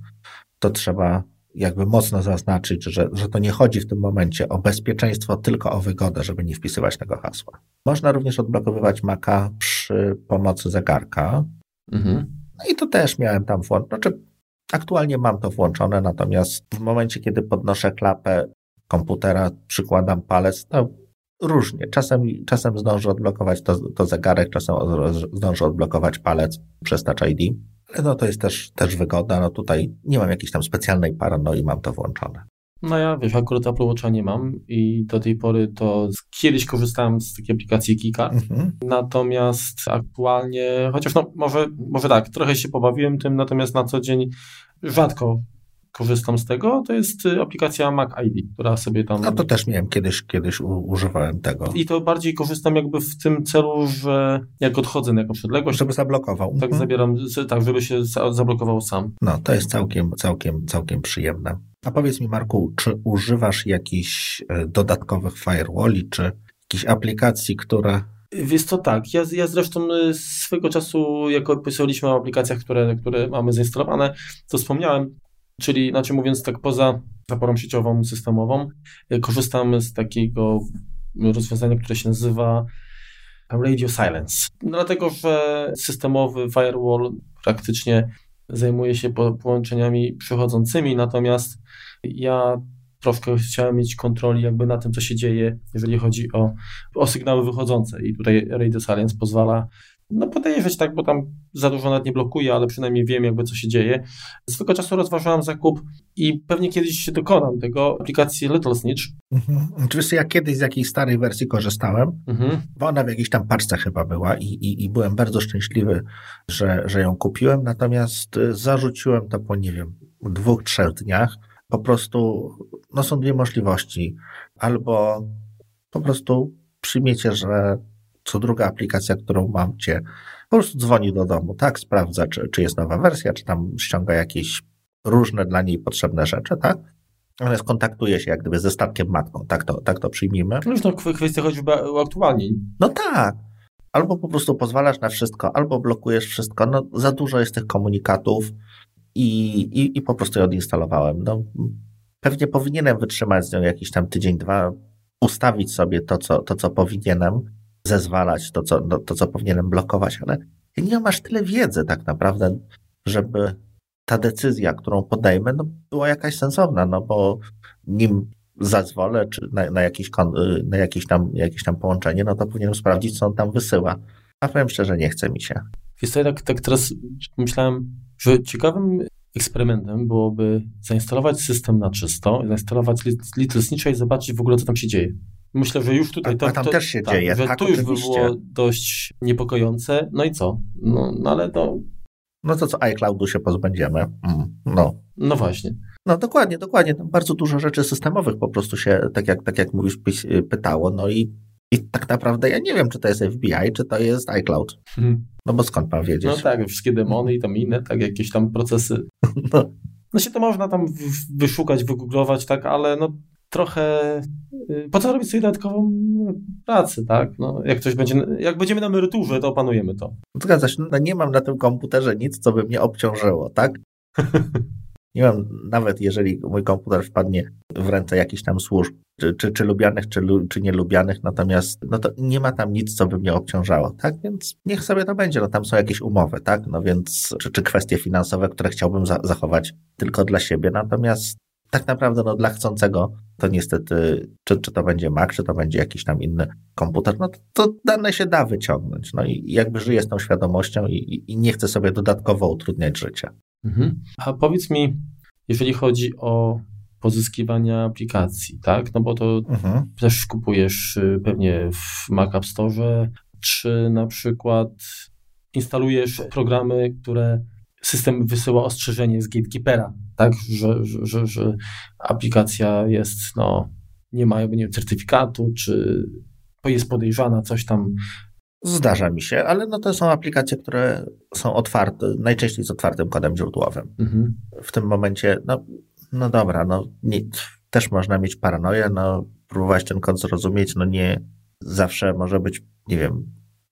to 0.59 0.71
trzeba 0.71 1.23
jakby 1.55 1.87
mocno 1.87 2.23
zaznaczyć, 2.23 2.85
że, 2.85 3.09
że 3.13 3.29
to 3.29 3.39
nie 3.39 3.51
chodzi 3.51 3.81
w 3.81 3.87
tym 3.87 3.99
momencie 3.99 4.49
o 4.49 4.59
bezpieczeństwo, 4.59 5.37
tylko 5.37 5.73
o 5.73 5.81
wygodę, 5.81 6.25
żeby 6.25 6.45
nie 6.45 6.55
wpisywać 6.55 6.97
tego 6.97 7.17
hasła. 7.17 7.61
Można 7.87 8.13
również 8.13 8.41
odblokowywać 8.41 9.03
Maca 9.03 9.51
przy 9.59 10.17
pomocy 10.29 10.71
zegarka. 10.71 11.45
Mhm. 11.93 12.27
No 12.59 12.65
i 12.71 12.75
to 12.75 12.87
też 12.87 13.19
miałem 13.19 13.45
tam 13.45 13.63
włączone. 13.63 13.89
Znaczy, 13.89 14.19
aktualnie 14.75 15.19
mam 15.19 15.39
to 15.39 15.51
włączone, 15.51 16.01
natomiast 16.01 16.65
w 16.75 16.81
momencie, 16.81 17.21
kiedy 17.21 17.43
podnoszę 17.43 17.93
klapę 17.93 18.49
komputera, 18.89 19.51
przykładam 19.67 20.23
palec, 20.23 20.67
no 20.73 20.89
różnie. 21.43 21.87
Czasem, 21.87 22.23
czasem 22.47 22.79
zdążę 22.79 23.11
odblokować 23.11 23.63
to, 23.63 23.89
to 23.89 24.07
zegarek, 24.07 24.51
czasem 24.51 24.77
zdążę 25.33 25.65
odblokować 25.65 26.19
palec 26.19 26.59
przez 26.85 27.05
Touch 27.05 27.31
ID. 27.31 27.57
Ale 27.95 28.03
no 28.03 28.15
to 28.15 28.27
jest 28.27 28.41
też, 28.41 28.71
też 28.71 28.97
wygoda. 28.97 29.41
No 29.41 29.51
tutaj 29.51 29.95
nie 30.05 30.19
mam 30.19 30.31
jakiejś 30.31 30.51
tam 30.51 30.63
specjalnej 30.63 31.15
paranoi, 31.15 31.63
mam 31.63 31.81
to 31.81 31.93
włączone. 31.93 32.45
No 32.83 32.99
ja 32.99 33.17
wiesz, 33.17 33.35
akurat 33.35 33.67
Apple 33.67 33.83
Watcha 33.83 34.09
nie 34.09 34.23
mam 34.23 34.53
i 34.69 35.05
do 35.07 35.21
tej 35.21 35.37
pory 35.37 35.69
to 35.69 36.09
kiedyś 36.41 36.67
korzystałem 36.67 37.21
z 37.21 37.35
takiej 37.35 37.55
aplikacji 37.55 37.97
Kika, 37.97 38.29
mhm. 38.29 38.73
natomiast 38.87 39.79
aktualnie, 39.91 40.91
chociaż 40.93 41.15
no 41.15 41.33
może, 41.37 41.67
może 41.91 42.09
tak, 42.09 42.29
trochę 42.29 42.57
się 42.57 42.69
pobawiłem 42.69 43.19
tym, 43.19 43.37
natomiast 43.37 43.75
na 43.75 43.85
co 43.85 44.01
dzień 44.01 44.31
rzadko 44.83 45.41
korzystam 45.95 46.39
z 46.39 46.45
tego, 46.47 46.83
to 46.87 46.93
jest 46.93 47.27
y, 47.27 47.41
aplikacja 47.41 47.91
Mac 47.91 48.11
ID, 48.27 48.47
która 48.55 48.77
sobie 48.77 49.05
tam... 49.05 49.23
No 49.23 49.33
to 49.33 49.45
też 49.45 49.67
miałem 49.67 49.89
kiedyś, 49.89 50.23
kiedyś 50.23 50.61
używałem 50.61 51.41
tego. 51.41 51.73
I 51.75 51.87
to 51.87 52.01
bardziej 52.01 52.35
korzystam 52.35 52.77
jakby 52.77 53.01
w 53.01 53.19
tym 53.19 53.45
celu, 53.45 53.87
że 53.87 54.41
jak 54.61 54.79
odchodzę 54.79 55.13
na 55.13 55.21
jakąś 55.21 55.45
odległość... 55.45 55.79
Żeby 55.79 55.93
zablokował. 55.93 56.51
Tak 56.55 56.63
mhm. 56.63 56.79
zabieram, 56.79 57.17
tak, 57.49 57.63
żeby 57.63 57.83
się 57.83 58.05
zablokował 58.31 58.81
sam. 58.81 59.13
No, 59.23 59.39
to 59.39 59.55
jest 59.55 59.71
całkiem, 59.71 60.11
całkiem, 60.17 60.67
całkiem 60.67 61.03
przyjemne. 61.03 61.59
A 61.85 61.91
powiedz 61.91 62.21
mi 62.21 62.29
Marku, 62.29 62.73
czy 62.77 63.01
używasz 63.05 63.67
jakichś 63.67 64.45
e, 64.49 64.67
dodatkowych 64.67 65.39
firewalli, 65.39 66.09
czy 66.09 66.33
jakichś 66.63 66.85
aplikacji, 66.85 67.57
które 67.57 68.03
Wiesz 68.35 68.65
co, 68.65 68.79
tak. 68.79 69.15
Ja, 69.15 69.23
ja 69.33 69.47
zresztą 69.47 69.89
y, 69.93 70.15
swego 70.15 70.69
czasu, 70.69 71.31
jak 71.31 71.51
opisaliśmy 71.51 72.09
o 72.09 72.17
aplikacjach, 72.17 72.59
które, 72.59 72.97
które 72.97 73.29
mamy 73.29 73.53
zainstalowane, 73.53 74.15
to 74.49 74.59
wspomniałem, 74.59 75.15
Czyli, 75.61 75.91
znaczy 75.91 76.13
mówiąc 76.13 76.43
tak, 76.43 76.59
poza 76.59 77.01
zaporą 77.31 77.57
sieciową, 77.57 78.05
systemową, 78.05 78.69
y, 79.13 79.21
korzystamy 79.21 79.81
z 79.81 79.93
takiego 79.93 80.61
rozwiązania, 81.35 81.77
które 81.77 81.97
się 81.97 82.09
nazywa 82.09 82.65
Radio 83.51 83.89
Silence. 83.89 84.49
No, 84.63 84.71
dlatego, 84.71 85.11
że 85.11 85.73
systemowy 85.77 86.51
firewall 86.51 87.13
praktycznie 87.45 88.09
zajmuje 88.49 88.95
się 88.95 89.13
połączeniami 89.43 90.13
przychodzącymi, 90.13 90.97
natomiast 90.97 91.59
ja 92.05 92.57
troszkę 93.05 93.37
chciałem 93.37 93.77
mieć 93.77 93.97
kontroli 93.97 94.43
jakby 94.43 94.67
na 94.67 94.79
tym, 94.79 94.93
co 94.93 95.01
się 95.01 95.17
dzieje, 95.17 95.59
jeżeli 95.75 95.99
chodzi 95.99 96.29
o, 96.33 96.55
o 96.95 97.07
sygnały 97.07 97.45
wychodzące 97.45 98.03
i 98.03 98.17
tutaj 98.17 98.47
Radio 98.51 98.81
Silence 98.81 99.17
pozwala 99.21 99.69
no 100.11 100.29
podejrzeć 100.29 100.77
tak, 100.77 100.95
bo 100.95 101.03
tam 101.03 101.23
za 101.53 101.71
dużo 101.71 101.91
nawet 101.91 102.05
nie 102.05 102.13
blokuje, 102.13 102.55
ale 102.55 102.67
przynajmniej 102.67 103.05
wiem 103.05 103.25
jakby 103.25 103.45
co 103.45 103.55
się 103.55 103.69
dzieje. 103.69 104.05
Swego 104.51 104.75
czasu 104.75 104.97
rozważałem 104.97 105.43
zakup 105.43 105.83
i 106.17 106.39
pewnie 106.39 106.69
kiedyś 106.69 106.99
się 106.99 107.13
dokonam 107.13 107.59
tego 107.59 107.97
aplikacji 108.01 108.49
Little 108.49 108.75
Snitch. 108.75 109.03
Mhm. 109.33 109.69
Oczywiście 109.85 110.17
ja 110.17 110.25
kiedyś 110.25 110.57
z 110.57 110.61
jakiejś 110.61 110.89
starej 110.89 111.19
wersji 111.19 111.47
korzystałem, 111.47 112.23
mhm. 112.27 112.61
bo 112.77 112.87
ona 112.87 113.05
w 113.05 113.09
jakiejś 113.09 113.31
tam 113.31 113.47
paczce 113.47 113.77
chyba 113.77 114.05
była 114.05 114.37
i, 114.37 114.45
i, 114.45 114.85
i 114.85 114.91
byłem 114.91 115.15
bardzo 115.15 115.41
szczęśliwy, 115.41 116.03
że, 116.49 116.83
że 116.87 117.01
ją 117.01 117.17
kupiłem, 117.17 117.63
natomiast 117.63 118.37
y, 118.37 118.55
zarzuciłem 118.55 119.29
to 119.29 119.41
po, 119.41 119.57
nie 119.57 119.73
wiem, 119.73 119.95
dwóch, 120.23 120.63
trzech 120.63 120.93
dniach. 120.93 121.37
Po 121.69 121.79
prostu, 121.79 122.51
no 122.95 123.03
są 123.03 123.21
dwie 123.21 123.35
możliwości. 123.35 124.17
Albo 124.59 125.25
po 125.91 126.01
prostu 126.01 126.53
przyjmiecie, 126.81 127.33
że 127.33 127.79
co 128.25 128.39
druga 128.39 128.67
aplikacja, 128.67 129.17
którą 129.17 129.49
mam, 129.49 129.79
cię 129.79 130.01
po 130.49 130.57
prostu 130.57 130.79
dzwoni 130.79 131.13
do 131.13 131.25
domu, 131.25 131.55
tak, 131.55 131.79
sprawdza, 131.79 132.27
czy, 132.27 132.49
czy 132.49 132.63
jest 132.63 132.77
nowa 132.77 132.99
wersja, 132.99 133.33
czy 133.33 133.45
tam 133.45 133.73
ściąga 133.79 134.15
jakieś 134.15 134.63
różne 135.05 135.45
dla 135.45 135.63
niej 135.63 135.79
potrzebne 135.79 136.27
rzeczy, 136.27 136.55
tak? 136.63 136.79
Natomiast 137.41 137.65
kontaktuje 137.65 138.21
się 138.21 138.31
jak 138.31 138.41
gdyby 138.41 138.61
ze 138.61 138.71
statkiem 138.71 139.09
matką, 139.09 139.47
tak 139.49 139.65
to, 139.65 139.81
tak 139.81 139.99
to 139.99 140.11
przyjmijmy. 140.11 140.59
No 140.67 140.73
już 140.73 140.81
to 140.81 140.93
kwestia 140.93 141.43
choćby 141.43 141.73
uaktualnień. 141.93 142.53
No 142.81 142.89
tak. 142.89 143.35
albo 143.93 144.17
po 144.19 144.29
prostu 144.29 144.55
pozwalasz 144.55 145.01
na 145.01 145.09
wszystko, 145.09 145.57
albo 145.57 145.81
blokujesz 145.81 146.27
wszystko. 146.27 146.67
No, 146.67 146.83
za 146.93 147.13
dużo 147.13 147.41
jest 147.41 147.55
tych 147.55 147.67
komunikatów 147.67 148.45
i, 149.15 149.61
i, 149.61 149.99
i 149.99 150.03
po 150.03 150.15
prostu 150.15 150.39
je 150.39 150.45
odinstalowałem. 150.45 151.23
No, 151.23 151.43
pewnie 152.21 152.47
powinienem 152.47 152.99
wytrzymać 152.99 153.47
z 153.47 153.53
nią 153.53 153.63
jakiś 153.63 153.91
tam 153.91 154.07
tydzień, 154.07 154.39
dwa, 154.39 154.73
ustawić 155.21 155.75
sobie 155.75 156.01
to, 156.01 156.19
co, 156.19 156.39
to, 156.39 156.55
co 156.55 156.71
powinienem, 156.71 157.41
zezwalać, 157.87 158.53
to 158.53 158.63
co, 158.63 158.81
no, 158.81 158.99
to, 158.99 159.15
co 159.15 159.27
powinienem 159.27 159.71
blokować, 159.71 160.19
ale 160.27 160.39
nie 160.77 161.01
masz 161.01 161.21
tyle 161.21 161.43
wiedzy 161.43 161.85
tak 161.85 162.07
naprawdę, 162.07 162.59
żeby 163.07 163.55
ta 164.05 164.19
decyzja, 164.19 164.73
którą 164.73 165.03
podejmę, 165.03 165.53
no, 165.53 165.65
była 165.91 166.09
jakaś 166.09 166.37
sensowna, 166.37 166.87
no 166.87 167.01
bo 167.01 167.39
nim 167.87 168.31
zezwolę 168.61 169.27
czy 169.27 169.49
na, 169.53 169.71
na, 169.71 169.83
jakiś, 169.83 170.11
na 170.65 170.77
jakieś, 170.77 171.07
tam, 171.07 171.31
jakieś 171.35 171.65
tam 171.65 171.77
połączenie, 171.77 172.25
no 172.25 172.35
to 172.35 172.47
powinienem 172.47 172.75
sprawdzić, 172.75 173.19
co 173.19 173.27
on 173.27 173.35
tam 173.35 173.53
wysyła. 173.53 173.97
A 174.41 174.49
powiem 174.49 174.69
szczerze, 174.69 174.97
nie 174.97 175.11
chce 175.11 175.31
mi 175.31 175.41
się. 175.41 175.61
Wiesz 176.03 176.11
co, 176.11 176.19
ja 176.19 176.25
tak, 176.25 176.43
tak 176.43 176.61
teraz 176.61 176.95
myślałem, 177.39 177.95
że 178.19 178.43
ciekawym 178.43 178.99
eksperymentem 179.37 180.09
byłoby 180.09 180.63
zainstalować 180.81 181.41
system 181.41 181.79
na 181.79 181.91
czysto, 181.91 182.43
zainstalować 182.47 183.01
Little 183.37 183.63
Snitcha 183.63 183.91
i 183.91 183.95
zobaczyć 183.95 184.37
w 184.37 184.41
ogóle, 184.41 184.57
co 184.57 184.65
tam 184.65 184.77
się 184.77 184.87
dzieje. 184.87 185.13
Myślę, 185.55 185.83
że 185.83 185.95
już 185.95 186.13
tutaj 186.13 186.37
to, 186.37 186.47
a 186.47 186.53
tam 186.53 186.65
to, 186.65 186.71
też 186.71 186.85
się 186.85 187.03
tak, 187.03 187.15
dzieje. 187.15 187.37
Że 187.37 187.47
tak, 187.47 187.59
tu 187.59 187.69
już 187.69 187.77
by 187.77 187.95
było 187.95 188.37
dość 188.37 189.15
niepokojące. 189.23 190.09
No 190.13 190.25
i 190.25 190.31
co? 190.31 190.61
No, 190.83 191.15
no 191.19 191.31
ale 191.31 191.51
to. 191.51 191.79
No 192.45 192.57
to 192.57 192.67
co 192.67 192.83
iCloudu 192.83 193.27
się 193.27 193.41
pozbędziemy. 193.41 194.01
Mm, 194.01 194.61
no. 194.67 194.95
No 195.17 195.37
właśnie. 195.37 195.75
No 196.07 196.19
dokładnie, 196.19 196.59
dokładnie. 196.59 196.95
Tam 196.95 197.11
bardzo 197.11 197.35
dużo 197.35 197.59
rzeczy 197.59 197.85
systemowych 197.85 198.39
po 198.39 198.49
prostu 198.49 198.77
się, 198.77 199.01
tak 199.15 199.29
jak, 199.29 199.43
tak 199.43 199.59
jak 199.59 199.73
mówisz, 199.73 199.99
pytało. 200.51 200.91
No 200.91 201.09
i, 201.09 201.33
i 201.71 201.79
tak 201.79 202.09
naprawdę 202.09 202.51
ja 202.51 202.59
nie 202.59 202.75
wiem, 202.75 202.89
czy 202.89 202.99
to 202.99 203.09
jest 203.09 203.25
FBI, 203.25 203.73
czy 203.77 203.85
to 203.85 203.99
jest 203.99 204.31
iCloud. 204.31 204.79
Hmm. 204.89 205.27
No 205.47 205.53
bo 205.53 205.63
skąd 205.63 205.93
mam 205.93 206.05
wiedzieć? 206.05 206.25
No 206.25 206.37
tak, 206.37 206.69
wszystkie 206.69 206.93
demony 206.93 207.35
i 207.35 207.39
tam 207.39 207.57
inne, 207.57 207.83
tak, 207.83 208.01
jakieś 208.01 208.31
tam 208.31 208.53
procesy. 208.53 209.07
No. 209.53 209.71
No 210.13 210.21
się 210.21 210.31
to 210.31 210.41
można 210.41 210.69
tam 210.69 210.87
wyszukać, 211.37 211.85
wygooglować, 211.85 212.47
tak, 212.47 212.67
ale 212.67 212.97
no 212.97 213.13
trochę 213.49 214.21
y, 214.71 214.89
po 214.93 215.01
co 215.01 215.13
robić 215.13 215.31
sobie 215.31 215.41
dodatkową 215.41 215.93
pracę, 216.67 217.05
tak? 217.05 217.39
No, 217.39 217.63
jak 217.65 217.81
ktoś 217.81 217.95
będzie, 217.95 218.27
jak 218.39 218.59
będziemy 218.59 218.81
na 218.81 218.87
emeryturze, 218.87 219.41
to 219.41 219.49
opanujemy 219.49 219.95
to. 219.95 220.15
Zgadza 220.43 220.69
się, 220.69 220.83
no 220.93 220.99
nie 220.99 221.15
mam 221.15 221.31
na 221.31 221.41
tym 221.41 221.59
komputerze 221.59 222.17
nic, 222.17 222.39
co 222.39 222.53
by 222.53 222.63
mnie 222.63 222.81
obciążyło, 222.81 223.51
tak? 223.51 223.73
Nie 225.15 225.23
mam, 225.23 225.49
nawet 225.71 226.01
jeżeli 226.01 226.41
mój 226.43 226.65
komputer 226.65 227.05
wpadnie 227.05 227.51
w 227.75 227.89
ręce 227.89 228.17
jakichś 228.17 228.43
tam 228.43 228.61
służb, 228.61 228.95
czy, 229.21 229.35
czy, 229.35 229.53
czy 229.53 229.65
lubianych, 229.65 230.09
czy, 230.09 230.21
czy 230.49 230.61
nielubianych, 230.61 231.23
natomiast 231.23 231.85
no 231.91 231.99
to 231.99 232.11
nie 232.19 232.41
ma 232.41 232.53
tam 232.53 232.73
nic, 232.73 232.95
co 232.95 233.07
by 233.07 233.19
mnie 233.19 233.35
obciążało, 233.35 233.91
tak? 233.91 234.21
Więc 234.21 234.57
niech 234.67 234.85
sobie 234.85 235.05
to 235.05 235.15
będzie, 235.15 235.41
no 235.41 235.49
tam 235.49 235.65
są 235.65 235.77
jakieś 235.77 236.01
umowy, 236.01 236.41
tak? 236.41 236.67
No 236.67 236.83
więc, 236.83 237.35
czy, 237.41 237.51
czy 237.51 237.63
kwestie 237.63 237.99
finansowe, 237.99 238.49
które 238.49 238.71
chciałbym 238.71 239.07
za, 239.07 239.19
zachować 239.25 239.75
tylko 239.97 240.25
dla 240.25 240.41
siebie, 240.41 240.71
natomiast 240.71 241.37
tak 241.71 241.87
naprawdę 241.87 242.23
no, 242.25 242.37
dla 242.37 242.51
chcącego 242.51 243.13
to 243.37 243.49
niestety, 243.49 244.29
czy, 244.45 244.61
czy 244.61 244.73
to 244.73 244.83
będzie 244.83 245.11
Mac, 245.11 245.31
czy 245.31 245.45
to 245.45 245.55
będzie 245.55 245.79
jakiś 245.79 246.05
tam 246.05 246.23
inny 246.23 246.47
komputer, 246.75 247.19
no 247.19 247.29
to, 247.29 247.39
to 247.53 247.75
dane 247.85 248.13
się 248.13 248.27
da 248.27 248.47
wyciągnąć. 248.47 249.13
No 249.13 249.25
i 249.25 249.45
jakby 249.47 249.81
żyję 249.81 250.03
z 250.03 250.09
tą 250.09 250.19
świadomością 250.19 250.87
i, 250.87 251.25
i 251.29 251.37
nie 251.37 251.53
chcę 251.53 251.69
sobie 251.69 251.93
dodatkowo 251.93 252.49
utrudniać 252.49 252.99
życia. 252.99 253.31
Mhm. 253.65 254.03
A 254.19 254.33
powiedz 254.33 254.71
mi, 254.71 254.97
jeżeli 255.49 255.73
chodzi 255.73 256.17
o 256.17 256.61
pozyskiwanie 257.01 257.77
aplikacji, 257.79 258.59
tak? 258.63 258.95
No 258.95 259.01
bo 259.01 259.15
to 259.15 259.43
Mhm. 259.49 259.93
też 260.01 260.27
kupujesz 260.27 260.97
y, 260.97 261.21
pewnie 261.25 261.71
w 261.73 262.11
Mac 262.11 262.35
App 262.35 262.47
Store, 262.47 263.11
czy 263.41 263.91
na 263.91 264.07
przykład 264.07 264.69
instalujesz 265.55 266.23
programy, 266.31 266.95
które 267.03 267.45
system 267.83 268.27
wysyła 268.27 268.65
ostrzeżenie 268.65 269.23
z 269.23 269.29
gatekeepera, 269.29 269.93
tak, 270.17 270.33
że, 270.51 270.85
że, 270.85 271.07
że, 271.07 271.27
że 271.27 271.57
aplikacja 271.99 272.87
jest, 272.87 273.19
no, 273.37 273.69
nie 274.13 274.27
ma 274.27 274.43
nie 274.45 274.49
wiem, 274.57 274.71
certyfikatu, 274.73 275.53
czy 275.57 276.05
jest 276.65 276.89
podejrzana, 276.89 277.43
coś 277.43 277.65
tam. 277.65 277.95
Zdarza 278.65 279.11
mi 279.11 279.23
się, 279.23 279.45
ale 279.45 279.67
no 279.67 279.79
to 279.79 279.95
są 279.95 280.11
aplikacje, 280.11 280.57
które 280.57 281.07
są 281.35 281.55
otwarte, 281.55 282.15
najczęściej 282.19 282.65
z 282.65 282.71
otwartym 282.71 283.09
kodem 283.09 283.37
źródłowym. 283.37 283.95
Mhm. 283.99 284.35
W 284.63 284.73
tym 284.73 284.87
momencie, 284.87 285.39
no, 285.47 285.65
no 286.13 286.31
dobra, 286.31 286.65
no 286.65 286.85
nie, 287.03 287.21
też 287.71 287.91
można 287.91 288.19
mieć 288.19 288.37
paranoję, 288.37 288.89
no 288.93 289.27
próbować 289.49 289.85
ten 289.85 290.01
kod 290.01 290.21
zrozumieć, 290.21 290.75
no 290.75 290.85
nie 290.85 291.21
zawsze 291.61 292.13
może 292.13 292.41
być, 292.41 292.63
nie 292.89 292.97
wiem, 292.97 293.27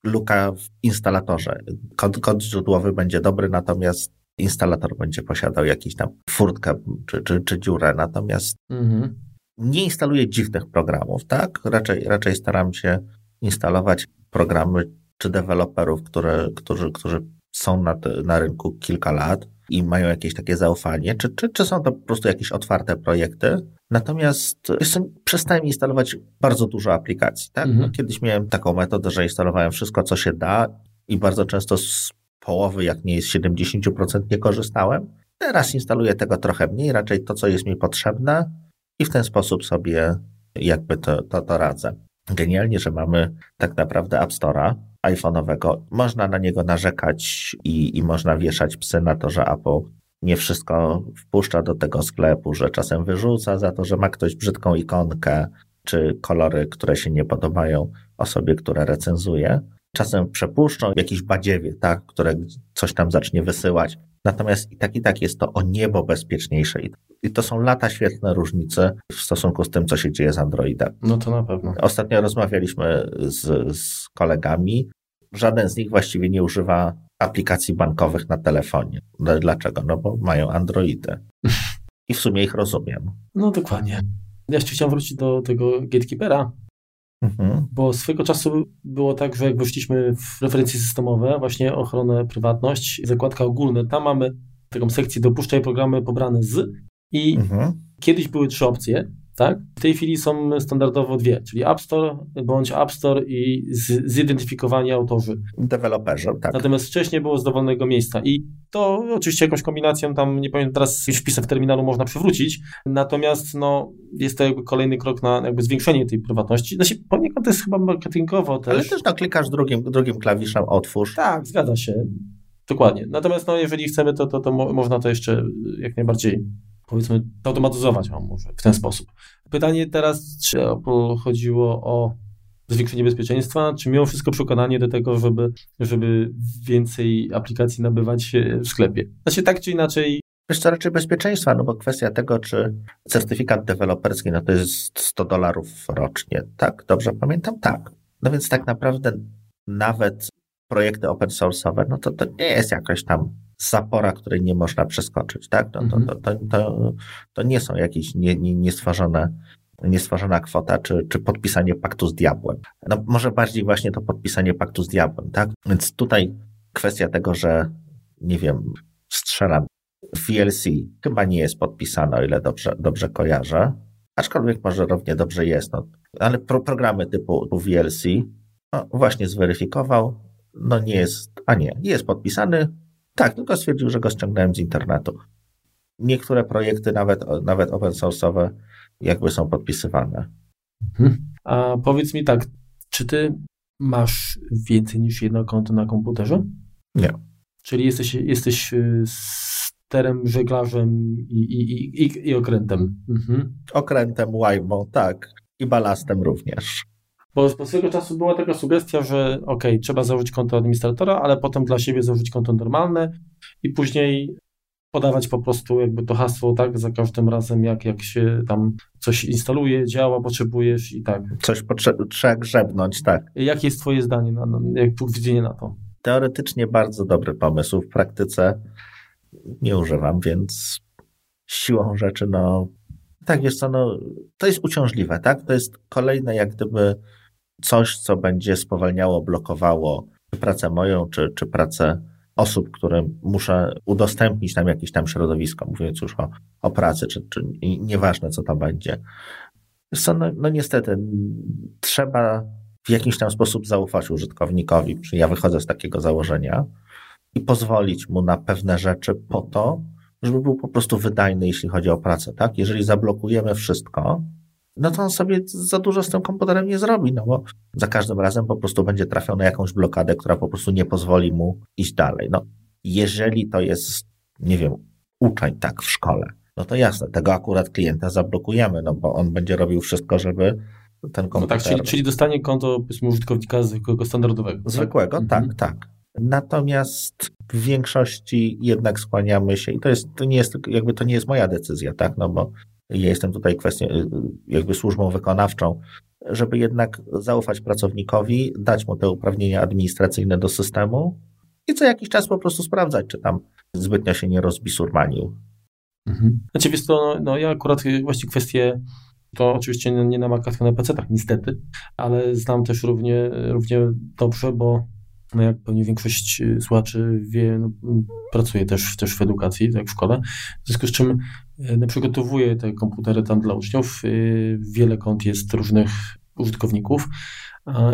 luka 0.05 0.53
w 0.53 0.68
instalatorze. 0.82 1.59
Kod, 1.97 2.18
kod 2.18 2.43
źródłowy 2.43 2.93
będzie 2.93 3.20
dobry, 3.20 3.49
natomiast 3.49 4.12
instalator 4.38 4.97
będzie 4.97 5.22
posiadał 5.22 5.64
jakiś 5.64 5.95
tam 5.95 6.09
furtkę 6.30 6.74
czy, 7.07 7.22
czy, 7.22 7.40
czy 7.40 7.61
dziurę, 7.61 7.95
natomiast 7.97 8.57
Mhm. 8.70 9.20
nie 9.59 9.84
instaluję 9.84 10.28
dziwnych 10.28 10.70
programów, 10.70 11.24
tak? 11.24 11.61
Raczej, 11.64 12.05
raczej 12.05 12.36
staram 12.36 12.72
się 12.72 12.99
instalować 13.40 14.07
programy 14.33 14.91
czy 15.18 15.30
deweloperów, 15.30 16.03
które, 16.03 16.49
którzy, 16.57 16.93
którzy 16.93 17.22
są 17.53 17.83
na, 17.83 17.95
te, 17.95 18.22
na 18.22 18.39
rynku 18.39 18.72
kilka 18.72 19.12
lat 19.12 19.47
i 19.70 19.83
mają 19.83 20.09
jakieś 20.09 20.35
takie 20.35 20.57
zaufanie, 20.57 21.14
czy, 21.14 21.28
czy, 21.28 21.49
czy 21.49 21.64
są 21.64 21.83
to 21.83 21.93
po 21.93 22.07
prostu 22.07 22.28
jakieś 22.28 22.53
otwarte 22.53 22.97
projekty. 22.97 23.66
Natomiast 23.91 24.59
jestem, 24.80 25.14
przestałem 25.24 25.64
instalować 25.64 26.16
bardzo 26.41 26.66
dużo 26.66 26.93
aplikacji. 26.93 27.51
Tak? 27.53 27.66
Mhm. 27.66 27.87
No, 27.87 27.91
kiedyś 27.91 28.22
miałem 28.22 28.49
taką 28.49 28.74
metodę, 28.74 29.11
że 29.11 29.22
instalowałem 29.22 29.72
wszystko, 29.72 30.03
co 30.03 30.16
się 30.16 30.33
da 30.33 30.68
i 31.09 31.18
bardzo 31.18 31.45
często 31.45 31.76
z 31.76 32.12
połowy, 32.41 32.85
jak 32.85 33.05
nie 33.05 33.14
jest 33.14 33.28
70% 33.28 34.30
nie 34.30 34.39
korzystałem. 34.39 35.07
Teraz 35.39 35.74
instaluję 35.74 36.14
tego 36.14 36.37
trochę 36.37 36.66
mniej, 36.66 36.93
raczej 36.93 37.24
to, 37.24 37.35
co 37.35 37.49
jest 37.49 37.66
mi 37.66 37.76
potrzebne 37.76 38.51
i 38.99 39.05
w 39.05 39.11
ten 39.11 39.24
sposób 39.24 39.64
sobie 39.64 40.14
jakby 40.55 40.97
to, 40.97 41.22
to, 41.22 41.43
to 41.43 41.59
radzę. 41.59 41.95
Genialnie, 42.27 42.79
że 42.79 42.91
mamy 42.91 43.35
tak 43.57 43.77
naprawdę 43.77 44.20
App 44.20 44.31
Store'a 44.31 44.75
iPhone'owego. 45.07 45.83
Można 45.91 46.29
na 46.29 46.39
niego 46.39 46.62
narzekać 46.62 47.57
i, 47.64 47.99
i 47.99 48.03
można 48.03 48.37
wieszać 48.37 48.77
psy 48.77 49.01
na 49.01 49.16
to, 49.16 49.31
że 49.31 49.45
Apple 49.45 49.81
nie 50.23 50.37
wszystko 50.37 51.05
wpuszcza 51.16 51.62
do 51.62 51.75
tego 51.75 52.03
sklepu, 52.03 52.55
że 52.55 52.70
czasem 52.70 53.05
wyrzuca 53.05 53.59
za 53.59 53.73
to, 53.73 53.85
że 53.85 53.97
ma 53.97 54.09
ktoś 54.09 54.37
brzydką 54.37 54.75
ikonkę, 54.75 55.47
czy 55.85 56.18
kolory, 56.20 56.66
które 56.66 56.97
się 56.97 57.11
nie 57.11 57.25
podobają 57.25 57.93
osobie, 58.18 58.55
która 58.55 58.85
recenzuje. 58.85 59.61
Czasem 59.97 60.31
przepuszczą 60.31 60.93
jakiś 60.97 61.23
badziewie, 61.23 61.75
tak, 61.75 62.07
które 62.07 62.35
coś 62.75 62.95
tam 62.95 63.11
zacznie 63.11 63.43
wysyłać. 63.43 63.99
Natomiast 64.25 64.73
i 64.73 64.77
tak, 64.77 64.97
i 64.97 65.01
tak 65.01 65.23
jest 65.23 65.39
to 65.39 65.53
o 65.53 65.62
niebo 65.62 66.03
bezpieczniejsze. 66.03 66.81
I, 67.23 67.31
to 67.31 67.43
są 67.43 67.61
lata 67.61 67.91
świetne 67.91 68.35
różnice 68.35 68.93
w 69.12 69.14
stosunku 69.14 69.64
z 69.64 69.70
tym, 69.70 69.87
co 69.87 69.97
się 69.97 70.12
dzieje 70.12 70.33
z 70.33 70.39
Androidem. 70.39 70.99
No 71.03 71.16
to 71.18 71.31
na 71.31 71.43
pewno. 71.43 71.75
Ostatnio 71.81 72.20
rozmawialiśmy 72.20 73.11
z, 73.18 73.77
z 73.77 74.09
kolegami. 74.09 74.91
Żaden 75.33 75.68
z 75.68 75.77
nich 75.77 75.91
właściwie 75.91 76.29
nie 76.31 76.43
używa 76.43 76.93
aplikacji 77.18 77.75
bankowych 77.75 78.29
na 78.29 78.39
telefonie. 78.39 79.01
No, 79.20 79.39
Dlaczego? 79.39 79.83
No 79.87 79.97
bo 79.97 80.16
mają 80.16 80.51
Androidy. 80.51 81.18
I 82.09 82.14
w 82.14 82.18
sumie 82.20 82.45
ich 82.45 82.55
rozumiem. 82.55 83.11
No 83.35 83.51
dokładnie. 83.51 84.01
Ja 84.49 84.55
jeszcze 84.55 84.73
chciałem 84.73 84.91
wrócić 84.91 85.14
do 85.14 85.43
tego 85.43 85.81
gatekeepera, 85.81 86.53
Mhm. 87.23 87.66
bo 87.73 87.93
swego 87.93 88.25
czasu 88.25 88.64
było 88.85 89.14
tak, 89.14 89.37
że 89.37 89.45
jak 89.45 89.57
weszliśmy 89.57 90.14
w 90.16 90.43
referencje 90.43 90.81
systemowe, 90.81 91.37
właśnie 91.39 91.75
ochronę 91.75 92.27
prywatność, 92.27 93.01
zakładka 93.05 93.45
ogólna, 93.45 93.85
tam 93.85 94.03
mamy 94.03 94.31
taką 94.68 94.91
sekcję 94.91 95.20
dopuszczaj 95.20 95.61
programy 95.61 96.03
pobrane 96.03 96.43
z 96.43 96.70
i 97.13 97.37
Mhm. 97.37 97.73
kiedyś 98.01 98.29
były 98.29 98.49
trzy 98.49 98.67
opcje, 98.67 99.11
tak? 99.37 99.59
W 99.79 99.81
tej 99.81 99.95
chwili 99.95 100.17
są 100.17 100.61
standardowo 100.61 101.17
dwie, 101.17 101.43
czyli 101.49 101.63
App 101.65 101.81
Store 101.81 102.19
bądź 102.45 102.73
App 102.73 102.93
Store 102.93 103.23
i 103.27 103.63
z, 103.71 104.13
zidentyfikowani 104.13 104.93
autorzy. 104.93 105.35
Deweloperzy, 105.59 106.29
tak. 106.43 106.53
Natomiast 106.55 106.87
wcześniej 106.87 107.21
było 107.21 107.39
z 107.39 107.45
dowolnego 107.45 107.87
miejsca 107.87 108.21
i 108.25 108.45
to 108.71 109.05
oczywiście 109.15 109.45
jakąś 109.45 109.63
kombinacją 109.63 110.15
tam, 110.15 110.41
nie 110.41 110.51
pamiętam 110.51 110.75
teraz, 110.75 111.07
już 111.09 111.17
wpisem 111.17 111.45
w 111.45 111.47
terminalu 111.47 111.83
można 111.83 112.05
przywrócić, 112.05 112.61
natomiast 112.87 113.55
no, 113.55 113.93
jest 114.19 114.39
to 114.39 114.45
jakby 114.45 114.63
kolejny 114.63 114.97
krok 114.97 115.23
na 115.23 115.43
jakby 115.45 115.63
zwiększenie 115.63 116.07
tej 116.07 116.19
prywatności. 116.19 116.75
Znaczy 116.75 116.95
poniekąd 117.09 117.45
to 117.45 117.51
jest 117.51 117.65
chyba 117.65 117.79
marketingowo 117.79 118.59
też. 118.59 118.75
Ale 118.75 118.85
też 118.85 119.01
no, 119.05 119.15
klikasz 119.15 119.51
drugim, 119.51 119.83
drugim 119.83 120.19
klawiszem 120.19 120.65
otwórz. 120.67 121.15
Tak, 121.15 121.47
zgadza 121.47 121.77
się. 121.77 122.05
Dokładnie. 122.69 123.07
Natomiast 123.11 123.47
no, 123.47 123.57
jeżeli 123.57 123.85
chcemy, 123.85 124.15
to, 124.15 124.27
to, 124.27 124.41
to 124.41 124.53
mo- 124.53 124.73
można 124.73 124.99
to 124.99 125.09
jeszcze 125.09 125.45
jak 125.79 125.97
najbardziej 125.97 126.45
powiedzmy 126.93 127.22
automatyzować 127.45 128.11
o, 128.11 128.20
może 128.20 128.49
w 128.57 128.62
ten 128.62 128.74
sposób. 128.74 129.07
Pytanie 129.51 129.86
teraz, 129.86 130.38
czy 130.45 130.59
chodziło 131.24 131.82
o 131.84 132.14
zwiększenie 132.68 133.05
bezpieczeństwa, 133.05 133.74
czy 133.74 133.90
mimo 133.90 134.07
wszystko 134.07 134.30
przekonanie 134.30 134.78
do 134.78 134.88
tego, 134.88 135.18
żeby, 135.18 135.53
żeby 135.80 136.30
więcej 136.66 137.30
aplikacji 137.34 137.82
nabywać 137.82 138.34
e, 138.34 138.59
w 138.59 138.68
sklepie? 138.68 139.05
Znaczy 139.22 139.43
tak 139.43 139.61
czy 139.61 139.70
inaczej, 139.70 140.20
Wiesz 140.51 140.59
co, 140.59 140.70
raczej 140.70 140.93
bezpieczeństwa, 140.93 141.55
no 141.55 141.64
bo 141.64 141.74
kwestia 141.74 142.11
tego, 142.11 142.38
czy 142.38 142.74
certyfikat 143.09 143.64
deweloperski, 143.64 144.30
no 144.30 144.40
to 144.40 144.53
jest 144.53 144.99
100 144.99 145.24
dolarów 145.24 145.68
rocznie, 145.88 146.43
tak? 146.57 146.84
Dobrze 146.88 147.12
pamiętam? 147.12 147.61
Tak. 147.61 147.90
No 148.22 148.30
więc 148.30 148.49
tak 148.49 148.66
naprawdę 148.66 149.12
nawet 149.66 150.28
projekty 150.68 151.09
open 151.09 151.28
source'owe, 151.28 151.84
no 151.88 151.99
to 151.99 152.11
to 152.11 152.24
nie 152.38 152.47
jest 152.47 152.70
jakaś 152.70 153.05
tam 153.05 153.34
zapora, 153.71 154.13
której 154.13 154.43
nie 154.43 154.55
można 154.55 154.85
przeskoczyć, 154.85 155.49
tak? 155.49 155.69
No, 155.75 155.89
to, 155.89 156.01
to, 156.01 156.15
to, 156.15 156.47
to, 156.51 156.93
to 157.33 157.43
nie 157.43 157.61
są 157.61 157.75
jakieś 157.75 158.15
nie, 158.15 158.37
nie, 158.37 158.55
niestworzone 158.55 159.33
niestworzona 159.83 160.41
kwota, 160.41 160.79
czy, 160.79 161.07
czy 161.09 161.19
podpisanie 161.19 161.75
paktu 161.75 162.07
z 162.07 162.15
diabłem. 162.15 162.57
No 162.89 163.05
może 163.07 163.31
bardziej 163.31 163.65
właśnie 163.65 163.91
to 163.91 164.01
podpisanie 164.01 164.55
paktu 164.55 164.83
z 164.83 164.89
diabłem, 164.89 165.31
tak? 165.31 165.51
Więc 165.67 165.97
tutaj 165.97 166.35
kwestia 166.73 167.09
tego, 167.09 167.35
że 167.35 167.71
nie 168.21 168.39
wiem, 168.39 168.73
strzelam, 169.09 169.67
VLC 170.29 170.65
chyba 171.05 171.25
nie 171.25 171.39
jest 171.39 171.59
podpisane, 171.59 172.17
o 172.17 172.25
ile 172.25 172.41
dobrze, 172.41 172.77
dobrze 172.79 173.09
kojarzę, 173.09 173.73
aczkolwiek 174.17 174.65
może 174.65 174.87
równie 174.87 175.17
dobrze 175.17 175.47
jest, 175.47 175.73
no, 175.73 175.87
ale 176.21 176.39
pro, 176.39 176.61
programy 176.61 177.07
typu 177.07 177.49
VLC 177.53 178.05
no, 178.73 178.89
właśnie 178.93 179.29
zweryfikował, 179.29 180.21
no 180.55 180.81
nie 180.81 180.95
jest, 180.95 181.33
a 181.47 181.55
nie, 181.55 181.77
jest 181.83 182.07
podpisany, 182.07 182.69
tak, 183.15 183.35
tylko 183.35 183.57
stwierdził, 183.57 183.91
że 183.91 184.01
go 184.01 184.11
ściągnąłem 184.11 184.55
z 184.55 184.59
internetu. 184.59 185.19
Niektóre 185.99 186.45
projekty, 186.45 186.93
nawet, 186.93 187.25
nawet 187.45 187.71
open 187.71 187.91
source'owe, 187.91 188.51
jakby 189.01 189.31
są 189.31 189.49
podpisywane. 189.49 190.29
Mhm. 190.91 191.33
A 191.45 191.77
powiedz 191.85 192.15
mi 192.15 192.25
tak, 192.25 192.47
czy 192.91 193.07
ty 193.07 193.35
masz 193.81 194.39
więcej 194.69 195.01
niż 195.01 195.23
jedno 195.23 195.45
konto 195.45 195.73
na 195.73 195.87
komputerze? 195.87 196.45
Nie. 196.95 197.13
Czyli 197.63 197.85
jesteś, 197.85 198.15
jesteś 198.15 198.73
y, 198.73 199.03
sterem, 199.07 200.27
żeglarzem 200.27 201.17
i, 201.29 201.39
i, 201.39 202.03
i, 202.03 202.29
i 202.29 202.35
okrętem. 202.35 203.05
Mhm. 203.09 203.59
Okrętem, 203.73 204.35
łajbą, 204.35 204.89
tak. 204.93 205.31
I 205.59 205.67
balastem 205.67 206.23
również. 206.23 206.85
Bo 207.35 207.49
z 207.49 207.68
swego 207.68 207.91
czasu 207.91 208.18
była 208.18 208.35
taka 208.35 208.55
sugestia, 208.55 209.03
że 209.03 209.39
ok, 209.47 209.64
trzeba 209.83 210.05
założyć 210.05 210.30
konto 210.30 210.57
administratora, 210.57 211.20
ale 211.20 211.37
potem 211.37 211.64
dla 211.64 211.78
siebie 211.78 212.03
założyć 212.03 212.30
konto 212.30 212.53
normalne 212.53 213.12
i 213.62 213.70
później 213.70 214.37
podawać 214.91 215.28
po 215.28 215.39
prostu 215.39 215.80
jakby 215.80 216.03
to 216.03 216.14
hasło 216.14 216.53
tak 216.53 216.78
za 216.78 216.91
każdym 216.91 217.28
razem, 217.28 217.64
jak, 217.64 217.85
jak 217.85 218.03
się 218.03 218.43
tam 218.49 218.72
coś 218.99 219.24
instaluje, 219.24 219.87
działa, 219.87 220.20
potrzebujesz 220.20 220.93
i 220.93 221.03
tak. 221.03 221.22
Coś 221.43 221.62
potrze- 221.62 222.09
trzeba 222.11 222.37
grzebnąć, 222.37 223.03
tak. 223.03 223.22
Jakie 223.35 223.66
jest 223.66 223.80
twoje 223.80 224.03
zdanie, 224.03 224.33
na, 224.33 224.47
na, 224.47 224.80
jak 224.80 224.95
punkt 224.95 225.14
widzenia 225.14 225.43
na 225.43 225.55
to? 225.55 225.76
Teoretycznie 226.03 226.66
bardzo 226.66 227.05
dobry 227.05 227.35
pomysł, 227.35 227.80
w 227.80 227.89
praktyce 227.89 228.61
nie 229.62 229.78
używam, 229.78 230.20
więc 230.20 230.80
siłą 231.47 231.97
rzeczy, 231.97 232.26
no 232.30 232.68
tak, 233.26 233.43
wiesz 233.43 233.57
co, 233.57 233.68
no, 233.68 233.99
to 234.39 234.47
jest 234.47 234.64
uciążliwe, 234.64 235.18
tak? 235.18 235.43
To 235.43 235.53
jest 235.53 235.78
kolejne 235.89 236.35
jak 236.35 236.55
gdyby 236.55 236.97
coś, 237.63 237.99
co 237.99 238.17
będzie 238.17 238.57
spowalniało, 238.57 239.23
blokowało 239.23 240.07
pracę 240.41 240.71
moją, 240.71 241.09
czy, 241.09 241.33
czy 241.35 241.47
pracę 241.47 242.03
osób, 242.37 242.71
które 242.71 243.09
muszę 243.23 243.75
udostępnić 243.85 244.55
tam 244.55 244.69
jakieś 244.69 244.93
tam 244.93 245.07
środowisko, 245.07 245.67
mówiąc 245.67 246.01
już 246.01 246.15
o, 246.21 246.31
o 246.63 246.71
pracy, 246.71 247.07
czy, 247.07 247.27
czy 247.31 247.43
nieważne 247.81 248.31
co 248.31 248.43
to 248.43 248.57
będzie. 248.57 249.01
Co, 249.95 250.15
no, 250.15 250.31
no 250.37 250.49
niestety, 250.49 250.99
trzeba 251.81 252.45
w 252.83 252.91
jakiś 252.91 253.19
tam 253.19 253.31
sposób 253.31 253.67
zaufać 253.67 254.11
użytkownikowi, 254.11 255.01
czy 255.01 255.17
ja 255.17 255.29
wychodzę 255.29 255.61
z 255.61 255.67
takiego 255.67 256.01
założenia 256.01 256.65
i 257.35 257.41
pozwolić 257.41 258.09
mu 258.09 258.23
na 258.23 258.37
pewne 258.37 258.79
rzeczy 258.79 259.15
po 259.15 259.41
to, 259.41 259.83
żeby 260.23 260.41
był 260.41 260.55
po 260.55 260.69
prostu 260.69 260.99
wydajny, 260.99 261.47
jeśli 261.47 261.69
chodzi 261.69 261.91
o 261.91 261.99
pracę, 261.99 262.33
tak? 262.33 262.59
Jeżeli 262.59 262.85
zablokujemy 262.85 263.55
wszystko, 263.55 264.23
no 264.77 264.91
to 264.91 265.03
on 265.03 265.11
sobie 265.11 265.41
za 265.45 265.79
dużo 265.79 266.03
z 266.03 266.11
tym 266.11 266.23
komputerem 266.23 266.66
nie 266.66 266.79
zrobi, 266.79 267.12
no 267.12 267.25
bo 267.27 267.43
za 267.77 267.87
każdym 267.87 268.20
razem 268.20 268.47
po 268.47 268.57
prostu 268.57 268.85
będzie 268.85 269.07
trafiał 269.07 269.37
na 269.37 269.45
jakąś 269.45 269.73
blokadę, 269.73 270.14
która 270.14 270.37
po 270.37 270.49
prostu 270.49 270.70
nie 270.70 270.85
pozwoli 270.85 271.33
mu 271.33 271.61
iść 271.77 271.93
dalej. 271.93 272.29
No, 272.31 272.45
jeżeli 272.85 273.49
to 273.49 273.61
jest, 273.61 274.07
nie 274.41 274.59
wiem, 274.59 274.75
uczeń 275.20 275.59
tak 275.59 275.83
w 275.83 275.91
szkole, 275.91 276.27
no 276.57 276.64
to 276.64 276.77
jasne, 276.77 277.09
tego 277.09 277.35
akurat 277.35 277.70
klienta 277.70 278.11
zablokujemy, 278.11 278.83
no 278.83 278.95
bo 278.95 279.14
on 279.14 279.33
będzie 279.33 279.57
robił 279.57 279.81
wszystko, 279.81 280.18
żeby 280.18 280.59
ten 281.12 281.29
komputer... 281.29 281.59
No 281.59 281.64
tak, 281.64 281.73
czyli, 281.73 281.81
czyli 281.83 282.03
dostanie 282.03 282.41
konto, 282.41 282.85
użytkownika 283.03 283.62
zwykłego, 283.62 284.05
standardowego. 284.05 284.62
Tak? 284.62 284.73
Zwykłego, 284.73 285.18
mhm. 285.18 285.47
tak, 285.49 285.55
tak. 285.55 285.89
Natomiast 286.20 287.31
w 287.53 287.61
większości 287.61 288.59
jednak 288.61 289.01
skłaniamy 289.01 289.57
się, 289.57 289.73
i 289.73 289.81
to 289.81 289.89
jest, 289.89 290.09
to 290.16 290.25
nie 290.25 290.37
jest, 290.37 290.57
jakby 290.68 290.95
to 290.95 291.05
nie 291.05 291.14
jest 291.14 291.29
moja 291.29 291.49
decyzja, 291.49 291.95
tak, 291.95 292.16
no 292.18 292.29
bo 292.29 292.53
ja 292.95 293.09
jestem 293.09 293.32
tutaj 293.32 293.57
kwestią, 293.57 293.86
jakby 294.47 294.74
służbą 294.74 295.11
wykonawczą, 295.11 295.80
żeby 296.30 296.59
jednak 296.59 297.03
zaufać 297.12 297.61
pracownikowi, 297.61 298.53
dać 298.59 298.86
mu 298.86 298.97
te 298.97 299.09
uprawnienia 299.09 299.61
administracyjne 299.61 300.38
do 300.38 300.49
systemu 300.49 301.20
i 301.68 301.74
co 301.74 301.84
jakiś 301.84 302.09
czas 302.09 302.28
po 302.28 302.38
prostu 302.38 302.62
sprawdzać, 302.62 303.07
czy 303.07 303.18
tam 303.18 303.40
zbytnio 303.74 304.14
się 304.14 304.28
nie 304.28 304.40
rozbisurmanił. 304.40 305.36
Mhm. 306.07 306.40
Znaczy, 306.51 306.70
wiesz 306.70 306.86
to, 306.86 307.14
no, 307.14 307.20
no 307.22 307.38
ja 307.38 307.51
akurat 307.51 307.82
właśnie 308.03 308.28
kwestie 308.28 308.80
to 309.36 309.53
oczywiście 309.53 309.93
nie 309.93 310.18
na 310.18 310.28
Macach, 310.28 310.61
na 310.61 310.72
PC-tach 310.72 311.07
niestety, 311.11 311.59
ale 311.97 312.34
znam 312.34 312.64
też 312.64 312.82
równie, 312.82 313.30
równie 313.32 313.88
dobrze, 314.18 314.53
bo 314.53 314.86
no 315.35 315.43
jak 315.43 315.57
pewnie 315.64 315.85
większość 315.85 316.41
y, 316.41 316.61
słuchaczy 316.61 317.20
wie, 317.28 317.59
no, 317.59 317.70
też, 318.68 318.97
też 318.97 319.16
w 319.16 319.22
edukacji, 319.22 319.72
tak 319.72 319.87
w 319.87 319.91
szkole, 319.91 320.20
w 320.64 320.68
związku 320.68 320.87
z 320.87 320.93
czym 320.93 321.18
y, 321.59 321.87
przygotowuję 321.87 322.57
te 322.57 322.72
komputery 322.72 323.22
tam 323.22 323.41
dla 323.41 323.55
uczniów. 323.55 324.03
Y, 324.05 324.59
wiele 324.72 324.97
kont 324.97 325.24
jest 325.24 325.55
różnych 325.55 325.91
użytkowników 326.37 327.09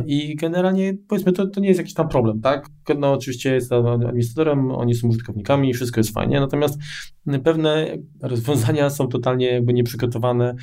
i 0.07 0.37
generalnie 0.37 0.95
powiedzmy 1.09 1.33
to, 1.33 1.47
to 1.47 1.61
nie 1.61 1.69
jest 1.69 1.79
jakiś 1.79 1.95
tam 1.95 2.09
problem, 2.09 2.41
tak? 2.41 2.69
No 2.99 3.13
oczywiście 3.13 3.55
jest 3.55 3.73
administratorem, 3.73 4.71
oni 4.71 4.95
są 4.95 5.09
użytkownikami, 5.09 5.75
wszystko 5.75 6.01
jest 6.01 6.15
fajnie, 6.15 6.41
natomiast 6.41 6.79
pewne 7.45 7.87
rozwiązania 8.23 8.91
są 8.91 9.09
totalnie 9.09 9.47
jakby 9.47 9.73
nieprzygotowane 9.73 10.55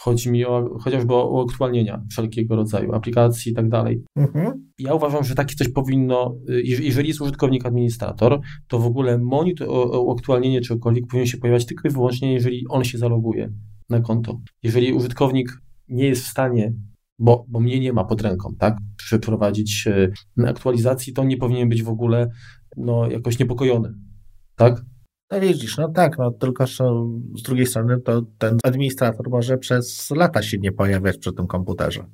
Chodzi 0.00 0.30
mi 0.30 0.44
o, 0.44 0.78
chociażby 0.80 1.14
o 1.14 1.30
uaktualnienia 1.30 2.02
wszelkiego 2.10 2.56
rodzaju 2.56 2.94
aplikacji 2.94 3.52
i 3.52 3.54
tak 3.54 3.68
dalej. 3.68 4.04
Mhm. 4.16 4.70
Ja 4.78 4.94
uważam, 4.94 5.24
że 5.24 5.34
takie 5.34 5.54
coś 5.54 5.68
powinno, 5.68 6.36
y, 6.50 6.62
jeżeli 6.62 7.08
jest 7.08 7.20
użytkownik 7.20 7.66
administrator, 7.66 8.40
to 8.68 8.78
w 8.78 8.86
ogóle 8.86 9.18
monitor, 9.18 9.68
uaktualnienie 9.98 10.60
czegokolwiek 10.60 11.06
powinien 11.06 11.26
się 11.26 11.38
pojawiać 11.38 11.66
tylko 11.66 11.88
i 11.88 11.90
wyłącznie, 11.90 12.32
jeżeli 12.32 12.64
on 12.68 12.84
się 12.84 12.98
zaloguje 12.98 13.52
na 13.90 14.00
konto. 14.00 14.40
Jeżeli 14.62 14.92
użytkownik 14.92 15.58
nie 15.88 16.06
jest 16.06 16.22
w 16.22 16.28
stanie 16.28 16.72
bo, 17.20 17.44
bo 17.48 17.60
mnie 17.60 17.80
nie 17.80 17.92
ma 17.92 18.04
pod 18.04 18.22
ręką, 18.22 18.54
tak? 18.58 18.76
Przeprowadzić 18.96 19.86
y, 19.86 20.12
aktualizacji, 20.46 21.12
to 21.12 21.24
nie 21.24 21.36
powinien 21.36 21.68
być 21.68 21.82
w 21.82 21.88
ogóle 21.88 22.30
no, 22.76 23.10
jakoś 23.10 23.38
niepokojony, 23.38 23.94
tak? 24.56 24.82
No 25.30 25.40
widzisz, 25.40 25.76
no 25.76 25.88
tak, 25.88 26.18
no 26.18 26.30
tylko 26.30 26.66
że 26.66 26.84
z 27.38 27.42
drugiej 27.42 27.66
strony 27.66 28.00
to 28.00 28.22
ten 28.38 28.58
administrator 28.64 29.30
może 29.30 29.58
przez 29.58 30.10
lata 30.10 30.42
się 30.42 30.58
nie 30.58 30.72
pojawiać 30.72 31.18
przy 31.18 31.32
tym 31.32 31.46
komputerze. 31.46 32.06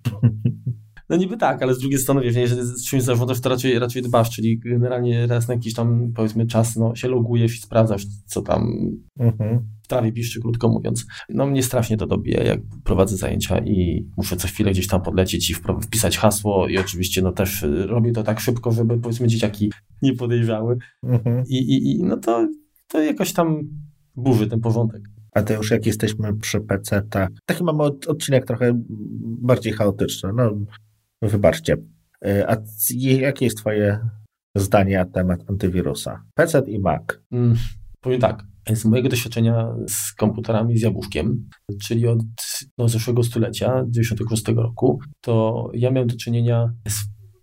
No 1.09 1.17
niby 1.17 1.37
tak, 1.37 1.62
ale 1.62 1.75
z 1.75 1.79
drugiej 1.79 1.99
strony, 1.99 2.21
wiesz, 2.21 2.37
jeżeli 2.37 2.62
z 2.62 2.85
czymś 2.85 3.03
zarządzasz, 3.03 3.41
to 3.41 3.49
raczej, 3.49 3.79
raczej 3.79 4.03
dbasz, 4.03 4.31
czyli 4.31 4.59
generalnie 4.59 5.27
raz 5.27 5.49
na 5.49 5.55
jakiś 5.55 5.75
tam, 5.75 6.12
powiedzmy, 6.14 6.47
czas, 6.47 6.77
no, 6.77 6.95
się 6.95 7.09
logujesz 7.09 7.57
i 7.57 7.59
sprawdzasz, 7.59 8.07
co 8.27 8.43
tam 8.43 8.91
mhm. 9.19 9.67
w 9.83 9.89
trawie 9.89 10.12
piszczy, 10.12 10.41
krótko 10.41 10.69
mówiąc. 10.69 11.07
No 11.29 11.47
mnie 11.47 11.62
strasznie 11.62 11.97
to 11.97 12.07
dobija, 12.07 12.43
jak 12.43 12.61
prowadzę 12.85 13.17
zajęcia 13.17 13.59
i 13.59 14.07
muszę 14.17 14.37
co 14.37 14.49
chwilę 14.49 14.71
gdzieś 14.71 14.87
tam 14.87 15.03
podlecieć 15.03 15.51
i 15.51 15.55
wpisać 15.83 16.19
hasło 16.19 16.69
i 16.69 16.79
oczywiście, 16.79 17.23
no 17.23 17.33
też 17.33 17.64
robię 17.87 18.12
to 18.12 18.23
tak 18.23 18.41
szybko, 18.41 18.73
żeby, 18.73 18.99
powiedzmy, 18.99 19.27
dzieciaki 19.27 19.73
nie 20.03 20.12
podejrzały. 20.12 20.79
Mhm. 21.03 21.45
I, 21.49 21.57
i, 21.57 21.91
I 21.91 22.03
no 22.03 22.17
to 22.17 22.49
to 22.89 23.03
jakoś 23.03 23.32
tam 23.32 23.61
burzy 24.16 24.47
ten 24.47 24.61
porządek. 24.61 25.03
A 25.34 25.43
to 25.43 25.55
już 25.55 25.70
jak 25.70 25.87
jesteśmy 25.87 26.37
przy 26.37 26.61
PC, 26.61 27.03
tak. 27.11 27.32
Taki 27.47 27.64
mamy 27.64 27.82
odcinek 27.82 28.47
trochę 28.47 28.72
bardziej 29.41 29.72
chaotyczny. 29.72 30.30
No, 30.34 30.53
wybaczcie. 31.22 31.76
E, 32.24 32.51
a 32.51 32.57
jakie 33.01 33.45
jest 33.45 33.59
Twoje 33.59 34.09
zdanie 34.55 34.99
na 34.99 35.05
temat 35.05 35.41
antywirusa? 35.51 36.22
PC 36.34 36.62
i 36.66 36.78
Mac. 36.78 37.03
Hmm, 37.30 37.57
powiem 38.01 38.20
tak. 38.20 38.45
Z 38.74 38.84
mojego 38.84 39.09
doświadczenia 39.09 39.74
z 39.89 40.12
komputerami 40.12 40.78
z 40.78 40.82
jabłuszkiem, 40.82 41.49
czyli 41.82 42.07
od 42.07 42.18
no, 42.78 42.89
zeszłego 42.89 43.22
stulecia, 43.22 43.84
96 43.89 44.49
roku, 44.49 45.01
to 45.20 45.64
ja 45.74 45.91
miałem 45.91 46.09
do 46.09 46.16
czynienia 46.16 46.72
z, 46.89 46.95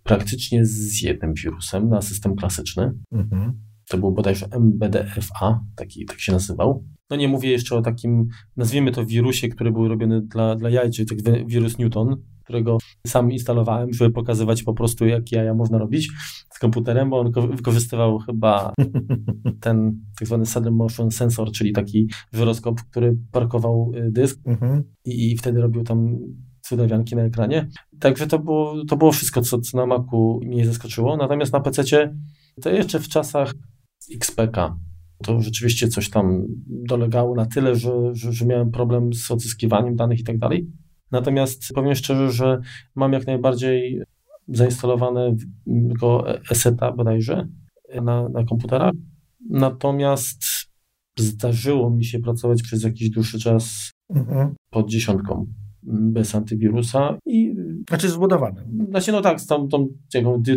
praktycznie 0.02 0.66
z 0.66 1.02
jednym 1.02 1.34
wirusem 1.34 1.88
na 1.88 2.02
system 2.02 2.36
klasyczny. 2.36 2.92
Mhm 3.12 3.73
to 3.94 3.98
był 3.98 4.12
bodajże 4.12 4.46
MBDFA, 4.50 5.60
taki, 5.76 6.04
tak 6.04 6.20
się 6.20 6.32
nazywał. 6.32 6.84
No 7.10 7.16
nie 7.16 7.28
mówię 7.28 7.50
jeszcze 7.50 7.76
o 7.76 7.82
takim, 7.82 8.28
nazwijmy 8.56 8.92
to 8.92 9.06
wirusie, 9.06 9.48
który 9.48 9.72
był 9.72 9.88
robiony 9.88 10.20
dla, 10.22 10.56
dla 10.56 10.70
jaj, 10.70 10.90
czyli 10.90 11.08
tak 11.08 11.46
wirus 11.46 11.78
Newton, 11.78 12.16
którego 12.44 12.78
sam 13.06 13.32
instalowałem, 13.32 13.92
żeby 13.92 14.10
pokazywać 14.10 14.62
po 14.62 14.74
prostu, 14.74 15.06
jak 15.06 15.32
jaja 15.32 15.54
można 15.54 15.78
robić 15.78 16.10
z 16.50 16.58
komputerem, 16.58 17.10
bo 17.10 17.20
on 17.20 17.32
wykorzystywał 17.56 18.18
chyba 18.18 18.72
ten 19.60 20.00
tak 20.18 20.28
zwany 20.28 20.46
sudden 20.46 20.74
motion 20.74 21.10
sensor, 21.10 21.52
czyli 21.52 21.72
taki 21.72 22.08
żyroskop, 22.32 22.80
który 22.90 23.16
parkował 23.32 23.92
y, 23.94 24.10
dysk 24.10 24.40
mhm. 24.46 24.84
i, 25.04 25.32
i 25.32 25.36
wtedy 25.36 25.60
robił 25.60 25.84
tam 25.84 26.18
cudawianki 26.60 27.16
na 27.16 27.22
ekranie. 27.22 27.68
Także 28.00 28.26
to 28.26 28.38
było, 28.38 28.84
to 28.84 28.96
było 28.96 29.12
wszystko, 29.12 29.40
co, 29.40 29.60
co 29.60 29.76
na 29.76 29.86
Macu 29.86 30.40
mnie 30.44 30.66
zaskoczyło. 30.66 31.16
Natomiast 31.16 31.52
na 31.52 31.60
PC 31.60 31.84
to 32.62 32.70
jeszcze 32.70 33.00
w 33.00 33.08
czasach 33.08 33.54
XPK 34.12 34.76
to 35.24 35.40
rzeczywiście 35.40 35.88
coś 35.88 36.10
tam 36.10 36.46
dolegało 36.66 37.34
na 37.34 37.46
tyle, 37.46 37.76
że, 37.76 37.90
że, 38.12 38.32
że 38.32 38.46
miałem 38.46 38.70
problem 38.70 39.14
z 39.14 39.30
odzyskiwaniem 39.30 39.96
danych 39.96 40.20
i 40.20 40.24
tak 40.24 40.38
dalej. 40.38 40.70
Natomiast 41.10 41.72
powiem 41.74 41.94
szczerze, 41.94 42.30
że 42.30 42.60
mam 42.94 43.12
jak 43.12 43.26
najbardziej 43.26 44.02
zainstalowane 44.48 45.36
go 46.00 46.24
ESETA 46.50 46.92
bodajże 46.92 47.48
na, 48.02 48.28
na 48.28 48.44
komputerach. 48.44 48.92
Natomiast 49.50 50.44
zdarzyło 51.18 51.90
mi 51.90 52.04
się 52.04 52.18
pracować 52.18 52.62
przez 52.62 52.82
jakiś 52.82 53.10
dłuższy 53.10 53.38
czas 53.38 53.90
mhm. 54.10 54.54
pod 54.70 54.90
dziesiątką 54.90 55.46
bez 55.86 56.34
antywirusa 56.34 57.18
i... 57.26 57.54
Znaczy 57.88 58.08
zbudowany. 58.08 58.66
Znaczy 58.88 59.12
no 59.12 59.20
tak, 59.20 59.40
z 59.40 59.46
tą, 59.46 59.68
tą 59.68 59.88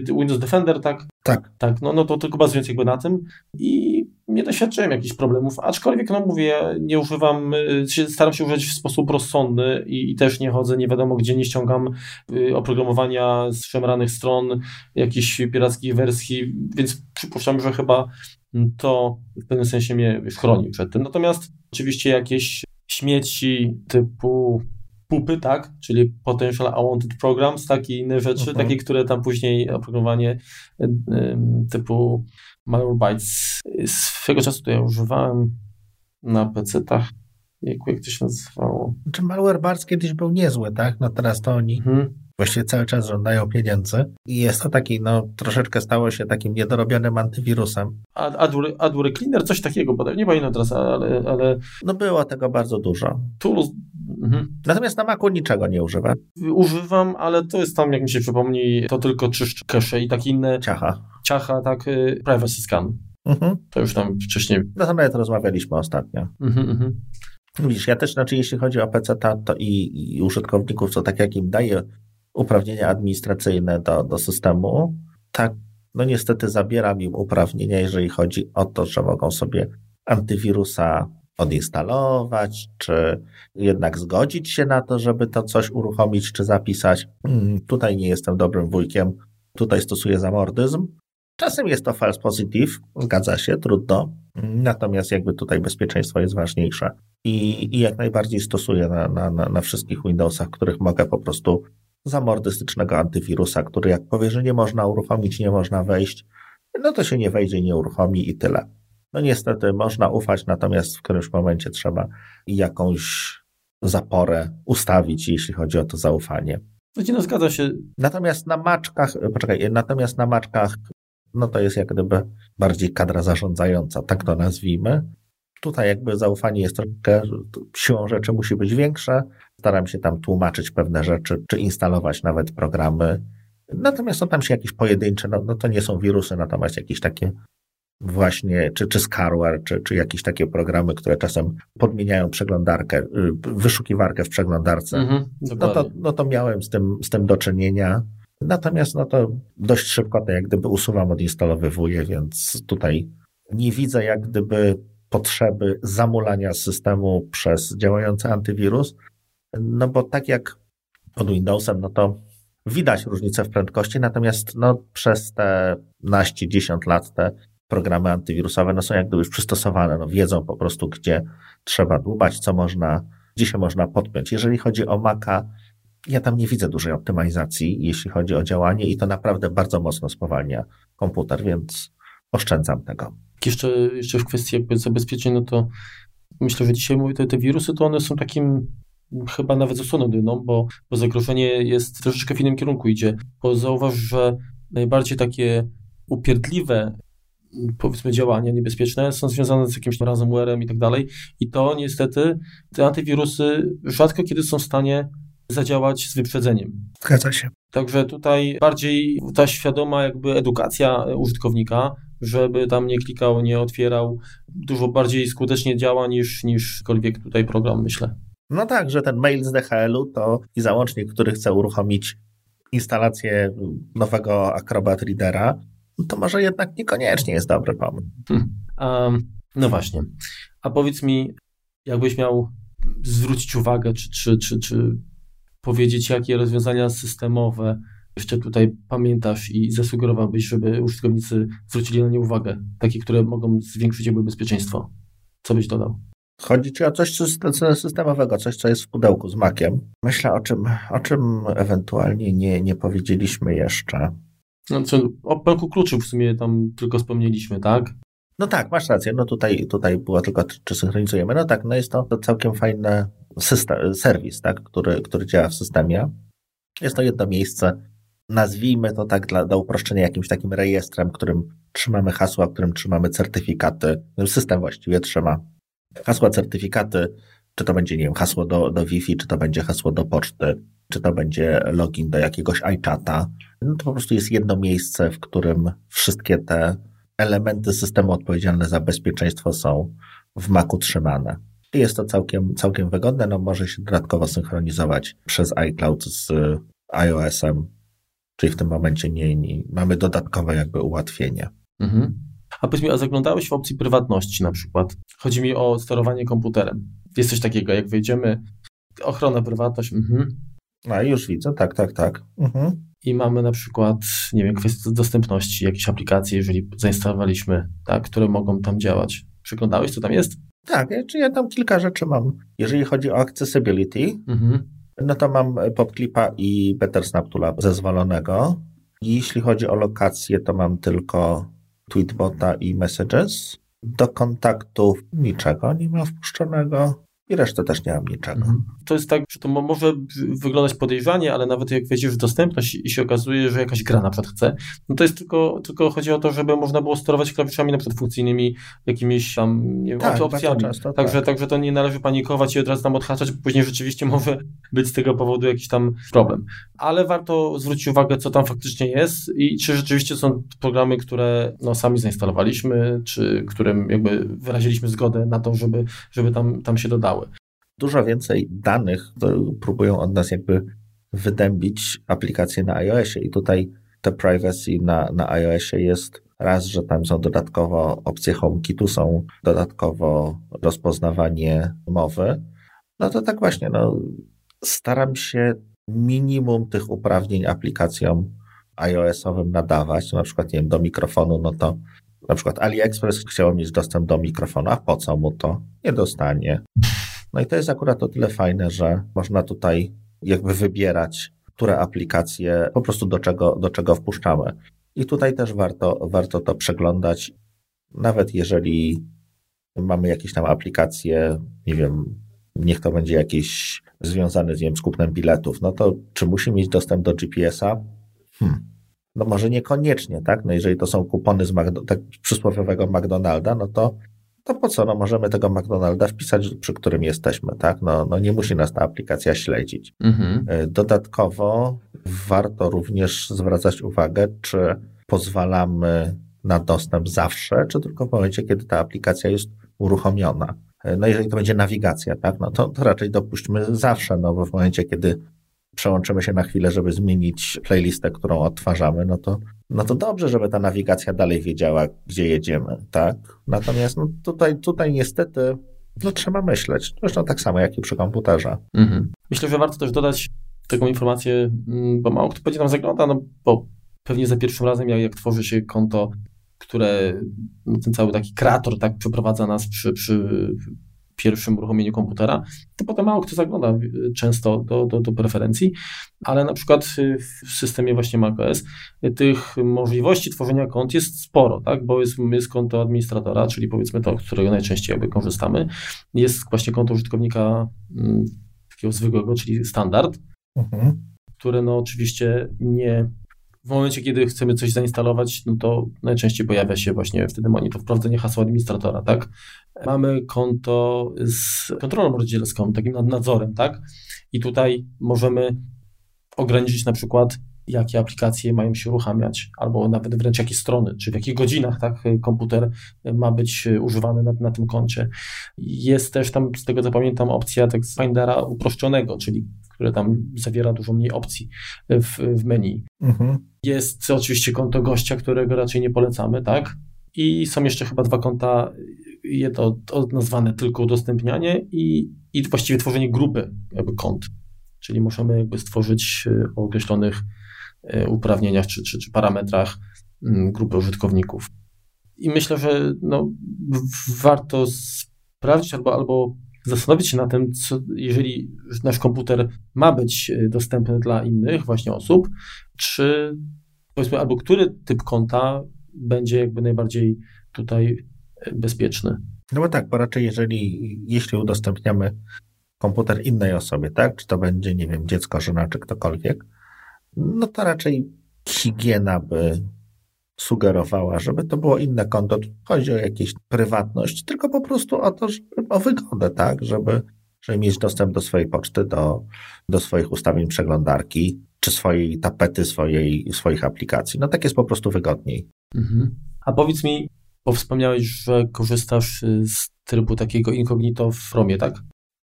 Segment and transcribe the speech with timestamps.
[0.08, 1.08] Windows Defender, tak?
[1.28, 1.52] Tak.
[1.58, 3.24] Tak, no, no to tylko bazując jakby na tym
[3.60, 8.74] i nie doświadczyłem jakichś problemów, aczkolwiek no mówię, nie używam, y, staram się używać w
[8.74, 11.90] sposób rozsądny i, i też nie chodzę nie wiadomo gdzie, nie ściągam
[12.32, 14.60] y, oprogramowania z szemranych stron,
[14.96, 18.08] jakichś pirackich wersji, więc przypuszczam, że chyba
[18.78, 21.04] to w pewnym sensie mnie chroni przed tym.
[21.04, 24.62] Natomiast oczywiście jakieś śmieci typu
[25.08, 28.58] pupy, tak, czyli Potential Unwanted Programs, takie inne rzeczy, mhm.
[28.58, 30.40] takie, które tam później oprogramowanie
[31.72, 32.26] typu
[32.66, 35.58] Malwarebytes swego czasu to ja używałem
[36.24, 37.10] na PC-tach.
[37.62, 38.94] Jak, jak to się nazywało?
[39.12, 41.00] Czy Malwarebytes kiedyś był niezły, tak?
[41.00, 42.27] No teraz to oni mhm.
[42.40, 47.18] Właściwie cały czas żądają pieniędzy i jest to taki, no troszeczkę stało się takim niedorobionym
[47.18, 48.04] antywirusem.
[48.78, 51.58] AdWord Cleaner, coś takiego, nie pamiętam teraz, ale, ale...
[51.84, 53.20] No było tego bardzo dużo.
[53.40, 53.70] Tools
[54.24, 54.48] Mhm.
[54.66, 56.16] Natomiast na Macu niczego nie używam.
[56.54, 60.30] Używam, ale to jest tam, jak mi się przypomni, to tylko czyszcz cache i takie
[60.30, 60.60] inne...
[60.60, 61.02] Ciacha.
[61.24, 62.98] Ciacha, tak, y, privacy scan.
[63.26, 63.58] Mhm.
[63.70, 64.60] To już tam wcześniej...
[64.76, 66.28] No to nawet rozmawialiśmy ostatnio.
[66.42, 67.02] Mhm, mhm.
[67.60, 69.16] Widzisz, ja też, znaczy jeśli chodzi o PC,
[69.46, 71.84] to i, i użytkowników, co tak jak im daje
[72.38, 74.94] uprawnienia administracyjne do, do systemu,
[75.32, 75.54] tak,
[75.96, 79.68] no niestety zabieram im uprawnienia, jeżeli chodzi o to, że mogą sobie
[80.06, 83.24] antywirusa odinstalować, czy
[83.56, 87.08] jednak zgodzić się na to, żeby to coś uruchomić, czy zapisać.
[87.28, 89.14] Hmm, tutaj nie jestem dobrym wujkiem,
[89.58, 90.88] tutaj stosuję zamordyzm.
[91.36, 94.14] Czasem jest to false positive, zgadza się, trudno.
[94.44, 96.90] Natomiast jakby tutaj bezpieczeństwo jest ważniejsze.
[97.24, 101.64] I, i jak najbardziej stosuję na, na, na wszystkich Windowsach, których mogę po prostu
[102.08, 106.26] zamordystycznego antywirusa, który jak powie, że nie można uruchomić, nie można wejść,
[106.84, 108.70] no to się nie wejdzie, nie uruchomi i tyle.
[109.14, 112.08] No niestety można ufać, natomiast w którymś momencie trzeba
[112.48, 113.34] jakąś
[113.82, 116.60] zaporę ustawić, jeśli chodzi o to zaufanie.
[116.96, 117.70] No, no zgadza się.
[117.98, 120.76] Natomiast na maczkach, poczekaj, natomiast na maczkach,
[121.34, 122.22] no to jest jak gdyby
[122.58, 125.04] bardziej kadra zarządzająca, tak to nazwijmy.
[125.62, 127.22] Tutaj jakby zaufanie jest troszkę,
[127.76, 129.24] siłą rzeczy musi być większe.
[129.60, 133.22] Staram się tam tłumaczyć pewne rzeczy, czy instalować nawet programy.
[133.74, 137.32] Natomiast są tam się jakieś pojedyncze, no, no to nie są wirusy, natomiast jakieś takie
[138.02, 143.06] właśnie, czy, czy Scarware, czy, czy jakieś takie programy, które czasem podmieniają przeglądarkę, y,
[143.42, 148.02] wyszukiwarkę w przeglądarce, mhm, no, to, no to miałem z tym, z tym do czynienia.
[148.42, 153.10] Natomiast no to dość szybko to jak gdyby usuwam, odinstalowywuję, więc tutaj
[153.54, 154.80] nie widzę jak gdyby
[155.10, 158.96] potrzeby zamulania systemu przez działający antywirus,
[159.54, 160.58] no bo tak jak
[161.16, 162.16] pod Windowsem, no to
[162.66, 167.32] widać różnicę w prędkości, natomiast no przez te naście, dziesiąt lat te
[167.68, 171.24] programy antywirusowe no są jak gdyby już przystosowane, no wiedzą po prostu, gdzie
[171.64, 173.04] trzeba dłubać, co można,
[173.36, 174.32] gdzie się można podpiąć.
[174.32, 175.50] Jeżeli chodzi o Maca,
[176.08, 180.10] ja tam nie widzę dużej optymalizacji, jeśli chodzi o działanie i to naprawdę bardzo mocno
[180.10, 180.64] spowalnia
[180.96, 181.92] komputer, więc
[182.32, 183.14] oszczędzam tego.
[183.46, 185.68] Jeszcze, jeszcze w kwestii jakby zabezpieczeń, no to
[186.42, 188.68] myślę, że dzisiaj mówię, te, te wirusy, to one są takim
[189.30, 193.94] chyba nawet zasłoną dymną, bo, bo zagrożenie jest troszeczkę w innym kierunku idzie, bo zauważ,
[193.94, 194.38] że
[194.72, 195.68] najbardziej takie
[196.08, 196.98] upierdliwe
[197.78, 201.08] powiedzmy działania niebezpieczne są związane z jakimś ransomwarem i tak dalej.
[201.40, 202.40] I to niestety
[202.76, 205.10] te antywirusy rzadko kiedy są w stanie
[205.50, 206.72] zadziałać z wyprzedzeniem.
[207.02, 207.50] Zgadza się.
[207.72, 211.92] Także tutaj bardziej ta świadoma jakby edukacja użytkownika,
[212.22, 217.84] żeby tam nie klikał, nie otwierał, dużo bardziej skutecznie działa niż, niż kolwiek tutaj program,
[217.84, 218.16] myślę.
[218.50, 222.18] No tak, że ten mail z DHL-u to i załącznik, który chce uruchomić
[222.72, 223.54] instalację
[223.96, 225.60] nowego Acrobat Readera,
[226.08, 228.08] to może jednak niekoniecznie jest dobry pomysł.
[228.28, 228.50] Hmm.
[228.80, 230.02] Um, no właśnie.
[230.62, 231.32] A powiedz mi,
[231.86, 232.50] jakbyś miał
[233.04, 234.98] zwrócić uwagę, czy, czy, czy, czy
[235.62, 237.80] powiedzieć, jakie rozwiązania systemowe
[238.18, 244.06] jeszcze tutaj pamiętasz i zasugerowałbyś, żeby użytkownicy zwrócili na nie uwagę, takie, które mogą zwiększyć
[244.06, 244.92] jakby bezpieczeństwo.
[245.44, 246.00] Co byś dodał?
[246.42, 247.18] Chodzi ci o coś
[247.76, 249.80] systemowego, coś, co jest w pudełku z makiem.
[250.04, 254.12] Myślę, o czym, o czym ewentualnie nie, nie powiedzieliśmy jeszcze.
[254.68, 257.84] Znaczy, o banku kluczy w sumie tam tylko wspomnieliśmy, tak?
[258.40, 259.14] No tak, masz rację.
[259.16, 261.36] No tutaj, tutaj było tylko, czy synchronizujemy.
[261.36, 263.06] No tak, no jest to, to całkiem fajny
[263.40, 266.10] system, serwis, tak, który, który działa w systemie.
[266.82, 267.82] Jest to jedno miejsce,
[268.30, 274.04] nazwijmy to tak dla, dla uproszczenia jakimś takim rejestrem, którym trzymamy hasła, którym trzymamy certyfikaty.
[274.26, 275.40] System właściwie trzyma
[276.06, 277.14] hasła, certyfikaty,
[277.56, 280.64] czy to będzie, nie wiem, hasło do, do Wi-Fi, czy to będzie hasło do poczty,
[280.90, 283.30] czy to będzie login do jakiegoś iChata.
[283.62, 286.76] No to po prostu jest jedno miejsce, w którym wszystkie te
[287.18, 289.96] elementy systemu odpowiedzialne za bezpieczeństwo są
[290.36, 291.36] w Macu trzymane.
[291.74, 296.32] I jest to całkiem, całkiem wygodne, no może się dodatkowo synchronizować przez iCloud z
[296.94, 297.68] iOS-em,
[298.36, 301.50] czyli w tym momencie nie, nie mamy dodatkowe jakby ułatwienie.
[301.80, 302.27] Mhm.
[302.62, 304.96] A powiedz mi, a zaglądałeś w opcji prywatności na przykład?
[305.20, 306.88] Chodzi mi o sterowanie komputerem.
[307.18, 308.42] Jest coś takiego, jak wejdziemy,
[309.04, 310.28] ochrona, prywatność, mhm.
[310.90, 312.24] A już widzę, tak, tak, tak.
[312.38, 312.88] Mhm.
[313.04, 313.98] I mamy na przykład,
[314.34, 319.26] nie wiem, kwestię dostępności, jakieś aplikacje, jeżeli zainstalowaliśmy, tak, które mogą tam działać.
[319.42, 320.34] Przyglądałeś, co tam jest?
[320.66, 322.32] Tak, czy ja tam kilka rzeczy mam.
[322.58, 324.70] Jeżeli chodzi o accessibility, mhm.
[325.02, 328.62] no to mam PopClipa i Better Snap Tool'a zezwolonego.
[329.02, 331.52] Jeśli chodzi o lokację, to mam tylko
[331.90, 333.58] Tweetbota i Messages.
[333.84, 337.07] Do kontaktów niczego nie ma wpuszczonego.
[337.30, 338.42] I resztę też nie mam niczego.
[338.42, 338.64] Mhm.
[338.86, 339.94] To jest tak, że to może
[340.28, 344.10] wyglądać podejrzanie, ale nawet jak wejdziesz w dostępność i się okazuje, że jakaś gra na
[344.10, 344.56] przykład chce,
[344.90, 348.00] no to jest tylko, tylko chodzi o to, żeby można było sterować klawiszami na przykład
[348.00, 348.56] funkcyjnymi
[348.86, 350.62] jakimiś tam nie wiem, tak, opcjami.
[350.62, 351.26] Często, także, tak.
[351.26, 354.38] także to nie należy panikować i od razu tam odhaczać, bo później rzeczywiście może
[354.74, 356.46] być z tego powodu jakiś tam problem.
[356.78, 361.76] Ale warto zwrócić uwagę, co tam faktycznie jest i czy rzeczywiście są programy, które no,
[361.76, 367.17] sami zainstalowaliśmy, czy którym jakby wyraziliśmy zgodę na to, żeby, żeby tam, tam się dodało
[367.80, 369.12] dużo więcej danych
[369.62, 370.66] próbują od nas jakby
[371.14, 373.72] wydębić aplikacje na iOSie i tutaj
[374.02, 380.40] te privacy na, na iOSie jest raz, że tam są dodatkowo opcje HomeKitu, są dodatkowo
[380.62, 382.44] rozpoznawanie mowy,
[383.00, 384.00] no to tak właśnie, no,
[384.64, 385.54] staram się
[385.88, 388.34] minimum tych uprawnień aplikacjom
[388.76, 391.78] iOS-owym nadawać, na przykład, nie wiem, do mikrofonu, no to
[392.30, 395.62] na przykład AliExpress chciał mieć dostęp do mikrofonu, a po co mu to?
[395.84, 396.62] Nie dostanie.
[397.34, 402.70] No i to jest akurat o tyle fajne, że można tutaj jakby wybierać, które aplikacje
[402.74, 404.52] po prostu do czego, do czego wpuszczamy.
[404.96, 407.32] I tutaj też warto, warto to przeglądać,
[407.94, 409.04] nawet jeżeli
[409.76, 412.16] mamy jakieś tam aplikacje, nie wiem,
[412.56, 416.70] niech to będzie jakieś związane z, wiem, z kupnem biletów, no to czy musi mieć
[416.70, 417.82] dostęp do GPS-a?
[418.34, 418.68] Hmm.
[419.16, 420.46] No może niekoniecznie, tak?
[420.46, 423.96] No jeżeli to są kupony z Magdo- tak przysłowiowego McDonalda, no to
[424.48, 424.86] to po co?
[424.86, 427.82] No możemy tego McDonalda wpisać, przy którym jesteśmy, tak?
[427.82, 429.94] No, no nie musi nas ta aplikacja śledzić.
[430.00, 430.46] Mhm.
[430.48, 431.78] E, dodatkowo
[432.28, 434.76] warto również zwracać uwagę, czy
[435.08, 440.54] pozwalamy na dostęp zawsze, czy tylko w momencie, kiedy ta aplikacja jest uruchomiona.
[440.84, 444.46] E, no jeżeli to będzie nawigacja, tak, no to, to raczej dopuśćmy zawsze, no bo
[444.46, 445.20] w momencie, kiedy
[445.76, 449.40] przełączymy się na chwilę, żeby zmienić playlistę, którą odtwarzamy, no to,
[449.70, 453.18] no to dobrze, żeby ta nawigacja dalej wiedziała, gdzie jedziemy, tak?
[453.48, 455.58] Natomiast no tutaj, tutaj niestety
[456.04, 456.94] no, trzeba myśleć.
[457.00, 458.58] Zresztą tak samo, jak i przy komputerze.
[458.74, 459.12] Mhm.
[459.32, 460.30] Myślę, że warto też dodać
[460.68, 463.66] taką informację, mm, bo mało kto będzie nam zagląda, no bo
[464.04, 466.12] pewnie za pierwszym razem, jak, jak tworzy się konto,
[466.58, 467.22] które
[467.66, 470.50] no, ten cały taki kreator tak przeprowadza nas przy, przy
[471.18, 472.44] pierwszym uruchomieniu komputera,
[472.76, 475.74] to potem mało kto zagląda y, często do, do, do preferencji,
[476.24, 478.64] ale na przykład y, w systemie właśnie macOS
[479.04, 481.86] y, tych możliwości tworzenia kont jest sporo, tak?
[481.86, 485.68] bo jest, jest konto administratora, czyli powiedzmy to, z którego najczęściej jakby korzystamy,
[486.14, 488.26] jest właśnie konto użytkownika mm,
[488.70, 490.20] takiego zwykłego, czyli standard,
[490.56, 491.02] mhm.
[491.38, 493.10] które no oczywiście nie
[493.68, 498.18] w momencie, kiedy chcemy coś zainstalować, no to najczęściej pojawia się właśnie wtedy monitor wprowadzenie
[498.18, 499.30] hasła administratora, tak?
[499.86, 503.82] Mamy konto z kontrolą rodzicielską, takim nadzorem, tak?
[504.32, 505.58] I tutaj możemy
[506.38, 507.38] ograniczyć na przykład,
[507.68, 512.04] jakie aplikacje mają się uruchamiać, albo nawet wręcz jakie strony, czy w jakich godzinach tak,
[512.22, 512.72] komputer
[513.14, 515.10] ma być używany na, na tym koncie.
[515.58, 519.48] Jest też tam, z tego co pamiętam, opcja tak Findera uproszczonego, czyli
[519.78, 521.50] które tam zawiera dużo mniej opcji
[521.90, 522.84] w, w menu.
[523.02, 523.38] Mhm.
[523.64, 526.76] Jest oczywiście konto gościa, którego raczej nie polecamy, tak?
[527.16, 528.72] I są jeszcze chyba dwa konta,
[529.24, 529.80] jedno
[530.12, 534.26] nazwane tylko udostępnianie i, i właściwie tworzenie grupy jakby kont.
[534.80, 537.22] Czyli możemy jakby stworzyć e, o określonych
[537.84, 539.78] e, uprawnieniach czy, czy, czy parametrach
[540.28, 541.50] mm, grupy użytkowników.
[542.18, 543.32] I myślę, że no,
[544.22, 546.36] warto sprawdzić albo, albo
[546.70, 548.52] zastanowić się na tym, co, jeżeli
[548.84, 552.30] nasz komputer ma być e, dostępny dla innych właśnie osób,
[552.78, 553.38] czy
[553.94, 555.64] powiedzmy, albo który typ konta
[555.94, 557.18] będzie jakby najbardziej
[557.52, 558.06] tutaj
[558.56, 559.18] bezpieczny.
[559.52, 562.16] No bo tak, bo raczej jeżeli, jeśli udostępniamy
[562.78, 566.44] komputer innej osobie, tak, czy to będzie, nie wiem, dziecko, żona, czy ktokolwiek,
[567.18, 568.12] no to raczej
[568.50, 569.62] higiena by
[570.40, 572.38] sugerowała, żeby to było inne konto.
[572.64, 577.02] Chodzi o jakąś prywatność, tylko po prostu o to, żeby, o wygodę, tak, żeby,
[577.42, 579.24] żeby mieć dostęp do swojej poczty, do,
[579.70, 584.20] do swoich ustawień przeglądarki, czy swojej tapety, swojej, swoich aplikacji.
[584.20, 585.48] No tak jest po prostu wygodniej.
[585.76, 586.16] Mhm.
[586.46, 587.10] A powiedz mi,
[587.46, 591.76] bo wspomniałeś, że korzystasz z trybu takiego incognito w Chromie, tak?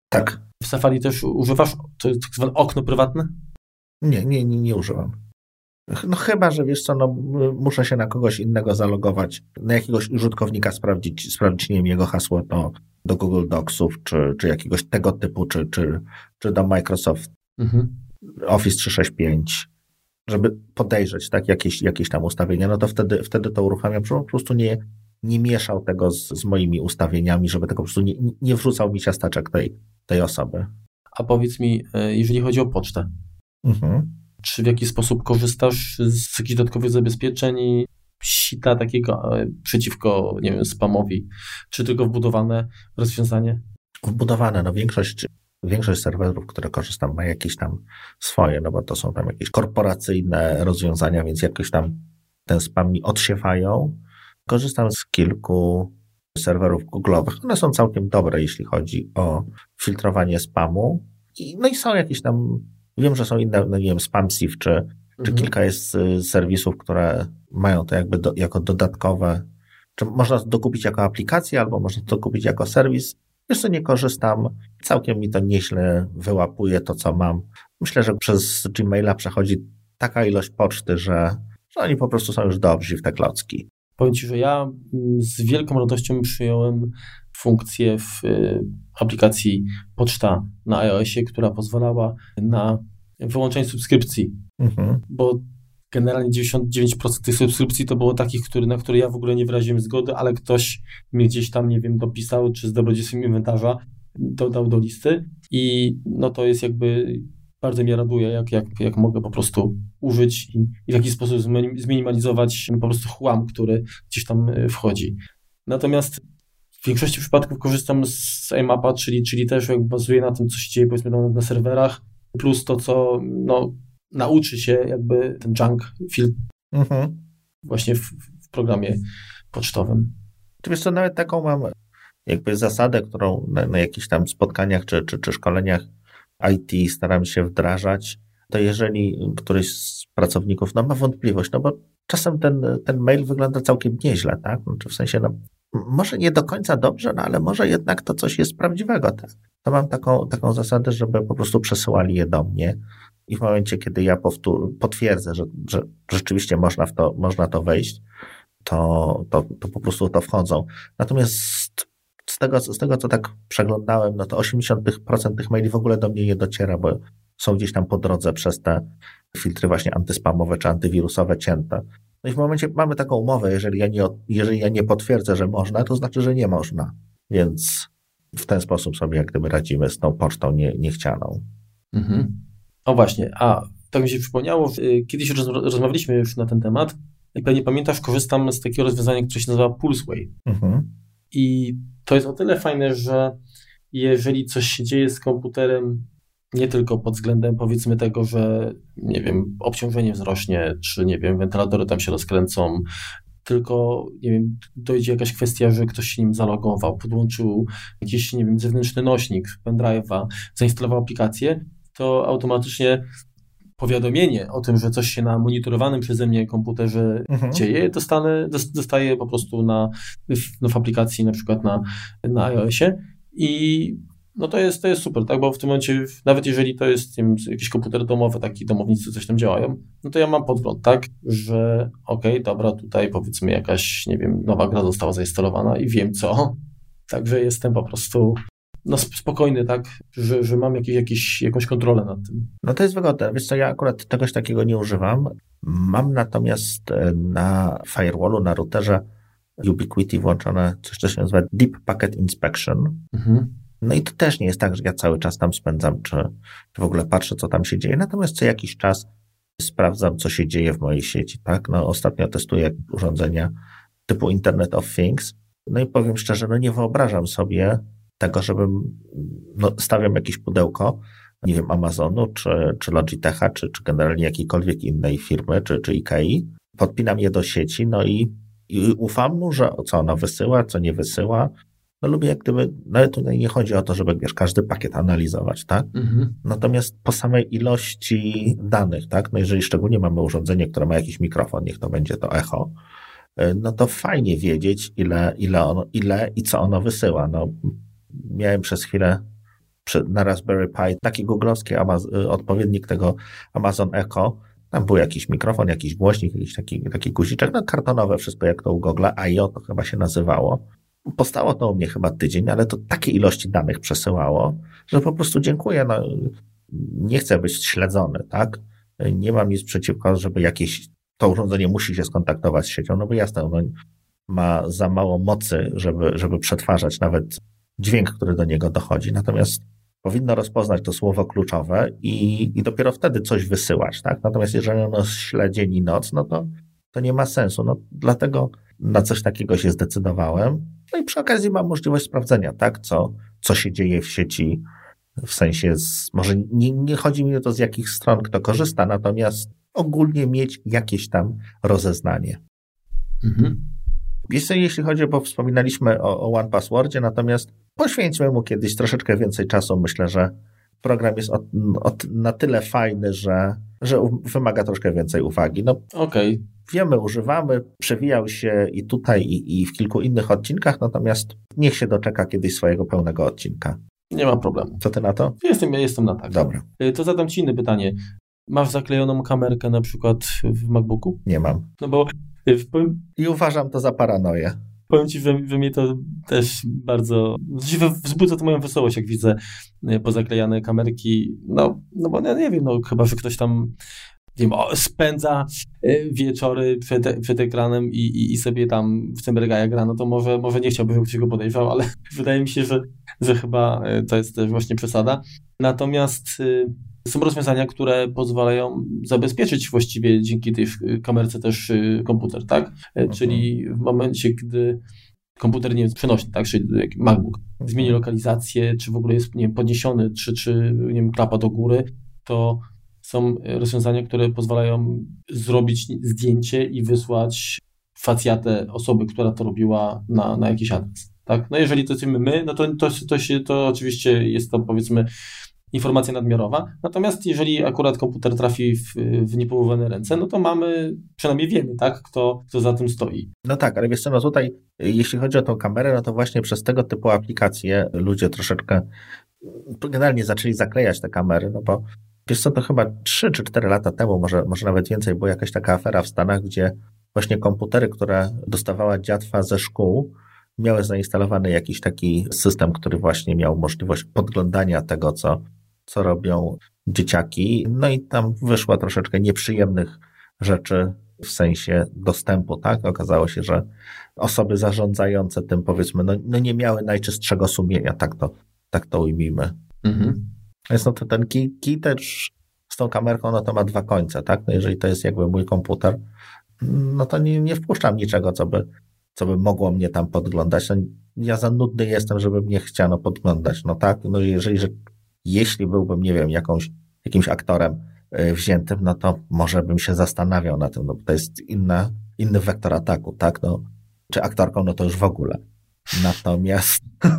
[0.08, 0.40] Tak.
[0.62, 3.28] W Safari też używasz to tak zwane okno prywatne?
[4.02, 5.23] Nie, nie, nie, nie używam.
[5.88, 7.16] No chyba, że wiesz co, no,
[7.58, 12.42] muszę się na kogoś innego zalogować, na jakiegoś użytkownika sprawdzić, sprawdzić nie wiem, jego hasło
[12.42, 12.72] do,
[13.04, 16.00] do Google Docsów, czy, czy jakiegoś tego typu, czy, czy,
[16.38, 17.96] czy do Microsoft mhm.
[18.46, 19.68] Office 365,
[20.28, 24.54] żeby podejrzeć tak, jakieś, jakieś tam ustawienia, no to wtedy, wtedy to uruchamiam, po prostu
[24.54, 24.78] nie,
[25.22, 29.00] nie mieszał tego z, z moimi ustawieniami, żeby tego po prostu nie, nie wrzucał mi
[29.00, 29.76] ciasteczek tej,
[30.06, 30.66] tej osoby.
[31.18, 33.10] A powiedz mi, e, jeżeli chodzi o pocztę,
[33.64, 37.86] mhm czy w jakiś sposób korzystasz z jakichś dodatkowych zabezpieczeń i
[38.22, 41.28] sita takiego e, przeciwko, nie wiem, spamowi,
[41.70, 43.60] czy tylko wbudowane rozwiązanie?
[44.04, 45.26] Wbudowane, no większość,
[45.62, 47.84] większość serwerów, które korzystam, ma jakieś tam
[48.20, 52.00] swoje, no bo to są tam jakieś korporacyjne rozwiązania, więc jakoś tam
[52.44, 53.98] ten spam mi odsiewają.
[54.48, 55.92] Korzystam z kilku
[56.38, 57.44] serwerów Google'owych.
[57.44, 59.44] One są całkiem dobre, jeśli chodzi o
[59.82, 61.06] filtrowanie spamu.
[61.38, 62.60] I, no i są jakieś tam
[62.98, 64.94] Wiem, że są inne, no nie wiem, SpamSieve, czy, mhm.
[65.24, 69.42] czy kilka jest y, serwisów, które mają to jakby do, jako dodatkowe,
[69.94, 73.14] czy można dokupić jako aplikację, albo można to kupić jako serwis.
[73.48, 74.48] Jeszcze nie korzystam.
[74.82, 77.42] Całkiem mi to nieźle wyłapuje to, co mam.
[77.80, 79.56] Myślę, że przez Gmaila przechodzi
[79.98, 81.36] taka ilość poczty, że,
[81.68, 83.68] że oni po prostu są już dobrzy w te klocki.
[83.96, 86.90] Powiem Ci, że ja mm, z wielką radością przyjąłem
[87.36, 88.64] funkcję w y,
[89.00, 89.64] aplikacji
[89.96, 92.78] Poczta na iOSie, która pozwalała na
[93.20, 95.00] wyłączenie subskrypcji, mhm.
[95.08, 95.40] bo
[95.92, 99.80] generalnie 99% tych subskrypcji to było takich, który, na które ja w ogóle nie wyraziłem
[99.80, 100.82] zgody, ale ktoś
[101.12, 103.76] mnie gdzieś tam, nie wiem, dopisał, czy z dobrodziejstwem inwentarza
[104.18, 107.16] dodał do listy i no to jest jakby
[107.62, 111.40] bardzo mnie raduje, jak, jak, jak mogę po prostu użyć i, i w jakiś sposób
[111.76, 115.16] zminimalizować po prostu chłam, który gdzieś tam y, wchodzi.
[115.66, 116.20] Natomiast
[116.84, 120.70] w większości przypadków korzystam z IMAPa, czyli, czyli też jak bazuje na tym, co się
[120.70, 122.00] dzieje powiedzmy na, na serwerach,
[122.38, 123.74] plus to, co no,
[124.12, 126.34] nauczy się jakby ten junk film
[126.72, 127.22] mhm.
[127.62, 128.96] właśnie w, w, programie
[129.50, 130.12] pocztowym.
[130.62, 131.62] Czy wiesz co, nawet taką mam
[132.26, 135.82] jakby zasadę, którą na, na jakichś tam spotkaniach czy, czy, czy szkoleniach
[136.52, 138.18] IT staram się wdrażać,
[138.50, 143.60] to jeżeli któryś z pracowników no, ma wątpliwość, no bo czasem ten, ten mail wygląda
[143.60, 144.60] całkiem nieźle, tak?
[144.62, 145.34] Znaczy w sensie, no,
[145.74, 149.30] może nie do końca dobrze, no ale może jednak to coś jest prawdziwego, tak?
[149.62, 152.78] To mam taką, taką zasadę, żeby po prostu przesyłali je do mnie
[153.26, 157.62] i w momencie, kiedy ja powtór, potwierdzę, że, że rzeczywiście można w to, można to
[157.62, 158.00] wejść,
[158.64, 160.64] to, to, to po prostu to wchodzą.
[160.98, 161.34] Natomiast
[162.26, 166.08] z tego, z tego, co tak przeglądałem, no to 80% tych maili w ogóle do
[166.08, 166.98] mnie nie dociera, bo
[167.36, 168.88] są gdzieś tam po drodze przez te
[169.36, 171.82] filtry właśnie antyspamowe czy antywirusowe cięte.
[172.24, 175.46] No i w momencie mamy taką umowę, jeżeli ja nie, jeżeli ja nie potwierdzę, że
[175.46, 176.94] można, to znaczy, że nie można.
[177.30, 177.88] Więc
[178.36, 181.40] w ten sposób sobie jak gdyby radzimy z tą pocztą nie, niechcianą.
[181.92, 182.44] Mhm.
[182.84, 186.94] O właśnie, a tak mi się przypomniało, y, kiedyś rozmawialiśmy już na ten temat
[187.34, 190.32] i pewnie pamiętasz, korzystam z takiego rozwiązania, które się nazywa Pulseway.
[190.44, 190.90] Mhm.
[191.32, 193.36] I to jest o tyle fajne, że
[193.92, 196.06] jeżeli coś się dzieje z komputerem
[196.54, 201.86] nie tylko pod względem powiedzmy tego, że nie wiem, obciążenie wzrośnie, czy nie wiem, wentylatory
[201.86, 202.82] tam się rozkręcą,
[203.44, 207.66] tylko nie wiem, dojdzie jakaś kwestia, że ktoś się nim zalogował, podłączył
[208.00, 211.64] jakiś, nie wiem, zewnętrzny nośnik, pendrive'a, zainstalował aplikację,
[211.96, 213.04] to automatycznie
[213.76, 217.52] powiadomienie o tym, że coś się na monitorowanym przeze mnie komputerze mhm.
[217.52, 219.88] dzieje, dostanę, dostaję po prostu na,
[220.28, 221.82] w, no w aplikacji na przykład na,
[222.28, 222.98] na iOSie
[223.32, 223.96] i
[224.36, 225.40] no to jest, to jest super, tak?
[225.40, 229.26] Bo w tym momencie, nawet jeżeli to jest wiem, jakiś komputer domowy, taki domownicy coś
[229.26, 231.06] tam działają, no to ja mam podgląd, tak?
[231.22, 236.12] Że okej, okay, dobra, tutaj powiedzmy jakaś, nie wiem, nowa gra została zainstalowana i wiem
[236.12, 236.56] co.
[237.10, 238.34] Także jestem po prostu
[238.84, 242.46] no spokojny, tak, że, że mam jakieś, jakieś, jakąś kontrolę nad tym.
[242.62, 243.32] No to jest wygodne.
[243.32, 245.28] Wiesz co, ja akurat czegoś takiego nie używam.
[245.62, 249.00] Mam natomiast e, na firewallu, na routerze
[249.68, 252.84] Ubiquiti włączone coś, co się nazywa Deep Packet Inspection.
[253.12, 253.63] Mhm.
[253.84, 256.16] No i to też nie jest tak, że ja cały czas tam spędzam, czy,
[256.72, 257.96] czy w ogóle patrzę, co tam się dzieje.
[257.96, 259.06] Natomiast co jakiś czas
[259.60, 261.68] sprawdzam, co się dzieje w mojej sieci, tak?
[261.68, 263.50] No ostatnio testuję urządzenia
[264.06, 265.34] typu Internet of Things
[265.66, 267.78] No i powiem szczerze, no nie wyobrażam sobie
[268.18, 269.00] tego, żebym,
[269.56, 271.00] no stawiam jakieś pudełko,
[271.42, 276.48] nie wiem, Amazonu, czy, czy Logitecha, czy, czy generalnie jakiejkolwiek innej firmy, czy, czy Ikei,
[276.76, 278.32] podpinam je do sieci, no i,
[278.68, 281.50] i ufam mu, że co ona wysyła, co nie wysyła,
[282.04, 285.64] no lubię jak gdyby, nawet tutaj nie chodzi o to, żeby wiesz, każdy pakiet analizować,
[285.64, 285.86] tak?
[285.94, 286.34] Mhm.
[286.44, 289.32] Natomiast po samej ilości danych, tak?
[289.32, 292.70] No jeżeli szczególnie mamy urządzenie, które ma jakiś mikrofon, niech to będzie to echo,
[293.40, 297.28] y, no to fajnie wiedzieć, ile, ile, ono, ile i co ono wysyła.
[297.28, 297.48] No,
[298.30, 299.18] miałem przez chwilę
[300.08, 303.14] na Raspberry Pi taki googlowski y, odpowiednik tego
[303.52, 304.40] Amazon Echo,
[304.70, 308.72] tam był jakiś mikrofon, jakiś głośnik, jakiś taki, taki guziczek, no kartonowe, wszystko jak to
[308.72, 310.66] u Google, IO to chyba się nazywało.
[311.16, 315.40] Postało to u mnie chyba tydzień, ale to takie ilości danych przesyłało, że po prostu
[315.40, 315.84] dziękuję.
[315.88, 316.02] No,
[316.92, 318.58] nie chcę być śledzony, tak?
[319.12, 323.14] Nie mam nic przeciwko, żeby jakieś to urządzenie musi się skontaktować z siecią, no bo
[323.14, 323.62] jasne, no,
[324.28, 327.38] ma za mało mocy, żeby, żeby przetwarzać nawet
[327.78, 329.12] dźwięk, który do niego dochodzi.
[329.12, 329.62] Natomiast
[330.02, 334.22] powinno rozpoznać to słowo kluczowe i, i dopiero wtedy coś wysyłać, tak?
[334.22, 336.46] Natomiast jeżeli ono śle dzień i noc, no to,
[336.90, 337.64] to nie ma sensu.
[337.64, 338.50] No, dlatego
[338.80, 340.73] na coś takiego się zdecydowałem.
[340.92, 344.62] No i przy okazji mam możliwość sprawdzenia, tak, co, co się dzieje w sieci,
[345.26, 348.86] w sensie, z, może nie, nie chodzi mi o to, z jakich stron kto korzysta,
[348.86, 352.40] natomiast ogólnie mieć jakieś tam rozeznanie.
[353.24, 353.74] Mhm.
[354.30, 359.46] Jeśli, jeśli chodzi, bo wspominaliśmy o, o One Passwordzie, natomiast poświęćmy mu kiedyś troszeczkę więcej
[359.46, 359.80] czasu.
[359.80, 360.30] Myślę, że
[360.80, 361.42] program jest od,
[361.80, 365.64] od, na tyle fajny, że, że wymaga troszkę więcej uwagi.
[365.64, 365.80] No.
[365.94, 366.38] Okay
[366.72, 371.86] wiemy, używamy, przewijał się i tutaj, i, i w kilku innych odcinkach, natomiast niech się
[371.86, 373.78] doczeka kiedyś swojego pełnego odcinka.
[374.10, 374.78] Nie ma problemu.
[374.80, 375.34] Co ty na to?
[375.44, 376.32] Jestem, ja jestem na tak.
[376.32, 376.62] Dobra.
[376.82, 377.92] Y, to zadam ci inne pytanie.
[378.48, 381.20] Masz zaklejoną kamerkę na przykład w MacBooku?
[381.26, 381.66] Nie mam.
[381.80, 382.06] No bo...
[382.48, 382.66] Y.
[383.16, 384.52] I uważam to za paranoję.
[384.88, 387.36] Powiem ci, że, że mnie to też bardzo
[388.04, 389.36] wzbudza to moją wesołość, jak widzę
[389.90, 391.36] y, pozaklejane kamerki.
[391.48, 393.72] No, no bo ja nie wiem, no chyba, że ktoś tam
[394.36, 395.46] wiem, spędza
[395.86, 399.94] y, wieczory przed, przed ekranem i, i, i, sobie tam w tym regaja gra, no
[399.94, 402.82] to może, może nie chciałbym, żeby ktoś go podejrzał, ale wydaje mi się, że,
[403.20, 405.22] że chyba to jest też właśnie przesada.
[405.60, 406.28] Natomiast
[407.08, 410.66] są rozwiązania, które pozwalają zabezpieczyć właściwie dzięki tej
[411.02, 411.72] kamerce też
[412.04, 412.72] komputer, tak?
[412.94, 413.10] Mhm.
[413.10, 414.80] Czyli w momencie, gdy
[415.38, 416.46] komputer nie jest przenośny, tak?
[416.46, 416.64] Czyli
[416.96, 418.00] MacBook zmieni mhm.
[418.00, 421.84] lokalizację, czy w ogóle jest nie wiem, podniesiony, czy, czy nie wiem, klapa do góry,
[422.24, 422.58] to
[423.02, 427.58] są rozwiązania, które pozwalają zrobić zdjęcie i wysłać
[427.98, 431.14] facjatę osoby, która to robiła na, na jakiś adres.
[431.24, 431.50] Tak?
[431.50, 435.04] No jeżeli to jesteśmy my, no to, to, to, się, to oczywiście jest to powiedzmy
[435.74, 436.66] informacja nadmiarowa.
[436.82, 438.94] Natomiast jeżeli akurat komputer trafi w,
[439.26, 443.30] w ręce, no to mamy, przynajmniej wiemy, tak, kto, kto za tym stoi.
[443.44, 446.42] No tak, ale wiesz co, no tutaj, jeśli chodzi o tą kamerę, no to właśnie
[446.42, 448.82] przez tego typu aplikacje ludzie troszeczkę
[449.80, 451.82] generalnie zaczęli zaklejać te kamery, no bo
[452.28, 455.52] Wiesz co, to chyba 3 czy 4 lata temu, może, może nawet więcej, była jakaś
[455.52, 456.72] taka afera w Stanach, gdzie
[457.14, 460.12] właśnie komputery, które dostawała dziatwa ze szkół,
[460.58, 465.40] miały zainstalowany jakiś taki system, który właśnie miał możliwość podglądania tego, co,
[465.84, 467.66] co robią dzieciaki.
[467.70, 469.98] No i tam wyszło troszeczkę nieprzyjemnych
[470.40, 472.84] rzeczy w sensie dostępu, tak?
[472.84, 473.66] Okazało się, że
[474.16, 478.30] osoby zarządzające tym, powiedzmy, no, no nie miały najczystszego sumienia, tak to,
[478.70, 479.50] tak to ujmijmy.
[479.82, 480.34] Mhm.
[480.70, 482.30] Jest no to ten key, key też
[482.68, 484.42] z tą kamerką, no to ma dwa końce, tak?
[484.46, 485.98] No jeżeli to jest jakby mój komputer,
[486.62, 488.68] no to nie, nie wpuszczam niczego, co by,
[489.14, 490.68] co by mogło mnie tam podglądać.
[490.68, 490.76] No,
[491.16, 493.98] ja za nudny jestem, żeby mnie chciano podglądać, no tak?
[494.04, 494.68] No jeżeli, że,
[495.24, 496.70] jeśli byłbym, nie wiem, jakąś,
[497.04, 497.80] jakimś aktorem
[498.18, 501.90] y, wziętym, no to może bym się zastanawiał na tym, no bo to jest inna,
[502.18, 503.42] inny wektor ataku, tak?
[503.42, 503.64] No,
[504.12, 505.38] czy aktorką, no to już w ogóle.
[506.02, 506.84] Natomiast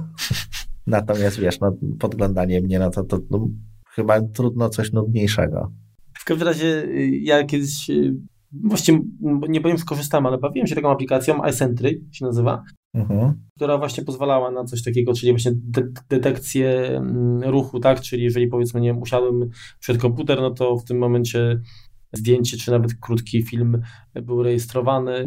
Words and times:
Natomiast 0.88 1.40
wiesz, 1.40 1.60
no, 1.60 1.78
podglądanie 2.00 2.62
mnie, 2.62 2.80
no 2.80 2.90
to, 2.90 3.04
to 3.04 3.20
no, 3.30 3.48
chyba 3.90 4.22
trudno 4.22 4.70
coś 4.70 4.92
nudniejszego. 4.92 5.72
W 6.14 6.26
każdym 6.26 6.48
razie 6.48 6.84
y, 6.84 7.08
ja 7.08 7.44
kiedyś 7.44 7.90
y, 7.90 8.16
właściwie 8.64 9.00
nie 9.50 9.62
powiem, 9.62 9.78
że 9.78 9.84
korzystałem, 9.84 10.26
ale 10.26 10.38
bawiłem 10.38 10.68
się 10.68 10.76
taką 10.76 10.92
aplikacją 10.92 11.44
iCentry 11.44 12.02
się 12.12 12.26
nazywa, 12.26 12.64
mhm. 12.96 13.34
która 13.56 13.78
właśnie 13.78 14.04
pozwalała 14.04 14.52
na 14.52 14.64
coś 14.64 14.84
takiego, 14.84 15.14
czyli 15.14 15.32
właśnie 15.32 15.52
de 15.56 15.84
detekcję 16.10 16.98
mm, 16.98 17.44
ruchu, 17.44 17.80
tak, 17.80 18.02
czyli 18.02 18.24
jeżeli 18.24 18.48
powiedzmy, 18.48 18.82
nie 18.82 18.90
wiem, 18.90 19.02
usiadłem 19.02 19.50
przed 19.80 19.98
komputer, 19.98 20.42
no 20.42 20.52
to 20.52 20.78
w 20.78 20.86
tym 20.86 20.98
momencie 20.98 21.62
zdjęcie, 22.14 22.58
czy 22.58 22.72
nawet 22.72 22.94
krótki 22.94 23.44
film 23.44 23.82
był 24.14 24.44
rejestrowany 24.44 25.26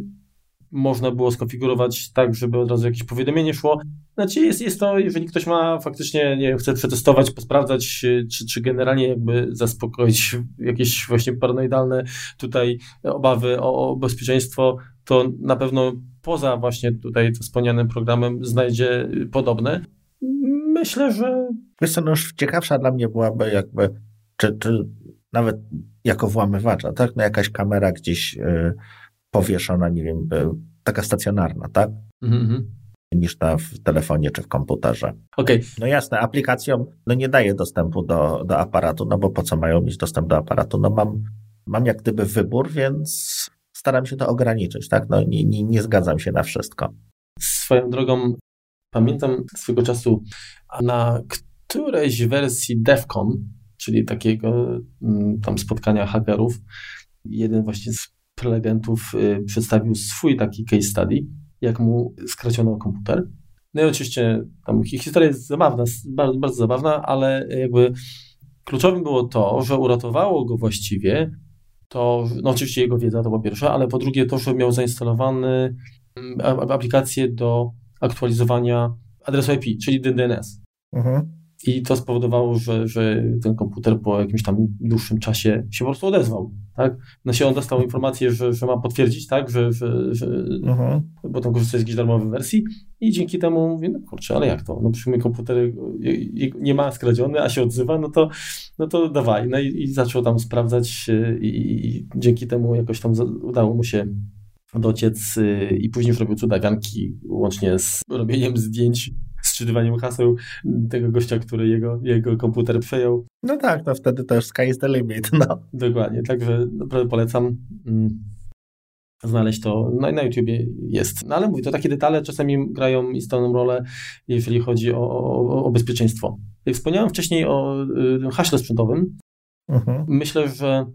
można 0.71 1.11
było 1.11 1.31
skonfigurować 1.31 2.13
tak, 2.13 2.35
żeby 2.35 2.59
od 2.59 2.71
razu 2.71 2.87
jakieś 2.87 3.05
powiadomienie 3.05 3.55
szło. 3.55 3.81
Znaczy 4.15 4.41
jest, 4.41 4.61
jest 4.61 4.81
to, 4.81 4.99
jeżeli 4.99 5.27
ktoś 5.27 5.47
ma 5.47 5.79
faktycznie, 5.81 6.37
nie 6.37 6.49
wiem, 6.49 6.59
chce 6.59 6.75
przetestować, 6.75 7.31
posprawdzać, 7.31 7.89
czy, 8.31 8.47
czy 8.51 8.61
generalnie 8.61 9.09
jakby 9.09 9.49
zaspokoić 9.51 10.37
jakieś 10.59 11.07
właśnie 11.09 11.33
paranoidalne 11.33 12.05
tutaj 12.39 12.79
obawy 13.03 13.61
o, 13.61 13.91
o 13.91 13.97
bezpieczeństwo, 13.97 14.77
to 15.05 15.33
na 15.41 15.57
pewno 15.57 15.93
poza 16.29 16.57
właśnie 16.57 16.93
tutaj 16.93 17.33
wspomnianym 17.33 17.89
programem 17.89 18.45
znajdzie 18.45 19.09
podobne. 19.33 19.81
Myślę, 20.75 21.13
że... 21.13 21.49
Wiesz 21.83 21.93
co, 21.93 22.01
no 22.01 22.11
już 22.11 22.33
ciekawsza 22.33 22.79
dla 22.79 22.91
mnie 22.91 23.09
byłaby 23.09 23.51
jakby, 23.51 23.91
czy, 24.37 24.59
czy 24.59 24.89
nawet 25.33 25.57
jako 26.05 26.29
włamywacza, 26.29 26.93
tak? 26.93 27.17
No 27.17 27.23
jakaś 27.23 27.51
kamera 27.51 27.93
gdzieś... 27.93 28.35
Yy 28.37 28.75
powieszona, 29.31 29.89
nie 29.89 30.05
wiem, 30.05 30.29
e, 30.33 30.55
taka 30.85 31.03
stacjonarna, 31.03 31.69
tak? 31.73 31.91
Mhm. 32.23 32.79
niż 33.13 33.39
na 33.39 33.57
w 33.57 33.79
telefonie 33.85 34.31
czy 34.31 34.43
w 34.43 34.49
komputerze. 34.49 35.13
Okej. 35.37 35.63
No 35.79 35.87
jasne, 35.87 36.19
aplikacjom 36.19 36.87
no 37.07 37.15
nie 37.15 37.29
daje 37.29 37.55
dostępu 37.55 38.03
do, 38.03 38.45
do 38.47 38.59
aparatu, 38.59 39.05
no 39.05 39.19
bo 39.19 39.31
po 39.31 39.43
co 39.43 39.57
mają 39.57 39.81
mieć 39.81 39.97
dostęp 39.97 40.29
do 40.29 40.37
aparatu? 40.37 40.79
No 40.81 40.91
mam, 40.91 41.23
mam 41.67 41.87
jak 41.87 41.97
gdyby 41.97 42.25
wybór, 42.25 42.71
więc 42.71 43.51
staram 43.79 44.07
się 44.07 44.17
to 44.17 44.29
ograniczyć, 44.29 44.89
tak? 44.89 45.09
No 45.09 45.23
nie, 45.23 45.45
nie, 45.45 45.63
nie 45.63 45.83
zgadzam 45.83 46.19
się 46.19 46.33
na 46.33 46.43
wszystko. 46.43 46.95
Swoją 47.41 47.91
drogą, 47.91 48.35
pamiętam 48.91 49.45
swego 49.57 49.83
czasu 49.83 50.23
na 50.83 51.23
którejś 51.29 52.27
wersji 52.27 52.83
DEFCON, 52.83 53.49
czyli 53.77 54.05
takiego 54.05 54.81
mm, 55.03 55.41
tam 55.41 55.59
spotkania 55.59 56.07
hakerów, 56.07 56.61
jeden 57.25 57.65
właśnie 57.65 57.93
z 57.93 58.09
prelegentów 58.35 59.13
y, 59.15 59.45
przedstawił 59.47 59.95
swój 59.95 60.37
taki 60.37 60.65
case 60.65 60.83
study, 60.83 61.27
jak 61.61 61.81
mu 61.81 62.15
skradziono 62.29 62.77
komputer. 62.77 63.29
No 63.75 63.83
i 63.83 63.85
oczywiście 63.85 64.43
tam 64.67 64.85
historia 64.85 65.29
jest 65.29 65.47
zabawna, 65.47 65.85
bardzo, 66.09 66.39
bardzo 66.39 66.57
zabawna, 66.57 67.03
ale 67.03 67.49
jakby 67.51 67.93
kluczowym 68.65 69.03
było 69.03 69.25
to, 69.25 69.63
że 69.63 69.77
uratowało 69.77 70.45
go 70.45 70.57
właściwie 70.57 71.31
to, 71.89 72.29
no 72.43 72.51
oczywiście 72.51 72.81
jego 72.81 72.99
wiedza 72.99 73.23
to 73.23 73.31
po 73.31 73.41
pierwsze, 73.41 73.71
ale 73.71 73.89
po 73.89 73.99
drugie 73.99 74.27
to, 74.27 74.39
że 74.39 74.55
miał 74.55 74.73
zainstalowany 74.73 75.77
mm, 76.17 76.71
aplikację 76.71 77.29
do 77.29 77.71
aktualizowania 78.01 78.95
adresu 79.25 79.53
IP, 79.53 79.81
czyli 79.85 80.01
DNS. 80.01 80.61
Mhm. 80.93 81.38
I 81.67 81.83
to 81.83 81.97
spowodowało, 81.97 82.55
że, 82.55 82.89
że 82.89 83.25
ten 83.43 83.55
komputer 83.55 84.01
po 84.01 84.21
jakimś 84.21 84.43
tam 84.43 84.57
dłuższym 84.81 85.19
czasie 85.19 85.67
się 85.71 85.85
po 85.85 85.91
prostu 85.91 86.07
odezwał. 86.07 86.51
Tak? 86.77 86.97
No 87.25 87.33
się 87.33 87.47
on 87.47 87.55
dostał 87.55 87.83
informację, 87.83 88.33
że, 88.33 88.53
że 88.53 88.67
ma 88.67 88.77
potwierdzić, 88.77 89.27
tak, 89.27 89.51
że, 89.51 89.73
że, 89.73 90.15
że 90.15 90.27
uh-huh. 90.27 91.01
bo 91.31 91.41
tam 91.41 91.53
korzysta 91.53 91.79
z 91.79 91.81
jakiejś 91.81 91.97
darmowej 91.97 92.31
wersji 92.31 92.65
i 93.01 93.11
dzięki 93.11 93.39
temu 93.39 93.69
mówię, 93.69 93.89
no 93.89 93.99
kurczę, 94.09 94.37
ale 94.37 94.47
jak 94.47 94.63
to? 94.63 94.81
No 94.83 94.91
przy 94.91 95.11
mnie 95.11 95.19
komputer 95.19 95.73
nie 96.61 96.75
ma 96.75 96.93
skradziony, 96.93 97.43
a 97.43 97.49
się 97.49 97.63
odzywa, 97.63 97.99
no 97.99 98.11
to, 98.11 98.29
no 98.79 98.87
to 98.87 99.09
dawaj. 99.09 99.49
No 99.49 99.59
i, 99.59 99.83
i 99.83 99.93
zaczął 99.93 100.23
tam 100.23 100.39
sprawdzać 100.39 101.07
i, 101.41 101.47
i 101.49 102.09
dzięki 102.17 102.47
temu 102.47 102.75
jakoś 102.75 103.01
tam 103.01 103.13
udało 103.43 103.75
mu 103.75 103.85
się 103.85 104.07
dociec 104.75 105.37
y, 105.37 105.79
i 105.81 105.89
później 105.89 106.09
już 106.09 106.21
robił 106.21 106.37
cudawianki 106.37 107.19
łącznie 107.29 107.79
z 107.79 108.03
robieniem 108.11 108.57
zdjęć 108.57 109.11
sczytywaniem 109.59 109.99
haseł 109.99 110.37
tego 110.91 111.11
gościa, 111.11 111.39
który 111.39 111.69
jego, 111.69 112.01
jego 112.03 112.37
komputer 112.37 112.81
przejął. 112.81 113.27
No 113.43 113.57
tak, 113.57 113.87
no 113.87 113.95
wtedy 113.95 114.25
też 114.25 114.47
sky 114.47 114.63
is 114.63 114.79
the 114.79 114.89
limit, 114.89 115.31
no. 115.33 115.59
Dokładnie, 115.73 116.23
także 116.23 116.67
naprawdę 116.73 117.09
polecam 117.09 117.57
mm, 117.87 118.09
znaleźć 119.25 119.61
to. 119.61 119.91
Na, 120.01 120.13
na 120.13 120.23
YouTubie 120.23 120.67
jest. 120.89 121.27
No 121.27 121.35
ale 121.35 121.49
mówię, 121.49 121.63
to 121.63 121.71
takie 121.71 121.89
detale 121.89 122.23
czasami 122.23 122.73
grają 122.73 123.11
istotną 123.11 123.53
rolę, 123.53 123.85
jeżeli 124.29 124.61
chodzi 124.61 124.93
o, 124.93 125.11
o, 125.11 125.65
o 125.65 125.71
bezpieczeństwo. 125.71 126.39
Wspomniałem 126.75 127.11
wcześniej 127.11 127.45
o 127.45 127.87
y, 128.27 128.31
haśle 128.33 128.59
sprzętowym. 128.59 129.17
Mhm. 129.69 130.05
Myślę, 130.09 130.49
że 130.49 130.87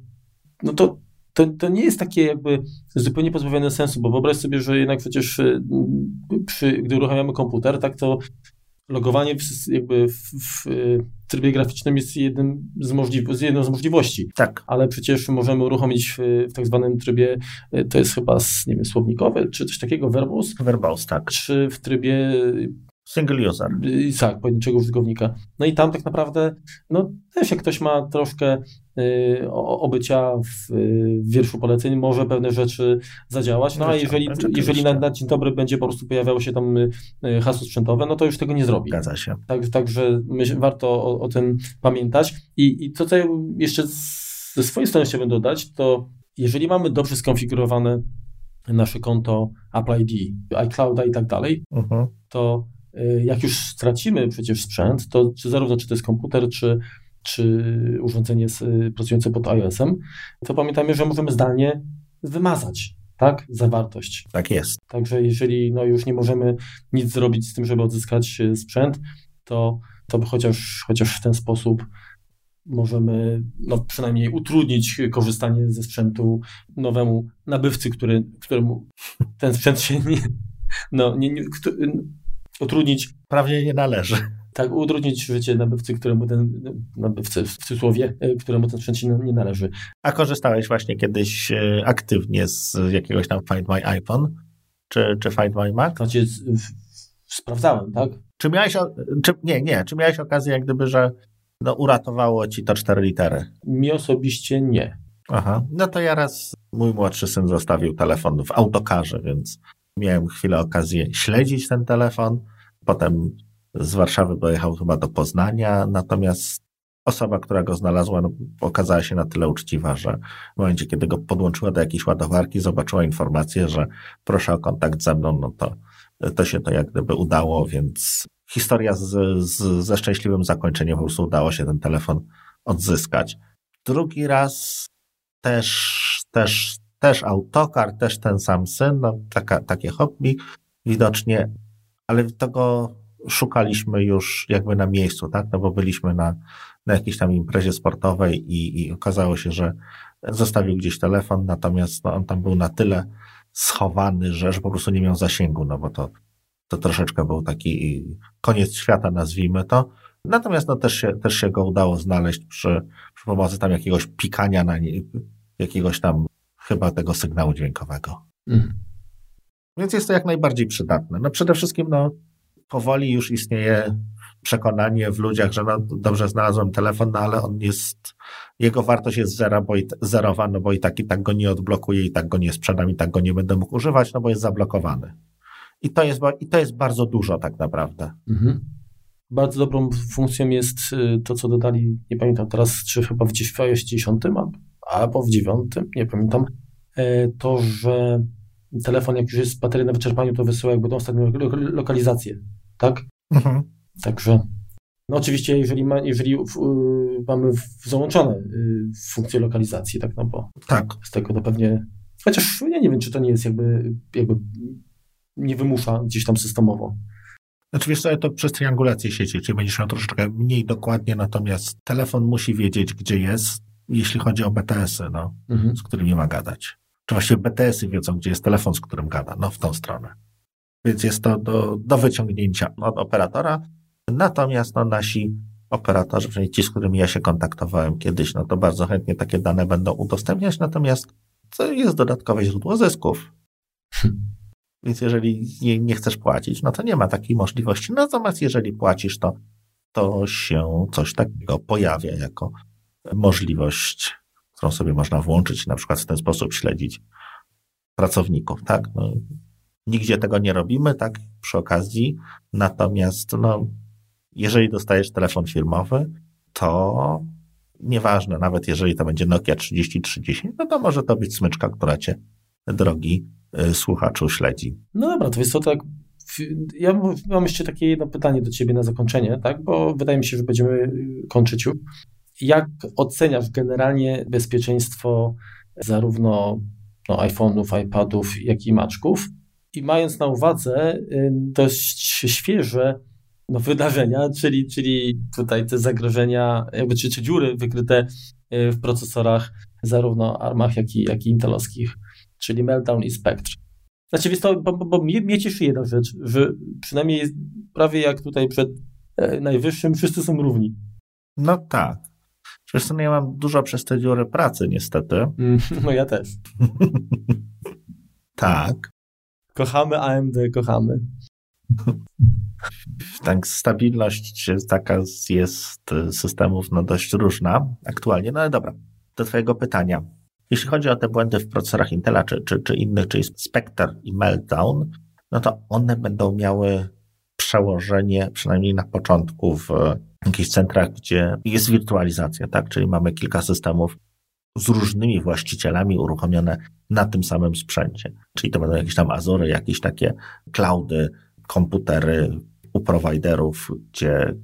no 0.63 0.73
to 0.73 1.03
to, 1.33 1.47
to 1.47 1.69
nie 1.69 1.83
jest 1.83 1.99
takie 1.99 2.23
jakby 2.23 2.63
zupełnie 2.95 3.31
pozbawione 3.31 3.71
sensu, 3.71 4.01
bo 4.01 4.11
wyobraź 4.11 4.37
sobie, 4.37 4.61
że 4.61 4.77
jednak 4.77 4.99
przecież 4.99 5.39
y, 5.39 5.63
przy, 6.45 6.81
gdy 6.81 6.95
uruchamiamy 6.95 7.33
komputer, 7.33 7.79
tak 7.79 7.97
to 7.97 8.19
logowanie 8.89 9.35
w, 9.35 9.41
jakby 9.67 10.07
w, 10.07 10.13
w, 10.13 10.65
trybie 11.27 11.51
graficznym 11.51 11.97
jest 11.97 12.15
jednym 12.15 12.71
z, 12.81 12.91
możli- 12.91 13.41
jedną 13.41 13.63
z 13.63 13.69
możliwości. 13.69 14.29
Tak. 14.35 14.63
Ale 14.67 14.87
przecież 14.87 15.27
możemy 15.27 15.63
uruchomić 15.63 16.15
w, 16.17 16.47
w 16.49 16.53
tak 16.53 16.67
zwanym 16.67 16.97
trybie, 16.97 17.37
y, 17.75 17.85
to 17.85 17.97
jest 17.97 18.15
chyba 18.15 18.37
nie 18.67 18.75
wiem, 18.75 18.85
słownikowy, 18.85 19.49
czy 19.49 19.65
coś 19.65 19.79
takiego, 19.79 20.09
verbose. 20.09 20.63
Verbose, 20.63 21.07
tak. 21.07 21.31
Czy 21.31 21.67
w 21.71 21.79
trybie 21.79 22.33
Single 23.05 23.49
user. 23.49 23.69
Tak, 24.19 24.39
pojedynczego 24.39 24.77
użytkownika. 24.77 25.35
No 25.59 25.65
i 25.65 25.73
tam 25.73 25.91
tak 25.91 26.05
naprawdę, 26.05 26.55
no 26.89 27.11
też 27.33 27.51
jak 27.51 27.59
ktoś 27.59 27.81
ma 27.81 28.07
troszkę 28.07 28.57
y, 28.99 29.51
obycia 29.51 30.31
w, 30.37 30.73
w 31.23 31.31
wierszu 31.31 31.59
poleceń, 31.59 31.95
może 31.95 32.25
pewne 32.25 32.51
rzeczy 32.51 32.99
zadziałać. 33.27 33.77
No 33.77 33.87
a 33.87 33.95
jeżeli, 33.95 34.29
jeżeli 34.55 34.83
na, 34.83 34.93
na 34.93 35.11
dzień 35.11 35.27
dobry 35.27 35.51
będzie 35.51 35.77
po 35.77 35.87
prostu 35.87 36.07
pojawiało 36.07 36.39
się 36.39 36.51
tam 36.51 36.77
y, 36.77 36.91
hasło 37.41 37.67
sprzętowe, 37.67 38.05
no 38.05 38.15
to 38.15 38.25
już 38.25 38.37
tego 38.37 38.53
nie 38.53 38.65
zrobi. 38.65 38.91
Zgadza 38.91 39.15
się. 39.15 39.35
Tak, 39.47 39.69
także 39.69 40.21
myśl, 40.25 40.59
warto 40.59 40.89
o, 40.89 41.19
o, 41.19 41.27
tym 41.27 41.57
pamiętać. 41.81 42.35
I, 42.57 42.85
I 42.85 42.91
to, 42.91 43.05
co 43.05 43.17
ja 43.17 43.25
jeszcze 43.57 43.83
ze 44.53 44.63
swojej 44.63 44.87
strony 44.87 45.05
chciałbym 45.05 45.29
dodać, 45.29 45.73
to 45.73 46.09
jeżeli 46.37 46.67
mamy 46.67 46.89
dobrze 46.89 47.15
skonfigurowane 47.15 48.01
nasze 48.67 48.99
konto 48.99 49.49
Apple 49.73 50.01
ID, 50.01 50.35
iClouda 50.55 51.05
i 51.05 51.11
tak 51.11 51.25
dalej, 51.25 51.63
uh-huh. 51.71 52.07
to 52.29 52.67
Y, 52.67 52.72
jak 53.23 53.43
już 53.43 53.57
stracimy 53.57 54.27
przecież 54.27 54.63
sprzęt, 54.63 55.09
to 55.09 55.33
czy 55.37 55.49
zarówno 55.49 55.77
czy 55.77 55.87
to 55.87 55.93
jest 55.93 56.05
komputer, 56.05 56.49
czy, 56.49 56.79
czy 57.23 57.73
urządzenie 58.01 58.47
pracujące 58.95 59.31
pod 59.31 59.47
iOS-em, 59.47 59.95
to 60.45 60.53
pamiętajmy, 60.53 60.93
że 60.93 61.05
możemy 61.05 61.31
zdalnie 61.31 61.81
wymazać 62.23 62.95
tak, 63.17 63.45
zawartość. 63.49 64.27
Tak 64.31 64.51
jest. 64.51 64.79
Także 64.87 65.21
jeżeli 65.21 65.71
no, 65.71 65.83
już 65.83 66.05
nie 66.05 66.13
możemy 66.13 66.55
nic 66.93 67.13
zrobić 67.13 67.49
z 67.49 67.53
tym, 67.53 67.65
żeby 67.65 67.83
odzyskać 67.83 68.41
y, 68.41 68.55
sprzęt, 68.55 68.99
to, 69.43 69.79
to 70.07 70.25
chociaż, 70.25 70.83
chociaż 70.87 71.17
w 71.17 71.21
ten 71.21 71.33
sposób 71.33 71.85
możemy 72.65 73.43
no, 73.59 73.77
przynajmniej 73.77 74.29
utrudnić 74.29 75.01
korzystanie 75.11 75.71
ze 75.71 75.83
sprzętu 75.83 76.41
nowemu 76.77 77.27
nabywcy, 77.47 77.89
który, 77.89 78.23
któremu 78.41 78.87
ten 79.37 79.53
sprzęt 79.53 79.79
się 79.81 79.99
nie, 79.99 80.17
no, 80.91 81.15
nie, 81.15 81.29
nie, 81.29 81.43
utrudnić. 82.59 83.09
Prawie 83.27 83.65
nie 83.65 83.73
należy. 83.73 84.15
Tak, 84.53 84.71
utrudnić 84.71 85.25
życie 85.25 85.55
nabywcy, 85.55 85.93
któremu 85.93 86.27
ten, 86.27 86.63
nabywcy 86.97 87.43
w 87.43 87.57
cudzysłowie, 87.57 88.13
e, 88.19 88.35
któremu 88.35 88.67
ten 88.67 88.79
sprzęt 88.79 89.03
nie 89.03 89.33
należy. 89.33 89.69
A 90.03 90.11
korzystałeś 90.11 90.67
właśnie 90.67 90.95
kiedyś 90.95 91.51
e, 91.51 91.81
aktywnie 91.85 92.47
z 92.47 92.77
jakiegoś 92.91 93.27
tam 93.27 93.39
Find 93.53 93.67
My 93.67 93.85
iPhone? 93.85 94.35
Czy, 94.87 95.17
czy 95.21 95.31
Find 95.31 95.55
My 95.55 95.73
Mac? 95.73 95.97
Znaczy, 95.97 96.25
sprawdzałem, 97.25 97.91
tak? 97.91 98.09
Czy 98.37 98.49
miałeś, 98.49 98.77
czy, 99.23 99.33
nie, 99.43 99.61
nie, 99.61 99.83
czy 99.85 99.95
miałeś 99.95 100.19
okazję 100.19 100.53
jak 100.53 100.63
gdyby, 100.63 100.87
że 100.87 101.11
no, 101.61 101.73
uratowało 101.73 102.47
ci 102.47 102.63
to 102.63 102.73
cztery 102.73 103.01
litery? 103.01 103.45
Mi 103.67 103.91
osobiście 103.91 104.61
nie. 104.61 104.97
Aha, 105.29 105.65
no 105.71 105.87
to 105.87 105.99
ja 105.99 106.15
raz, 106.15 106.53
mój 106.73 106.93
młodszy 106.93 107.27
syn 107.27 107.47
zostawił 107.47 107.93
telefon 107.93 108.45
w 108.45 108.51
autokarze, 108.51 109.21
więc 109.23 109.59
Miałem 109.97 110.27
chwilę 110.27 110.59
okazję 110.59 111.13
śledzić 111.13 111.67
ten 111.67 111.85
telefon. 111.85 112.45
Potem 112.85 113.37
z 113.73 113.95
Warszawy 113.95 114.37
dojechał 114.37 114.75
chyba 114.75 114.97
do 114.97 115.07
Poznania, 115.07 115.87
natomiast 115.87 116.63
osoba, 117.05 117.39
która 117.39 117.63
go 117.63 117.75
znalazła, 117.75 118.21
no, 118.21 118.31
okazała 118.61 119.03
się 119.03 119.15
na 119.15 119.25
tyle 119.25 119.47
uczciwa, 119.47 119.95
że 119.95 120.17
w 120.55 120.57
momencie, 120.57 120.85
kiedy 120.85 121.07
go 121.07 121.17
podłączyła 121.17 121.71
do 121.71 121.81
jakiejś 121.81 122.07
ładowarki, 122.07 122.59
zobaczyła 122.59 123.03
informację, 123.03 123.69
że 123.69 123.87
proszę 124.23 124.53
o 124.53 124.59
kontakt 124.59 125.01
ze 125.01 125.15
mną, 125.15 125.39
no 125.41 125.51
to, 125.57 125.75
to 126.31 126.45
się 126.45 126.59
to 126.59 126.71
jak 126.71 126.91
gdyby 126.91 127.15
udało, 127.15 127.65
więc 127.65 128.25
historia 128.49 128.93
z, 128.93 129.39
z, 129.43 129.85
ze 129.85 129.97
szczęśliwym 129.97 130.43
zakończeniem, 130.43 130.97
po 130.97 131.03
prostu 131.03 131.23
udało 131.23 131.51
się 131.51 131.65
ten 131.65 131.79
telefon 131.79 132.27
odzyskać. 132.65 133.37
Drugi 133.85 134.27
raz 134.27 134.85
też, 135.41 136.21
też 136.31 136.77
też 137.03 137.23
autokar, 137.23 137.97
też 137.97 138.19
ten 138.19 138.39
sam 138.39 138.67
syn, 138.67 138.99
no, 138.99 139.19
taka, 139.29 139.59
takie 139.59 139.89
hobby 139.89 140.35
widocznie, 140.85 141.49
ale 142.07 142.23
tego 142.23 142.89
szukaliśmy 143.29 144.03
już 144.03 144.45
jakby 144.49 144.75
na 144.75 144.87
miejscu, 144.87 145.29
tak? 145.29 145.45
No 145.53 145.59
bo 145.59 145.71
byliśmy 145.71 146.13
na, 146.13 146.35
na 146.85 146.93
jakiejś 146.93 147.17
tam 147.17 147.31
imprezie 147.31 147.73
sportowej 147.73 148.53
i, 148.53 148.81
i 148.81 148.91
okazało 148.91 149.37
się, 149.37 149.51
że 149.51 149.73
zostawił 150.27 150.77
gdzieś 150.77 150.99
telefon, 150.99 151.45
natomiast 151.45 152.03
no, 152.03 152.13
on 152.13 152.25
tam 152.25 152.41
był 152.41 152.55
na 152.55 152.69
tyle 152.69 153.05
schowany, 153.51 154.33
że, 154.33 154.53
że 154.53 154.61
po 154.61 154.69
prostu 154.71 154.91
nie 154.91 155.01
miał 155.01 155.15
zasięgu, 155.15 155.65
no 155.65 155.77
bo 155.77 155.89
to, 155.89 156.09
to 156.67 156.77
troszeczkę 156.77 157.25
był 157.25 157.41
taki 157.41 158.03
koniec 158.41 158.73
świata, 158.73 159.11
nazwijmy 159.11 159.63
to. 159.63 159.89
Natomiast 160.25 160.67
no, 160.67 160.75
też, 160.75 160.93
się, 160.93 161.19
też 161.23 161.35
się 161.35 161.49
go 161.49 161.65
udało 161.65 161.97
znaleźć 161.97 162.45
przy, 162.45 162.81
przy 163.15 163.25
pomocy 163.25 163.59
tam 163.59 163.71
jakiegoś 163.71 164.07
pikania 164.07 164.63
na 164.63 164.77
nie, 164.77 165.01
jakiegoś 165.59 165.99
tam 165.99 166.25
chyba 166.67 166.91
tego 166.91 167.13
sygnału 167.13 167.53
dźwiękowego. 167.53 168.25
Mhm. 168.47 168.73
Więc 169.77 169.93
jest 169.93 170.07
to 170.07 170.13
jak 170.13 170.25
najbardziej 170.25 170.67
przydatne. 170.67 171.19
No 171.21 171.29
przede 171.29 171.53
wszystkim 171.53 171.87
no, 171.89 172.11
powoli 172.69 173.11
już 173.11 173.31
istnieje 173.31 173.97
przekonanie 174.41 175.11
w 175.11 175.19
ludziach, 175.19 175.51
że 175.51 175.63
no 175.63 175.79
dobrze 175.79 176.29
znalazłem 176.29 176.71
telefon, 176.71 177.11
no 177.13 177.19
ale 177.19 177.41
on 177.41 177.59
jest, 177.59 178.13
jego 178.59 178.83
wartość 178.83 179.17
jest 179.17 179.35
zera, 179.35 179.61
bo 179.61 179.75
i, 179.75 179.87
zerowa, 180.01 180.47
no 180.47 180.61
bo 180.61 180.73
i 180.73 180.79
tak 180.79 180.99
i 180.99 181.05
tak 181.05 181.23
go 181.23 181.33
nie 181.33 181.51
odblokuję, 181.51 182.05
i 182.05 182.11
tak 182.11 182.27
go 182.27 182.37
nie 182.37 182.53
sprzedam, 182.53 182.89
i 182.89 182.95
tak 182.95 183.11
go 183.11 183.19
nie 183.19 183.33
będę 183.33 183.55
mógł 183.55 183.75
używać, 183.75 184.13
no 184.13 184.21
bo 184.21 184.29
jest 184.29 184.41
zablokowany. 184.41 185.13
I 185.81 185.89
to 185.89 186.03
jest, 186.03 186.21
i 186.39 186.47
to 186.47 186.59
jest 186.59 186.75
bardzo 186.75 187.05
dużo 187.05 187.37
tak 187.37 187.59
naprawdę. 187.59 188.11
Mhm. 188.29 188.59
Bardzo 189.29 189.59
dobrą 189.59 189.89
funkcją 190.15 190.49
jest 190.49 190.79
y, 190.93 191.21
to, 191.25 191.35
co 191.35 191.47
dodali, 191.47 191.99
nie 192.11 192.17
pamiętam 192.17 192.47
teraz, 192.47 192.83
czy 192.85 193.03
chyba 193.03 193.25
w 193.25 193.59
iOS 193.59 193.79
10, 193.79 194.21
albo 194.93 195.23
w 195.23 195.29
dziewiątym, 195.29 195.89
nie 195.95 196.05
pamiętam, 196.05 196.45
e, 196.97 197.27
to, 197.27 197.61
że 197.61 198.23
telefon, 198.83 199.15
jak 199.15 199.25
już 199.25 199.33
jest 199.33 199.59
bateria 199.59 199.85
na 199.85 199.93
wyczerpaniu, 199.93 200.33
to 200.33 200.43
wysyła 200.43 200.73
jakby 200.73 200.89
tą 200.89 200.95
ostatnią 200.95 201.31
lokalizację, 201.53 202.35
tak? 202.77 203.01
Mhm. 203.31 203.63
Także, 204.03 204.39
no 205.09 205.17
oczywiście, 205.17 205.57
jeżeli, 205.57 205.83
ma, 205.83 205.99
jeżeli 205.99 206.37
w, 206.37 206.57
y, 206.57 207.23
mamy 207.27 207.51
załączone 207.85 208.35
y, 208.35 208.91
funkcje 209.13 209.39
lokalizacji, 209.39 209.99
tak, 209.99 210.11
no 210.17 210.25
bo 210.25 210.49
tak. 210.67 210.93
z 211.03 211.11
tego 211.11 211.33
to 211.33 211.41
pewnie, 211.41 211.85
chociaż 212.25 212.61
ja 212.61 212.79
nie 212.79 212.89
wiem, 212.89 212.99
czy 212.99 213.11
to 213.11 213.19
nie 213.19 213.29
jest 213.29 213.45
jakby, 213.45 213.93
jakby 214.15 214.35
nie 215.37 215.55
wymusza 215.55 215.99
gdzieś 216.05 216.25
tam 216.25 216.37
systemowo. 216.37 216.95
Znaczy 217.73 217.89
wiesz 217.89 218.01
to 218.21 218.29
przez 218.29 218.51
triangulację 218.51 219.11
sieci, 219.11 219.41
czyli 219.41 219.55
będziesz 219.55 219.79
miał 219.79 219.87
troszeczkę 219.87 220.29
mniej 220.29 220.65
dokładnie, 220.65 221.15
natomiast 221.15 221.77
telefon 221.83 222.23
musi 222.25 222.53
wiedzieć, 222.53 222.93
gdzie 222.93 223.19
jest, 223.19 223.63
jeśli 223.89 224.19
chodzi 224.19 224.43
o 224.43 224.51
BTS-y, 224.51 225.09
no, 225.11 225.33
mhm. 225.49 225.77
z 225.77 225.83
którymi 225.83 226.15
ma 226.15 226.27
gadać. 226.27 226.77
Czy 227.05 227.15
właściwie 227.15 227.41
BTS-y 227.41 227.87
wiedzą, 227.87 228.17
gdzie 228.17 228.29
jest 228.29 228.43
telefon, 228.43 228.73
z 228.73 228.81
którym 228.81 229.07
gada, 229.07 229.35
no 229.39 229.49
w 229.49 229.57
tą 229.57 229.73
stronę. 229.73 230.13
Więc 230.85 231.03
jest 231.03 231.23
to 231.23 231.37
do, 231.39 231.77
do 231.79 231.97
wyciągnięcia 231.97 232.75
od 232.75 232.97
operatora. 232.97 233.61
Natomiast 234.11 234.75
no, 234.75 234.85
nasi 234.85 235.35
operatorzy, 235.69 236.29
przynajmniej 236.29 236.51
ci, 236.51 236.63
z 236.63 236.69
którymi 236.69 236.99
ja 236.99 237.07
się 237.07 237.19
kontaktowałem 237.19 237.97
kiedyś, 237.97 238.33
no 238.33 238.45
to 238.45 238.57
bardzo 238.57 238.87
chętnie 238.87 239.15
takie 239.15 239.39
dane 239.39 239.65
będą 239.65 239.91
udostępniać, 239.91 240.59
natomiast 240.59 241.13
to 241.57 241.71
jest 241.71 241.95
dodatkowe 241.95 242.45
źródło 242.45 242.77
zysków. 242.77 243.33
Więc 244.83 245.01
jeżeli 245.01 245.47
nie, 245.61 245.79
nie, 245.79 245.95
chcesz 245.95 246.17
płacić, 246.17 246.61
no 246.61 246.71
to 246.71 246.83
nie 246.83 246.95
ma 246.95 247.07
takiej 247.07 247.35
możliwości. 247.35 247.93
Natomiast 247.93 248.41
jeżeli 248.41 248.73
płacisz, 248.73 249.19
to, 249.19 249.33
to 249.91 250.27
się 250.27 250.87
coś 250.91 251.13
takiego 251.13 251.59
pojawia 251.59 252.15
jako 252.15 252.51
możliwość, 253.13 254.15
którą 254.57 254.71
sobie 254.71 254.93
można 254.93 255.21
włączyć, 255.21 255.67
na 255.67 255.75
przykład 255.75 255.99
w 255.99 256.05
ten 256.05 256.17
sposób 256.17 256.53
śledzić 256.53 257.01
pracowników, 257.95 258.63
tak? 258.63 258.87
No, 258.95 259.13
nigdzie 259.87 260.17
tego 260.17 260.37
nie 260.37 260.53
robimy, 260.53 260.95
tak? 260.95 261.19
Przy 261.41 261.57
okazji. 261.57 262.15
Natomiast, 262.53 263.33
no, 263.39 263.67
jeżeli 264.35 264.69
dostajesz 264.69 265.11
telefon 265.11 265.45
firmowy, 265.45 266.11
to 266.53 267.25
nieważne, 267.79 268.37
nawet 268.37 268.67
jeżeli 268.67 268.95
to 268.95 269.05
będzie 269.05 269.25
Nokia 269.25 269.55
3030, 269.55 270.49
no 270.57 270.65
to 270.65 270.79
może 270.79 271.03
to 271.03 271.15
być 271.15 271.35
smyczka, 271.35 271.69
która 271.69 271.97
cię, 271.97 272.19
drogi 272.67 273.27
y, 273.59 273.73
słuchaczu, 273.73 274.29
śledzi. 274.29 274.77
No 274.93 275.07
dobra, 275.07 275.29
to 275.29 275.39
jest 275.39 275.51
to 275.51 275.59
tak. 275.59 275.79
Ja 276.79 277.01
mam 277.29 277.43
jeszcze 277.43 277.63
takie 277.63 277.87
jedno 277.87 278.07
pytanie 278.07 278.41
do 278.41 278.51
ciebie 278.51 278.73
na 278.73 278.83
zakończenie, 278.83 279.39
tak? 279.43 279.63
Bo 279.63 279.95
wydaje 279.95 280.17
mi 280.17 280.25
się, 280.25 280.37
że 280.37 280.43
będziemy 280.43 280.71
y, 280.71 281.27
kończyć 281.29 281.65
już. 281.65 281.75
Jak 282.41 282.67
oceniasz 282.95 283.49
generalnie 283.49 284.25
bezpieczeństwo 284.29 285.35
zarówno 285.75 286.61
no, 287.09 287.17
iPhone'ów, 287.17 287.83
iPadów, 287.85 288.41
jak 288.41 288.65
i 288.65 288.73
maczków? 288.73 289.27
I 289.73 289.83
mając 289.83 290.19
na 290.19 290.25
uwadze 290.25 290.95
y, 290.95 291.29
dość 291.33 292.01
świeże 292.25 292.99
no, 293.49 293.59
wydarzenia, 293.59 294.29
czyli, 294.41 294.67
czyli 294.67 295.21
tutaj 295.35 295.65
te 295.65 295.77
zagrożenia, 295.77 296.65
jakby 296.73 296.95
czy, 296.95 297.09
czy 297.09 297.21
dziury 297.21 297.55
wykryte 297.55 298.07
y, 298.53 298.71
w 298.71 298.81
procesorach 298.81 299.51
zarówno 299.83 300.41
ARMach, 300.41 300.75
jak 300.75 300.95
i, 300.95 301.03
jak 301.03 301.25
i 301.25 301.29
intelowskich, 301.29 301.95
czyli 302.37 302.63
Meltdown 302.63 303.03
i 303.03 303.11
Spectre. 303.11 303.53
Znaczy, 304.09 304.29
jest 304.29 304.41
to, 304.41 304.61
bo, 304.61 304.77
bo, 304.77 304.85
bo 304.85 305.03
mnie, 305.03 305.21
mnie 305.21 305.39
cieszy 305.39 305.65
jedna 305.65 305.85
rzecz, 305.85 306.15
że 306.21 306.51
przynajmniej 306.81 307.21
prawie 307.73 308.01
jak 308.01 308.21
tutaj 308.21 308.47
przed 308.47 308.69
e, 309.17 309.39
najwyższym, 309.39 309.93
wszyscy 309.93 310.23
są 310.23 310.41
równi. 310.41 310.75
No 311.37 311.57
tak. 311.57 312.12
Wiesz 312.73 312.85
co, 312.85 312.93
no 312.93 313.01
ja 313.01 313.09
mam 313.09 313.37
dużo 313.37 313.63
przez 313.63 313.85
te 313.85 313.99
dziury 313.99 314.25
pracy 314.25 314.67
niestety. 314.67 315.15
Mm, 315.15 315.57
no 315.83 315.91
ja 315.91 316.05
też. 316.05 316.29
tak. 318.35 318.89
Kochamy 319.53 319.99
AMD, 319.99 320.37
kochamy. 320.53 320.99
Tak, 323.23 323.47
stabilność 323.47 324.51
taka 324.69 324.99
jest 325.29 325.81
systemów 326.11 326.71
no 326.71 326.83
dość 326.83 327.13
różna 327.13 327.67
aktualnie, 327.85 328.31
no 328.31 328.39
ale 328.39 328.49
dobra. 328.49 328.73
Do 329.15 329.25
twojego 329.25 329.55
pytania. 329.55 330.03
Jeśli 330.49 330.69
chodzi 330.69 330.89
o 330.89 330.95
te 330.95 331.09
błędy 331.09 331.39
w 331.39 331.49
procesorach 331.49 331.91
Intela 331.91 332.23
czy, 332.23 332.41
czy, 332.41 332.59
czy 332.59 332.75
innych, 332.75 333.07
czyli 333.07 333.23
Spectre 333.23 333.95
i 334.03 334.13
Meltdown, 334.13 334.91
no 335.31 335.39
to 335.39 335.61
one 335.69 335.95
będą 335.97 336.35
miały 336.35 336.89
przełożenie, 337.53 338.29
przynajmniej 338.33 338.73
na 338.73 338.83
początku, 338.83 339.57
w 339.57 339.69
jakichś 340.25 340.49
centrach, 340.49 340.93
gdzie 340.93 341.37
jest 341.45 341.69
wirtualizacja, 341.69 342.47
tak? 342.47 342.69
Czyli 342.69 342.87
mamy 342.87 343.11
kilka 343.11 343.41
systemów 343.41 343.97
z 344.57 344.69
różnymi 344.69 345.21
właścicielami 345.21 345.97
uruchomione 345.97 346.57
na 346.89 347.05
tym 347.05 347.23
samym 347.23 347.55
sprzęcie. 347.55 348.11
Czyli 348.37 348.51
to 348.51 348.59
będą 348.59 348.75
jakieś 348.75 348.95
tam 348.95 349.11
Azury, 349.11 349.47
jakieś 349.47 349.79
takie 349.79 350.13
cloudy, 350.51 351.09
komputery 351.47 352.39
u 352.73 352.79
prowajderów, 352.79 353.71
gdzie 353.91 354.35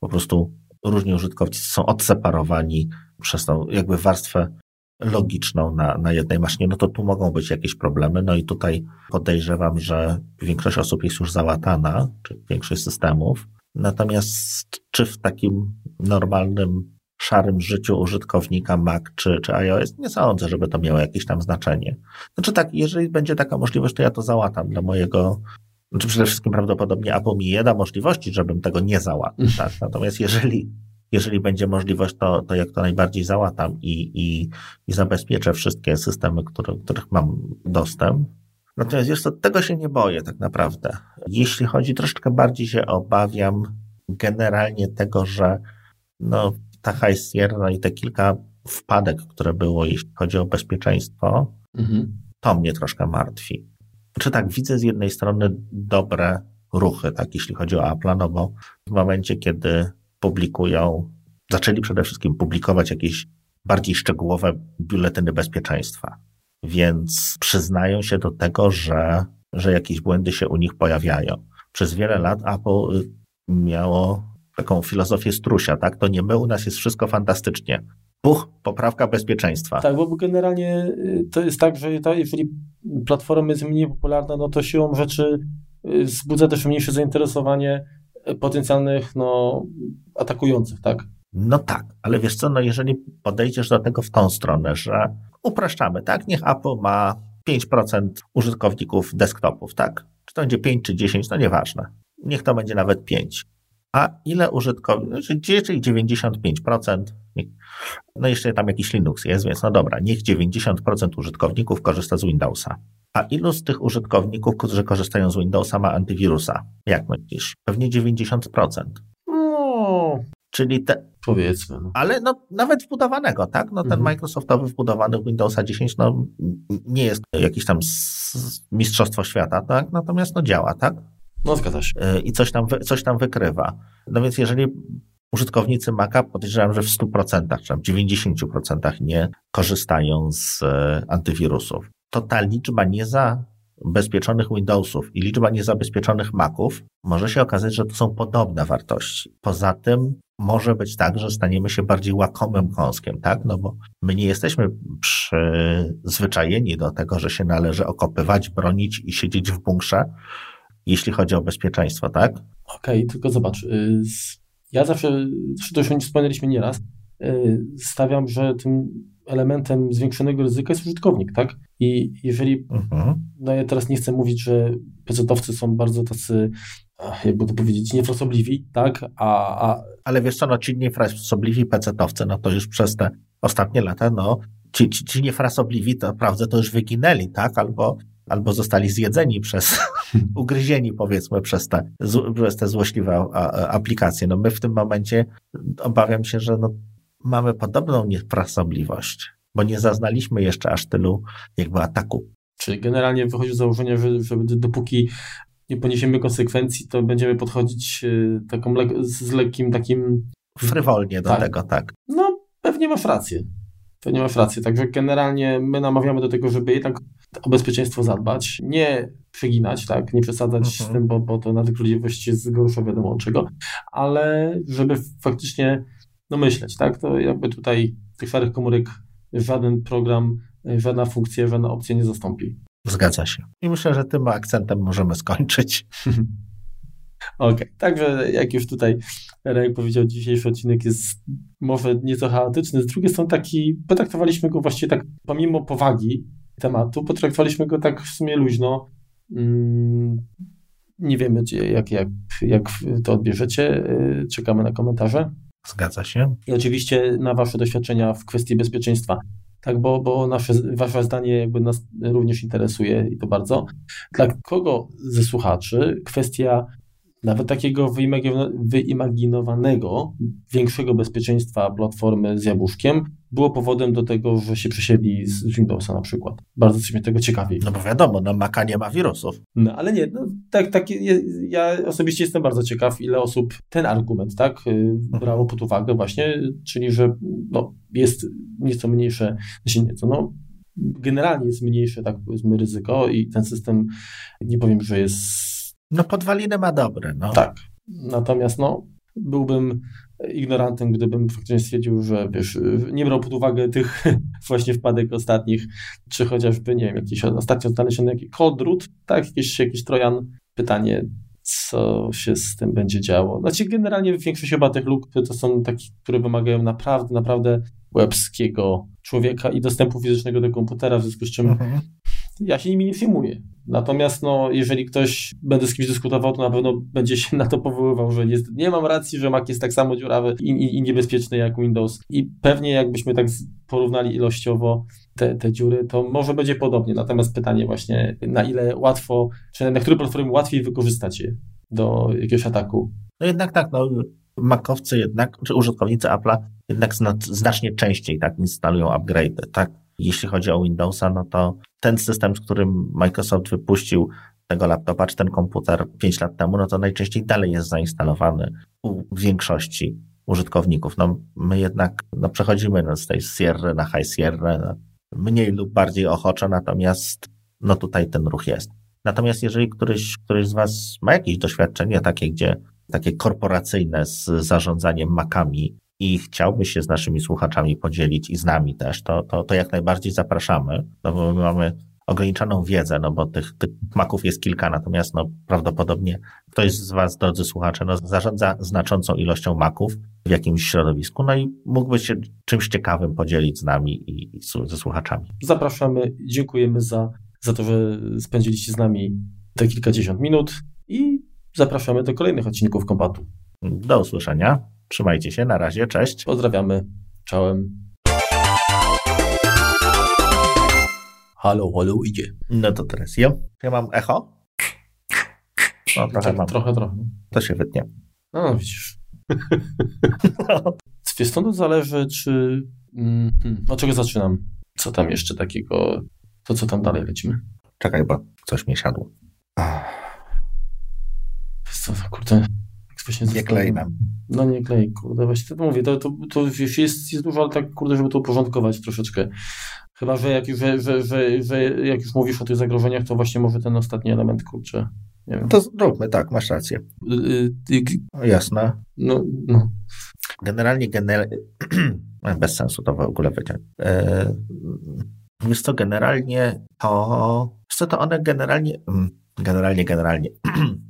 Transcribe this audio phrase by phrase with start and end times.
[0.00, 0.52] po prostu
[0.84, 2.88] różni użytkownicy są odseparowani
[3.22, 4.52] przez tą jakby warstwę
[5.00, 8.22] logiczną na, na jednej maszynie, no to tu mogą być jakieś problemy.
[8.22, 13.48] No i tutaj podejrzewam, że większość osób jest już załatana, czy większość systemów.
[13.74, 20.68] Natomiast czy w takim normalnym, szarym życiu użytkownika Mac czy, czy iOS, nie sądzę, żeby
[20.68, 21.96] to miało jakieś tam znaczenie.
[22.34, 25.40] Znaczy tak, jeżeli będzie taka możliwość, to ja to załatam dla mojego
[25.92, 29.46] znaczy przede wszystkim prawdopodobnie Apple mi nie da możliwości, żebym tego nie załatał.
[29.58, 29.72] Tak?
[29.80, 30.70] Natomiast jeżeli
[31.12, 34.48] jeżeli będzie możliwość, to, to jak to najbardziej załatam i, i,
[34.86, 38.28] i zabezpieczę wszystkie systemy, które, których mam dostęp.
[38.76, 40.96] Natomiast jeszcze tego się nie boję tak naprawdę.
[41.28, 43.62] Jeśli chodzi, troszeczkę bardziej się obawiam
[44.08, 45.58] generalnie tego, że
[46.20, 48.36] no, ta High Sierra i te kilka
[48.68, 52.18] wpadek, które było, jeśli chodzi o bezpieczeństwo, mhm.
[52.40, 53.68] to mnie troszkę martwi.
[54.18, 56.40] Czy tak, widzę z jednej strony dobre
[56.72, 58.52] ruchy, tak, jeśli chodzi o Apple, no bo
[58.88, 59.90] w momencie, kiedy
[60.20, 61.12] publikują,
[61.52, 63.26] zaczęli przede wszystkim publikować jakieś
[63.64, 66.16] bardziej szczegółowe biuletyny bezpieczeństwa.
[66.62, 71.34] Więc przyznają się do tego, że, że jakieś błędy się u nich pojawiają.
[71.72, 73.10] Przez wiele lat Apple
[73.48, 75.96] miało taką filozofię strusia, tak?
[75.96, 77.82] To nie my, u nas jest wszystko fantastycznie.
[78.20, 79.80] Puch, poprawka bezpieczeństwa.
[79.80, 82.50] Tak, bo generalnie y, to jest tak, że ta, jeżeli
[83.06, 85.38] platforma jest mniej popularna, no to siłą rzeczy
[85.84, 87.84] y, wzbudza też mniejsze zainteresowanie
[88.40, 89.62] potencjalnych no,
[90.14, 91.04] atakujących, tak?
[91.32, 96.02] No tak, ale wiesz co, no jeżeli podejdziesz do tego w tą stronę, że upraszczamy,
[96.02, 96.28] tak?
[96.28, 97.14] Niech Apple ma
[97.48, 100.04] 5% użytkowników desktopów, tak?
[100.24, 101.86] Czy to będzie 5 czy 10, no nieważne.
[102.24, 103.46] Niech to będzie nawet 5.
[103.92, 105.26] A ile użytkowników,
[105.64, 107.04] czyli 95%,
[108.16, 112.76] no jeszcze tam jakiś Linux jest, więc no dobra, niech 90% użytkowników korzysta z Windowsa.
[113.14, 116.64] A ilu z tych użytkowników, którzy korzystają z Windowsa, ma antywirusa?
[116.86, 117.54] Jak myślisz?
[117.64, 118.84] Pewnie 90%.
[119.26, 120.18] No,
[120.50, 121.10] Czyli te.
[121.26, 121.78] Powiedzmy.
[121.82, 121.90] No.
[121.94, 123.72] Ale no, nawet wbudowanego, tak?
[123.72, 124.02] No, ten mhm.
[124.02, 126.26] Microsoftowy wbudowany w Windowsa 10 no,
[126.86, 127.78] nie jest jakieś tam
[128.72, 129.92] mistrzostwo świata, tak?
[129.92, 130.94] Natomiast no, działa, tak?
[131.44, 132.00] No, zgadza się.
[132.00, 133.76] Y, I coś tam, coś tam wykrywa.
[134.06, 134.66] No więc jeżeli
[135.32, 142.20] użytkownicy Maca podejrzewam, że w 100% czy tam 90% nie korzystają z e, antywirusów to
[142.20, 143.44] ta liczba nie za
[143.84, 149.34] bezpieczonych Windowsów i liczba niezabezpieczonych Maców, może się okazać, że to są podobne wartości.
[149.40, 153.44] Poza tym może być tak, że staniemy się bardziej łakomym kąskiem, tak?
[153.44, 154.68] No bo my nie jesteśmy
[155.00, 160.04] przyzwyczajeni do tego, że się należy okopywać, bronić i siedzieć w bunkrze,
[160.86, 162.32] jeśli chodzi o bezpieczeństwo, tak?
[162.64, 163.62] Okej, okay, tylko zobacz.
[163.62, 164.02] Y,
[164.72, 165.26] ja zawsze,
[165.74, 166.80] to już wspomnieliśmy nieraz,
[167.22, 168.88] y, stawiam, że tym
[169.26, 171.56] elementem zwiększonego ryzyka jest użytkownik, tak?
[171.80, 173.14] I jeżeli, mhm.
[173.40, 174.74] no ja teraz nie chcę mówić, że
[175.04, 176.50] pecetowcy są bardzo tacy,
[177.24, 179.04] jakby to powiedzieć, niefrasobliwi, tak?
[179.16, 179.82] A, a...
[180.04, 183.10] Ale wiesz co, no ci niefrasobliwi pecetowcy, no to już przez te
[183.40, 184.38] ostatnie lata, no
[184.72, 187.58] ci, ci, ci niefrasobliwi to naprawdę to już wyginęli, tak?
[187.58, 187.98] Albo
[188.30, 189.78] albo zostali zjedzeni przez,
[190.34, 191.90] ugryzieni powiedzmy przez te,
[192.34, 193.26] przez te złośliwe
[193.68, 194.26] aplikacje.
[194.26, 195.26] No my w tym momencie
[195.80, 196.70] obawiam się, że no,
[197.24, 201.22] mamy podobną niefrasobliwość, bo nie zaznaliśmy jeszcze aż tylu
[201.56, 202.26] jakby ataku.
[202.58, 205.08] Czyli generalnie wychodzi z założenia, że, że dopóki
[205.70, 210.30] nie poniesiemy konsekwencji, to będziemy podchodzić e, taką le z lekkim takim...
[210.58, 211.40] Frywolnie do tak.
[211.40, 211.92] tego, tak.
[212.08, 213.42] No, pewnie masz rację.
[214.00, 214.62] Pewnie masz rację.
[214.62, 217.00] Także generalnie my namawiamy do tego, żeby jednak
[217.42, 220.98] o bezpieczeństwo zadbać, nie przeginać, tak, nie przesadzać z mhm.
[220.98, 223.46] tym, bo, bo to nadwrażliwość jest gorsza wiadomo czego,
[223.92, 225.84] ale żeby faktycznie
[226.30, 228.88] no myśleć, tak, to jakby tutaj tych szarych komórek
[229.32, 232.56] żaden program, żadna funkcja, żadna opcja nie zastąpi.
[232.86, 233.42] Zgadza się.
[233.62, 235.86] I myślę, że tym akcentem możemy skończyć.
[237.38, 237.68] Okej, okay.
[237.78, 238.96] także jak już tutaj
[239.44, 241.24] Rek powiedział, dzisiejszy odcinek jest
[241.60, 246.24] może nieco chaotyczny, z drugiej strony taki, potraktowaliśmy go właściwie tak, pomimo powagi
[246.60, 248.90] tematu, potraktowaliśmy go tak w sumie luźno.
[249.36, 250.16] Mm,
[250.98, 251.42] nie wiemy,
[251.72, 252.08] jak, jak,
[252.42, 252.62] jak
[253.04, 253.90] to odbierzecie.
[254.22, 255.30] Y, czekamy na komentarze.
[255.66, 256.34] Zgadza się.
[256.46, 259.18] I oczywiście na Wasze doświadczenia w kwestii bezpieczeństwa.
[259.60, 263.66] Tak, bo, bo nasze, Wasze zdanie jakby nas również interesuje i to bardzo.
[264.14, 266.66] Dla kogo ze słuchaczy kwestia
[267.22, 267.94] nawet takiego
[268.64, 270.12] wyimaginowanego
[270.52, 276.00] większego bezpieczeństwa platformy z jabłuszkiem było powodem do tego, że się przesiedli z Windowsa na
[276.00, 276.34] przykład.
[276.56, 277.58] Bardzo jesteśmy tego ciekawi.
[277.64, 279.40] No bo wiadomo, na Maca nie ma wirusów.
[279.56, 280.86] No ale nie, no, tak, tak,
[281.48, 285.20] ja osobiście jestem bardzo ciekaw, ile osób ten argument, tak, y, mhm.
[285.20, 287.14] brało pod uwagę właśnie, czyli że
[287.50, 288.26] no, jest
[288.58, 289.36] nieco mniejsze,
[289.66, 290.32] znaczy nieco, no,
[290.76, 293.86] generalnie jest mniejsze, tak powiedzmy, ryzyko i ten system,
[294.40, 295.49] nie powiem, że jest
[295.90, 297.32] no podwaliny ma dobre, no.
[297.32, 297.56] Tak.
[297.88, 298.86] Natomiast no,
[299.16, 299.80] byłbym
[300.34, 302.58] ignorantem, gdybym faktycznie stwierdził, że wiesz,
[302.92, 304.04] nie brał pod uwagę tych
[304.48, 305.66] właśnie wpadek ostatnich,
[306.10, 310.26] czy chociażby, nie wiem, jakiś ostatnio znaleziony jakiś kodrut, tak, jakiś, jakiś trojan.
[310.54, 311.04] Pytanie,
[311.42, 313.40] co się z tym będzie działo.
[313.40, 317.62] Znaczy, generalnie większość chyba tych luk to są takie, które wymagają naprawdę, naprawdę
[317.94, 321.80] łebskiego człowieka i dostępu fizycznego do komputera, w związku z czym mhm
[322.40, 323.42] ja się nimi nie przejmuję.
[323.66, 327.58] Natomiast no, jeżeli ktoś będę z kimś dyskutował, to na pewno będzie się na to
[327.58, 330.82] powoływał, że jest, nie mam racji, że Mac jest tak samo dziurawy i, i, i
[330.82, 332.00] niebezpieczny jak Windows.
[332.08, 333.26] I pewnie jakbyśmy tak
[333.66, 334.86] porównali ilościowo
[335.16, 336.94] te, te dziury, to może będzie podobnie.
[336.94, 341.34] Natomiast pytanie właśnie, na ile łatwo, czy na której platformie łatwiej wykorzystać je
[341.70, 342.92] do jakiegoś ataku.
[343.20, 343.88] No jednak tak, no
[344.36, 346.36] makowcy jednak, czy użytkownicy Apple'a
[346.68, 349.70] jednak znacznie częściej tak instalują upgrade, tak?
[350.00, 354.08] Jeśli chodzi o Windowsa, no to ten system, z którym Microsoft wypuścił
[354.46, 358.52] tego laptopa czy ten komputer 5 lat temu, no to najczęściej dalej jest zainstalowany
[358.82, 360.96] u większości użytkowników.
[360.96, 364.74] No, my jednak no, przechodzimy no, z tej Sierra na High Sierra no,
[365.12, 368.70] mniej lub bardziej ochoczo, natomiast no tutaj ten ruch jest.
[369.04, 372.56] Natomiast jeżeli któryś, któryś z Was ma jakieś doświadczenie takie, gdzie
[372.92, 378.76] takie korporacyjne z zarządzaniem makami i chciałby się z naszymi słuchaczami podzielić i z nami
[378.76, 383.26] też, to, to, to jak najbardziej zapraszamy, no bo my mamy ograniczoną wiedzę, no bo
[383.26, 386.18] tych, tych maków jest kilka, natomiast no prawdopodobnie
[386.50, 389.96] ktoś z Was, drodzy słuchacze, no zarządza znaczącą ilością maków
[390.26, 392.14] w jakimś środowisku, no i mógłby się
[392.44, 395.28] czymś ciekawym podzielić z nami i, i ze słuchaczami.
[395.42, 397.10] Zapraszamy, dziękujemy za,
[397.40, 399.10] za to, że spędziliście z nami
[399.56, 400.52] te kilkadziesiąt minut
[400.88, 401.22] i
[401.56, 403.26] zapraszamy do kolejnych odcinków Kompatu.
[403.62, 404.58] Do usłyszenia.
[404.90, 406.24] Trzymajcie się, na razie, cześć.
[406.24, 406.86] Pozdrawiamy,
[407.24, 407.90] czołem.
[411.36, 412.24] Halo, halo, idzie.
[412.50, 413.32] No to teraz ja.
[413.62, 414.32] Ja mam echo?
[415.96, 416.46] No, trochę tak, mam.
[416.46, 416.96] Trochę, trochę.
[417.30, 417.82] To się wytnie.
[418.32, 418.98] No, widzisz.
[421.18, 422.62] Wiesz, stąd to zależy, czy...
[422.94, 423.32] Hmm,
[423.68, 424.38] od czego zaczynam?
[424.78, 426.00] Co tam jeszcze takiego?
[426.44, 427.40] To co tam dalej lecimy?
[427.78, 429.10] Czekaj, bo coś mi siadło.
[431.72, 432.46] Co, kurde,
[433.06, 433.98] Właśnie nie klej nam.
[434.28, 437.74] No nie klej, kurde, właśnie to mówię, to, to, to jest, jest dużo, ale tak,
[437.74, 439.28] kurde, żeby to uporządkować troszeczkę.
[439.98, 443.40] Chyba, że jak, że, że, że, że jak już mówisz o tych zagrożeniach, to właśnie
[443.40, 444.88] może ten ostatni element, kurczę,
[445.26, 445.48] nie wiem.
[445.48, 446.78] To zróbmy, tak, masz rację.
[447.12, 448.72] Y, y, Jasne.
[448.96, 449.70] No, no.
[450.42, 451.28] Generalnie, gener...
[452.40, 453.60] bez sensu to w ogóle wyciąć.
[453.80, 454.34] E,
[455.46, 457.56] Wiesz co, generalnie to...
[457.68, 458.80] Co, to one generalnie...
[458.88, 460.30] mm, Generalnie, generalnie.